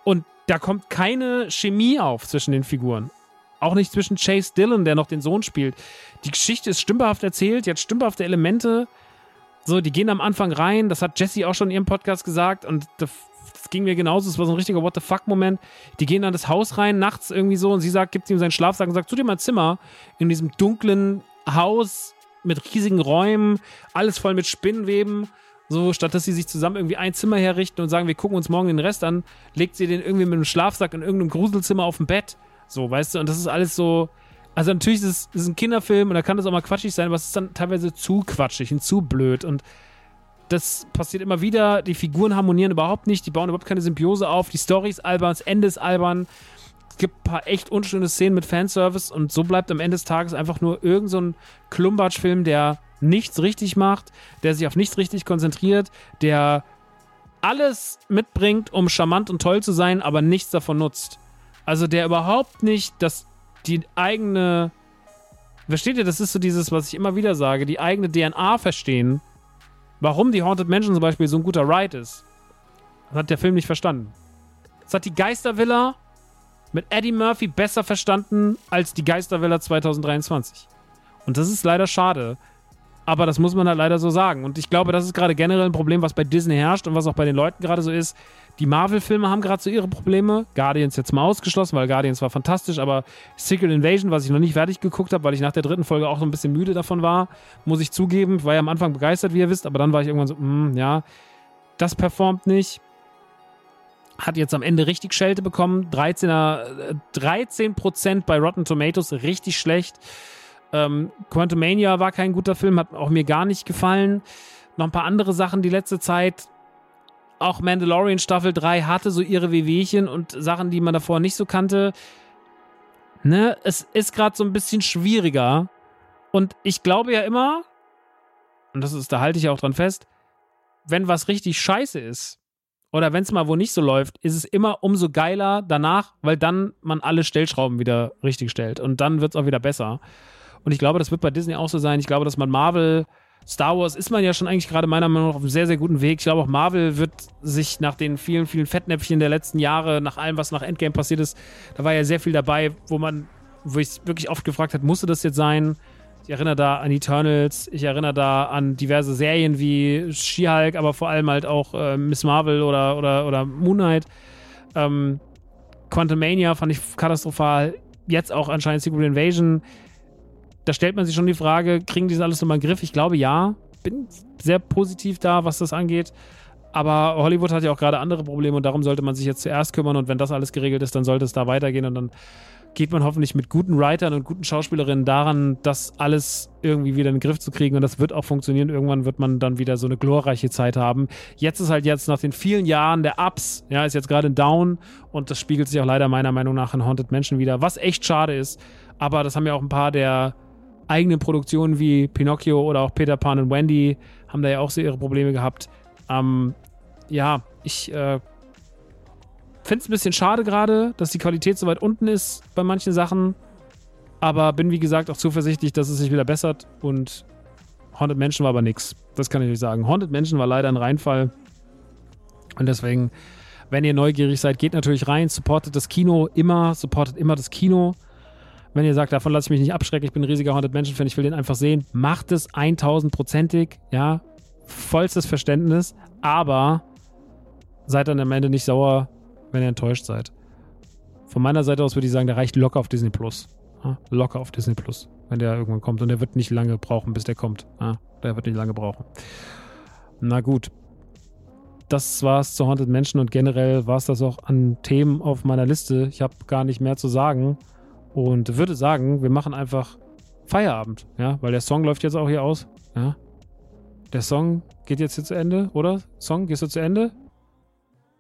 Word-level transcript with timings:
Und 0.05 0.25
da 0.47 0.59
kommt 0.59 0.89
keine 0.89 1.51
Chemie 1.51 2.01
auf 2.01 2.27
zwischen 2.27 2.53
den 2.53 2.65
Figuren. 2.65 3.11
Auch 3.61 3.75
nicht 3.75 3.93
zwischen 3.93 4.17
Chase 4.17 4.53
Dillon, 4.57 4.85
der 4.85 4.95
noch 4.95 5.07
den 5.07 5.21
Sohn 5.21 5.43
spielt. 5.43 5.75
Die 6.25 6.31
Geschichte 6.31 6.71
ist 6.71 6.81
stümperhaft 6.81 7.23
erzählt, 7.23 7.67
die 7.67 7.71
hat 7.71 7.79
stümperhafte 7.79 8.25
Elemente 8.25 8.87
So, 9.67 9.81
die 9.81 9.91
gehen 9.91 10.09
am 10.09 10.21
Anfang 10.21 10.53
rein, 10.53 10.89
das 10.89 11.03
hat 11.03 11.19
Jesse 11.19 11.47
auch 11.47 11.55
schon 11.55 11.69
in 11.69 11.75
ihrem 11.75 11.85
Podcast 11.87 12.25
gesagt 12.25 12.65
und 12.65 12.87
das, 12.99 13.11
ging 13.71 13.83
mir 13.83 13.97
genauso, 13.97 14.31
es 14.31 14.39
war 14.39 14.47
so 14.47 14.53
ein 14.53 14.57
richtiger 14.57 14.81
What 14.81 14.95
the 14.95 15.01
fuck-Moment. 15.01 15.59
Die 15.99 16.07
gehen 16.07 16.23
dann 16.23 16.33
das 16.33 16.47
Haus 16.47 16.79
rein, 16.79 17.01
nachts 17.01 17.33
irgendwie 17.33 17.57
so 17.57 17.73
und 17.73 17.81
sie 17.81 17.91
sagt, 17.91 18.13
gibt 18.13 18.31
ihm 18.31 18.39
seinen 18.39 18.53
Schlafsack 18.53 18.87
und 18.87 18.95
sagt, 18.95 19.11
zu 19.11 19.17
dir 19.17 19.25
mal 19.25 19.41
Zimmer 19.41 19.81
in 20.21 20.29
diesem 20.29 20.53
dunklen 20.53 21.25
Haus 21.53 22.15
mit 22.45 22.65
riesigen 22.73 23.01
Räumen, 23.01 23.59
alles 23.93 24.19
voll 24.19 24.35
mit 24.35 24.47
Spinnenweben. 24.47 25.29
So, 25.69 25.93
statt 25.93 26.15
dass 26.15 26.25
sie 26.25 26.33
sich 26.33 26.47
zusammen 26.47 26.77
irgendwie 26.77 26.97
ein 26.97 27.13
Zimmer 27.13 27.39
herrichten 27.39 27.83
und 27.83 27.89
sagen, 27.89 28.07
wir 28.07 28.15
gucken 28.15 28.37
uns 28.37 28.49
morgen 28.49 28.69
den 28.69 28.79
Rest 28.79 29.03
an, 29.03 29.25
legt 29.55 29.75
sie 29.75 29.89
den 29.89 30.01
irgendwie 30.01 30.27
mit 30.27 30.35
einem 30.35 30.45
Schlafsack 30.45 30.95
in 30.95 31.03
irgendeinem 31.03 31.31
Gruselzimmer 31.31 31.83
auf 31.83 31.97
dem 31.97 32.07
Bett. 32.07 32.37
So, 32.69 32.89
weißt 32.89 33.17
du, 33.17 33.19
und 33.19 33.29
das 33.29 33.37
ist 33.37 33.49
alles 33.49 33.75
so. 33.75 34.09
Also, 34.57 34.73
natürlich 34.73 35.03
ist 35.03 35.29
es 35.35 35.43
ist 35.43 35.49
ein 35.49 35.55
Kinderfilm 35.55 36.09
und 36.09 36.15
da 36.15 36.23
kann 36.23 36.39
das 36.39 36.47
auch 36.47 36.51
mal 36.51 36.63
quatschig 36.63 36.93
sein, 36.93 37.07
aber 37.07 37.17
es 37.17 37.27
ist 37.27 37.37
dann 37.37 37.55
teilweise 37.55 37.93
zu 37.93 38.25
quatschig 38.27 38.73
und 38.73 38.83
zu 38.83 39.03
blöd. 39.03 39.45
Und 39.45 39.63
das 40.49 40.87
passiert 40.93 41.23
immer 41.23 41.41
wieder. 41.41 41.83
Die 41.83 41.95
Figuren 41.95 42.35
harmonieren 42.35 42.73
überhaupt 42.73 43.07
nicht, 43.07 43.27
die 43.27 43.31
bauen 43.31 43.49
überhaupt 43.49 43.67
keine 43.67 43.83
Symbiose 43.83 44.29
auf. 44.29 44.49
Die 44.49 44.57
Story 44.57 44.89
ist 44.89 45.05
albern, 45.05 45.31
das 45.31 45.43
Ende 45.43 45.69
ist 45.69 45.79
albern. 45.79 46.27
Es 46.89 46.97
gibt 46.97 47.19
ein 47.19 47.25
paar 47.25 47.47
echt 47.47 47.71
unschöne 47.71 48.09
Szenen 48.09 48.35
mit 48.35 48.47
Fanservice 48.47 49.13
und 49.13 49.31
so 49.31 49.45
bleibt 49.45 49.71
am 49.71 49.81
Ende 49.81 49.97
des 49.97 50.05
Tages 50.05 50.33
einfach 50.33 50.63
nur 50.63 50.83
irgend 50.83 51.11
so 51.11 51.21
ein 51.21 51.35
Klumbatsch-Film, 51.69 52.45
der 52.45 52.79
nichts 53.01 53.43
richtig 53.43 53.77
macht, 53.77 54.13
der 54.43 54.55
sich 54.55 54.67
auf 54.67 54.77
nichts 54.77 54.97
richtig 54.97 55.27
konzentriert, 55.27 55.91
der 56.23 56.65
alles 57.43 57.99
mitbringt, 58.09 58.73
um 58.73 58.89
charmant 58.89 59.29
und 59.29 59.43
toll 59.43 59.63
zu 59.63 59.73
sein, 59.73 60.01
aber 60.01 60.23
nichts 60.23 60.51
davon 60.51 60.79
nutzt. 60.79 61.19
Also 61.67 61.87
der 61.87 62.07
überhaupt 62.07 62.63
nicht 62.63 62.95
das, 62.99 63.27
die 63.67 63.83
eigene, 63.95 64.71
versteht 65.69 65.97
ihr, 65.97 66.05
das 66.05 66.21
ist 66.21 66.33
so 66.33 66.39
dieses, 66.39 66.73
was 66.73 66.89
ich 66.89 66.95
immer 66.95 67.17
wieder 67.17 67.35
sage, 67.35 67.67
die 67.67 67.81
eigene 67.81 68.11
DNA 68.11 68.59
verstehen, 68.59 69.21
warum 70.01 70.33
die 70.33 70.43
Haunted 70.43 70.69
Mansion 70.69 70.95
zum 70.95 71.03
Beispiel 71.03 71.29
so 71.29 71.39
ein 71.39 71.43
guter 71.43 71.69
Ride 71.69 71.99
ist. 71.99 72.25
Das 73.11 73.19
hat 73.19 73.31
der 73.31 73.39
Film 73.39 73.55
nicht 73.55 73.67
verstanden. 73.67 74.13
Das 74.85 74.95
hat 74.95 75.05
die 75.05 75.15
Geistervilla 75.15 75.97
mit 76.73 76.87
Eddie 76.91 77.13
Murphy 77.13 77.47
besser 77.47 77.85
verstanden 77.85 78.59
als 78.71 78.95
die 78.95 79.05
Geistervilla 79.05 79.61
2023. 79.61 80.69
Und 81.27 81.37
das 81.37 81.51
ist 81.51 81.65
leider 81.65 81.87
schade, 81.87 82.37
aber 83.07 83.25
das 83.25 83.39
muss 83.39 83.55
man 83.55 83.69
halt 83.69 83.79
leider 83.79 83.99
so 84.01 84.11
sagen. 84.11 84.45
Und 84.45 84.59
ich 84.59 84.69
glaube, 84.69 84.91
das 84.91 85.05
ist 85.05 85.15
gerade 85.15 85.37
generell 85.37 85.67
ein 85.67 85.73
Problem, 85.73 86.03
was 86.03 86.13
bei 86.13 86.25
Disney 86.25 86.57
herrscht 86.57 86.89
und 86.89 86.97
was 86.97 87.07
auch 87.07 87.15
bei 87.15 87.25
den 87.25 87.37
Leuten 87.37 87.63
gerade 87.63 87.81
so 87.81 87.93
ist. 87.93 88.17
Die 88.59 88.67
Marvel-Filme 88.67 89.31
haben 89.31 89.41
gerade 89.41 89.63
so 89.63 89.71
ihre 89.71 89.87
Probleme. 89.87 90.47
Guardians 90.57 90.97
jetzt 90.97 91.13
mal 91.13 91.23
ausgeschlossen, 91.23 91.77
weil 91.77 91.87
Guardians 91.87 92.21
war 92.21 92.31
fantastisch, 92.31 92.81
aber 92.81 93.05
Secret 93.37 93.71
Invasion, 93.71 94.11
was 94.11 94.25
ich 94.25 94.31
noch 94.31 94.41
nicht 94.41 94.55
fertig 94.55 94.81
geguckt 94.81 95.13
habe, 95.13 95.23
weil 95.23 95.35
ich 95.35 95.41
nach 95.41 95.53
der 95.53 95.63
dritten 95.63 95.85
Folge 95.85 96.09
auch 96.09 96.19
so 96.19 96.27
ein 96.27 96.33
bisschen 96.33 96.53
müde 96.53 96.75
davon 96.75 97.01
war, 97.01 97.29
muss 97.65 97.81
ich 97.81 97.93
zugeben. 97.93 98.39
Ich 98.39 98.45
war 98.45 98.55
ja 98.55 98.61
am 98.61 98.69
Anfang 98.69 98.93
begeistert, 98.93 99.33
wie 99.33 99.39
ihr 99.39 99.51
wisst, 99.51 99.67
aber 99.67 99.79
dann 99.79 99.93
war 99.93 100.01
ich 100.01 100.09
irgendwann 100.09 100.27
so, 100.27 100.35
mm, 100.35 100.77
ja, 100.77 101.05
das 101.79 101.95
performt 101.95 102.49
nicht. 102.49 102.81
Hat 104.19 104.37
jetzt 104.37 104.55
am 104.55 104.63
Ende 104.63 104.89
richtig 104.89 105.15
Schelte 105.15 105.43
bekommen. 105.43 105.91
13er, 105.93 106.97
13% 107.15 108.23
bei 108.27 108.41
Rotten 108.41 108.65
Tomatoes, 108.65 109.13
richtig 109.13 109.59
schlecht. 109.59 109.97
Ähm, 110.73 111.13
Quantumania 111.31 111.99
war 112.01 112.13
kein 112.13 112.33
guter 112.33 112.55
Film, 112.55 112.79
hat 112.79 112.93
auch 112.95 113.11
mir 113.11 113.25
gar 113.25 113.45
nicht 113.45 113.67
gefallen. 113.67 114.23
Noch 114.77 114.87
ein 114.87 114.93
paar 114.93 115.05
andere 115.05 115.33
Sachen 115.33 115.63
die 115.63 115.69
letzte 115.69 115.99
Zeit. 115.99 116.49
Auch 117.39 117.61
Mandalorian 117.61 118.19
Staffel 118.19 118.53
3 118.53 118.83
hatte 118.83 119.11
so 119.11 119.21
ihre 119.21 119.53
Wehwehchen 119.53 120.09
und 120.09 120.33
Sachen, 120.33 120.71
die 120.71 120.81
man 120.81 120.95
davor 120.95 121.21
nicht 121.21 121.35
so 121.35 121.47
kannte. 121.47 121.93
Ne, 123.23 123.57
es 123.65 123.87
ist 123.93 124.15
gerade 124.15 124.37
so 124.37 124.45
ein 124.45 124.53
bisschen 124.53 124.83
schwieriger. 124.83 125.69
Und 126.33 126.57
ich 126.63 126.83
glaube 126.83 127.13
ja 127.13 127.23
immer, 127.23 127.63
und 128.73 128.83
das 128.83 128.93
ist, 128.93 129.13
da 129.13 129.21
halte 129.21 129.39
ich 129.39 129.49
auch 129.49 129.59
dran 129.59 129.73
fest, 129.73 130.07
wenn 130.87 131.09
was 131.09 131.29
richtig 131.29 131.61
scheiße 131.61 131.99
ist, 131.99 132.39
oder 132.93 133.13
wenn 133.13 133.23
es 133.23 133.33
mal 133.33 133.49
wo 133.49 133.57
nicht 133.57 133.73
so 133.73 133.81
läuft, 133.81 134.17
ist 134.19 134.35
es 134.35 134.45
immer 134.45 134.83
umso 134.83 135.11
geiler 135.11 135.61
danach, 135.63 136.15
weil 136.23 136.37
dann 136.37 136.73
man 136.81 137.01
alle 137.01 137.25
Stellschrauben 137.25 137.79
wieder 137.79 138.13
richtig 138.23 138.51
stellt. 138.51 138.81
Und 138.81 139.01
dann 139.01 139.21
wird 139.21 139.35
es 139.35 139.37
auch 139.41 139.45
wieder 139.45 139.59
besser. 139.59 140.01
Und 140.67 140.73
ich 140.73 140.81
glaube, 140.81 140.99
das 140.99 141.13
wird 141.13 141.21
bei 141.21 141.31
Disney 141.31 141.55
auch 141.55 141.69
so 141.69 141.79
sein. 141.79 142.01
Ich 142.01 142.09
glaube, 142.09 142.25
dass 142.25 142.37
man 142.37 142.51
Marvel, 142.51 143.07
Star 143.47 143.79
Wars 143.79 143.95
ist 143.95 144.11
man 144.11 144.25
ja 144.25 144.35
schon 144.35 144.49
eigentlich 144.49 144.67
gerade 144.67 144.89
meiner 144.89 145.09
Meinung 145.09 145.29
nach 145.29 145.37
auf 145.37 145.43
einem 145.43 145.49
sehr, 145.49 145.69
sehr 145.69 145.77
guten 145.77 146.01
Weg. 146.01 146.19
Ich 146.19 146.25
glaube, 146.25 146.43
auch 146.43 146.49
Marvel 146.49 146.97
wird 146.97 147.13
sich 147.41 147.79
nach 147.79 147.95
den 147.95 148.19
vielen, 148.19 148.47
vielen 148.47 148.67
Fettnäpfchen 148.67 149.21
der 149.21 149.29
letzten 149.29 149.61
Jahre, 149.61 150.01
nach 150.01 150.17
allem, 150.17 150.37
was 150.37 150.51
nach 150.51 150.63
Endgame 150.63 150.91
passiert 150.91 151.21
ist, 151.21 151.39
da 151.77 151.85
war 151.85 151.95
ja 151.95 152.03
sehr 152.03 152.19
viel 152.19 152.33
dabei, 152.33 152.73
wo 152.89 152.99
man, 152.99 153.29
wo 153.63 153.79
ich 153.79 154.01
wirklich 154.05 154.29
oft 154.29 154.45
gefragt 154.45 154.75
habe, 154.75 154.85
musste 154.85 155.07
das 155.07 155.23
jetzt 155.23 155.37
sein? 155.37 155.77
Ich 156.25 156.31
erinnere 156.31 156.57
da 156.57 156.79
an 156.79 156.91
Eternals, 156.91 157.69
ich 157.71 157.85
erinnere 157.85 158.13
da 158.13 158.47
an 158.47 158.77
diverse 158.77 159.15
Serien 159.15 159.61
wie 159.61 160.13
She-Hulk, 160.13 160.75
aber 160.75 160.95
vor 160.95 161.09
allem 161.09 161.31
halt 161.31 161.47
auch 161.47 161.75
äh, 161.75 161.97
Miss 161.97 162.25
Marvel 162.25 162.63
oder, 162.63 162.99
oder, 162.99 163.29
oder 163.29 163.45
Moon 163.45 163.77
Knight. 163.77 164.07
Ähm, 164.75 165.21
Quantum 165.91 166.19
Mania 166.19 166.57
fand 166.57 166.73
ich 166.73 166.81
katastrophal. 166.97 167.75
Jetzt 168.09 168.33
auch 168.33 168.49
anscheinend 168.49 168.83
Secret 168.83 169.05
Invasion 169.05 169.63
da 170.67 170.73
stellt 170.73 170.97
man 170.97 171.07
sich 171.07 171.15
schon 171.15 171.27
die 171.27 171.35
Frage, 171.35 171.81
kriegen 171.81 172.09
die 172.09 172.15
das 172.15 172.23
alles 172.23 172.41
nochmal 172.43 172.57
in 172.57 172.61
den 172.61 172.69
Griff? 172.69 172.83
Ich 172.83 172.93
glaube 172.93 173.17
ja. 173.17 173.55
Bin 173.83 174.09
sehr 174.43 174.59
positiv 174.59 175.21
da, 175.21 175.45
was 175.45 175.59
das 175.59 175.73
angeht. 175.73 176.13
Aber 176.73 177.15
Hollywood 177.23 177.53
hat 177.53 177.63
ja 177.63 177.71
auch 177.71 177.79
gerade 177.79 177.99
andere 178.01 178.25
Probleme 178.25 178.57
und 178.57 178.67
darum 178.67 178.83
sollte 178.83 179.01
man 179.01 179.15
sich 179.15 179.25
jetzt 179.25 179.43
zuerst 179.43 179.73
kümmern. 179.73 179.97
Und 179.97 180.09
wenn 180.09 180.19
das 180.19 180.33
alles 180.33 180.53
geregelt 180.53 180.83
ist, 180.83 180.95
dann 180.95 181.05
sollte 181.05 181.25
es 181.25 181.33
da 181.33 181.47
weitergehen 181.47 181.85
und 181.85 181.95
dann 181.95 182.11
geht 182.75 182.91
man 182.93 183.05
hoffentlich 183.05 183.35
mit 183.35 183.49
guten 183.49 183.79
Writern 183.79 184.13
und 184.13 184.25
guten 184.25 184.45
Schauspielerinnen 184.45 185.07
daran, 185.07 185.57
das 185.63 185.99
alles 185.99 186.51
irgendwie 186.61 186.97
wieder 186.97 187.09
in 187.09 187.17
den 187.17 187.21
Griff 187.21 187.39
zu 187.39 187.51
kriegen. 187.51 187.77
Und 187.77 187.83
das 187.83 187.99
wird 188.01 188.13
auch 188.13 188.25
funktionieren. 188.25 188.69
Irgendwann 188.69 189.05
wird 189.07 189.19
man 189.19 189.39
dann 189.39 189.59
wieder 189.59 189.77
so 189.77 189.87
eine 189.87 189.97
glorreiche 189.97 190.51
Zeit 190.51 190.77
haben. 190.77 191.09
Jetzt 191.37 191.61
ist 191.61 191.71
halt 191.71 191.87
jetzt 191.87 192.09
nach 192.09 192.19
den 192.19 192.33
vielen 192.33 192.67
Jahren 192.67 193.03
der 193.05 193.15
Ups, 193.19 193.65
ja, 193.71 193.85
ist 193.85 193.95
jetzt 193.95 194.09
gerade 194.09 194.29
ein 194.29 194.35
Down 194.35 194.79
und 195.13 195.31
das 195.31 195.39
spiegelt 195.39 195.69
sich 195.69 195.81
auch 195.81 195.87
leider 195.87 196.09
meiner 196.09 196.33
Meinung 196.33 196.55
nach 196.55 196.75
in 196.75 196.85
Haunted 196.85 197.13
Mansion 197.13 197.39
wieder, 197.39 197.63
was 197.63 197.79
echt 197.79 198.05
schade 198.05 198.37
ist. 198.37 198.61
Aber 198.99 199.23
das 199.23 199.37
haben 199.37 199.47
ja 199.47 199.55
auch 199.55 199.63
ein 199.63 199.71
paar 199.71 199.93
der 199.93 200.35
eigenen 200.89 201.19
Produktionen 201.19 201.79
wie 201.79 202.09
Pinocchio 202.09 202.61
oder 202.61 202.81
auch 202.81 202.95
Peter 202.95 203.17
Pan 203.17 203.39
und 203.39 203.51
Wendy 203.51 203.97
haben 204.29 204.43
da 204.43 204.49
ja 204.49 204.61
auch 204.61 204.71
so 204.71 204.81
ihre 204.81 204.99
Probleme 204.99 205.33
gehabt. 205.33 205.69
Ähm, 206.09 206.55
ja, 207.09 207.43
ich 207.63 207.93
äh, 207.93 208.21
finde 209.63 209.83
es 209.83 209.89
ein 209.89 209.93
bisschen 209.93 210.13
schade 210.13 210.45
gerade, 210.45 210.95
dass 210.97 211.11
die 211.11 211.19
Qualität 211.19 211.59
so 211.59 211.67
weit 211.67 211.83
unten 211.83 212.09
ist 212.09 212.43
bei 212.55 212.63
manchen 212.63 212.93
Sachen. 212.93 213.35
Aber 214.21 214.53
bin, 214.53 214.71
wie 214.71 214.79
gesagt, 214.79 215.11
auch 215.11 215.17
zuversichtlich, 215.17 215.73
dass 215.73 215.89
es 215.89 215.99
sich 215.99 216.11
wieder 216.11 216.25
bessert. 216.25 216.67
Und 216.81 217.25
Haunted 217.99 218.19
Mansion 218.19 218.45
war 218.45 218.51
aber 218.51 218.63
nichts. 218.63 218.95
Das 219.15 219.31
kann 219.31 219.43
ich 219.43 219.51
euch 219.51 219.59
sagen. 219.59 219.87
Haunted 219.87 220.11
Mansion 220.11 220.39
war 220.39 220.47
leider 220.47 220.69
ein 220.69 220.77
Reinfall. 220.77 221.31
Und 222.59 222.67
deswegen, 222.67 223.11
wenn 223.71 223.85
ihr 223.85 223.95
neugierig 223.95 224.41
seid, 224.41 224.59
geht 224.59 224.73
natürlich 224.73 225.07
rein, 225.07 225.29
supportet 225.29 225.77
das 225.77 225.89
Kino 225.89 226.29
immer, 226.35 226.75
supportet 226.75 227.17
immer 227.17 227.35
das 227.35 227.51
Kino. 227.51 227.95
Wenn 228.77 228.85
ihr 228.85 228.93
sagt, 228.93 229.11
davon 229.11 229.33
lasse 229.33 229.47
ich 229.47 229.51
mich 229.53 229.61
nicht 229.61 229.73
abschrecken, 229.73 230.05
ich 230.05 230.13
bin 230.13 230.23
ein 230.23 230.29
riesiger 230.29 230.53
Haunted 230.53 230.75
Mansion-Fan, 230.75 231.07
ich 231.07 231.17
will 231.17 231.25
den 231.25 231.33
einfach 231.33 231.55
sehen, 231.55 231.87
macht 231.95 232.31
es 232.31 232.47
1000-prozentig, 232.51 233.79
ja, 233.91 234.21
vollstes 234.67 235.25
Verständnis, 235.25 235.95
aber 236.21 236.83
seid 237.87 238.09
dann 238.09 238.21
am 238.21 238.31
Ende 238.33 238.51
nicht 238.51 238.65
sauer, 238.65 239.09
wenn 239.51 239.63
ihr 239.63 239.69
enttäuscht 239.69 240.05
seid. 240.05 240.31
Von 241.25 241.41
meiner 241.41 241.65
Seite 241.65 241.83
aus 241.85 241.97
würde 241.97 242.05
ich 242.05 242.13
sagen, 242.13 242.27
der 242.27 242.37
reicht 242.37 242.55
locker 242.55 242.79
auf 242.79 242.89
Disney 242.89 243.09
Plus. 243.09 243.49
Ja, 243.83 243.97
locker 244.11 244.41
auf 244.41 244.51
Disney 244.51 244.75
Plus, 244.75 245.09
wenn 245.31 245.39
der 245.39 245.57
irgendwann 245.57 245.81
kommt. 245.81 246.03
Und 246.03 246.09
der 246.09 246.21
wird 246.21 246.37
nicht 246.37 246.51
lange 246.51 246.77
brauchen, 246.77 247.15
bis 247.15 247.25
der 247.25 247.35
kommt. 247.35 247.67
Ja, 247.81 247.95
der 248.23 248.37
wird 248.37 248.45
nicht 248.45 248.57
lange 248.57 248.75
brauchen. 248.75 249.07
Na 250.21 250.43
gut. 250.43 250.71
Das 251.89 252.23
war's 252.23 252.55
zu 252.55 252.67
Haunted 252.67 252.91
Mansion 252.91 253.21
und 253.21 253.31
generell 253.31 253.87
war 253.87 253.97
es 253.97 254.05
das 254.05 254.21
auch 254.21 254.37
an 254.43 254.77
Themen 254.83 255.23
auf 255.23 255.45
meiner 255.45 255.65
Liste. 255.65 256.09
Ich 256.11 256.21
habe 256.21 256.35
gar 256.47 256.65
nicht 256.65 256.83
mehr 256.83 256.97
zu 256.97 257.09
sagen 257.09 257.57
und 258.17 258.57
würde 258.57 258.75
sagen, 258.75 259.23
wir 259.23 259.29
machen 259.29 259.53
einfach 259.53 259.99
Feierabend, 260.47 261.07
ja, 261.19 261.41
weil 261.43 261.53
der 261.53 261.61
Song 261.61 261.85
läuft 261.85 262.03
jetzt 262.03 262.17
auch 262.17 262.29
hier 262.29 262.43
aus, 262.43 262.67
ja. 262.95 263.15
Der 264.13 264.23
Song 264.23 264.63
geht 264.87 265.01
jetzt 265.01 265.17
hier 265.17 265.25
zu 265.25 265.35
Ende, 265.35 265.69
oder? 265.75 266.01
Song, 266.19 266.47
gehst 266.47 266.63
du 266.63 266.67
zu 266.67 266.81
Ende? 266.81 267.13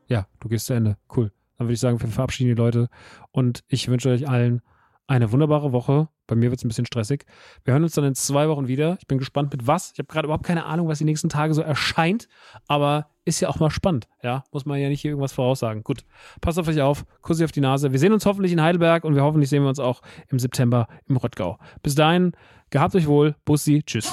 Ja, 0.09 0.27
du 0.41 0.49
gehst 0.49 0.67
zu 0.67 0.75
Ende. 0.75 0.99
Cool. 1.17 1.33
Dann 1.57 1.69
würde 1.69 1.75
ich 1.75 1.81
sagen, 1.81 1.99
wir 1.99 2.09
verabschieden 2.09 2.49
die 2.49 2.61
Leute 2.61 2.89
und 3.31 3.65
ich 3.69 3.89
wünsche 3.89 4.11
euch 4.11 4.29
allen 4.29 4.61
eine 5.07 5.31
wunderbare 5.33 5.73
Woche. 5.73 6.09
Bei 6.27 6.35
mir 6.35 6.51
wird 6.51 6.59
es 6.59 6.65
ein 6.65 6.69
bisschen 6.69 6.87
stressig. 6.87 7.25
Wir 7.65 7.73
hören 7.73 7.85
uns 7.85 7.95
dann 7.95 8.05
in 8.05 8.15
zwei 8.15 8.49
Wochen 8.49 8.67
wieder. 8.67 8.97
Ich 9.01 9.07
bin 9.07 9.19
gespannt 9.19 9.53
mit 9.53 9.67
was. 9.67 9.93
Ich 9.93 9.99
habe 9.99 10.09
gerade 10.09 10.27
überhaupt 10.27 10.45
keine 10.45 10.65
Ahnung, 10.65 10.89
was 10.89 10.99
die 10.99 11.05
nächsten 11.05 11.29
Tage 11.29 11.55
so 11.55 11.63
erscheint, 11.63 12.29
aber 12.67 13.09
ist 13.25 13.41
ja 13.41 13.49
auch 13.49 13.59
mal 13.59 13.71
spannend. 13.71 14.09
Ja, 14.23 14.45
muss 14.53 14.67
man 14.67 14.81
ja 14.81 14.89
nicht 14.89 15.01
hier 15.01 15.13
irgendwas 15.13 15.33
voraussagen. 15.33 15.83
Gut, 15.83 16.05
passt 16.41 16.59
auf 16.59 16.69
euch 16.69 16.81
auf. 16.81 17.05
Kussi 17.23 17.45
auf 17.45 17.53
die 17.53 17.61
Nase. 17.61 17.93
Wir 17.93 17.99
sehen 17.99 18.13
uns 18.13 18.27
hoffentlich 18.27 18.53
in 18.53 18.63
Heidelberg 18.63 19.05
und 19.05 19.15
wir 19.15 19.23
hoffentlich 19.23 19.51
sehen 19.51 19.63
wir 19.63 19.69
uns 19.69 19.79
auch 19.81 20.03
im 20.29 20.39
September 20.39 20.89
im 21.09 21.17
Rottgau. 21.17 21.59
Bis 21.83 21.95
dahin, 21.95 22.33
gehabt 22.71 22.95
euch 22.95 23.07
wohl. 23.07 23.37
Bussi. 23.45 23.83
Tschüss. 23.85 24.13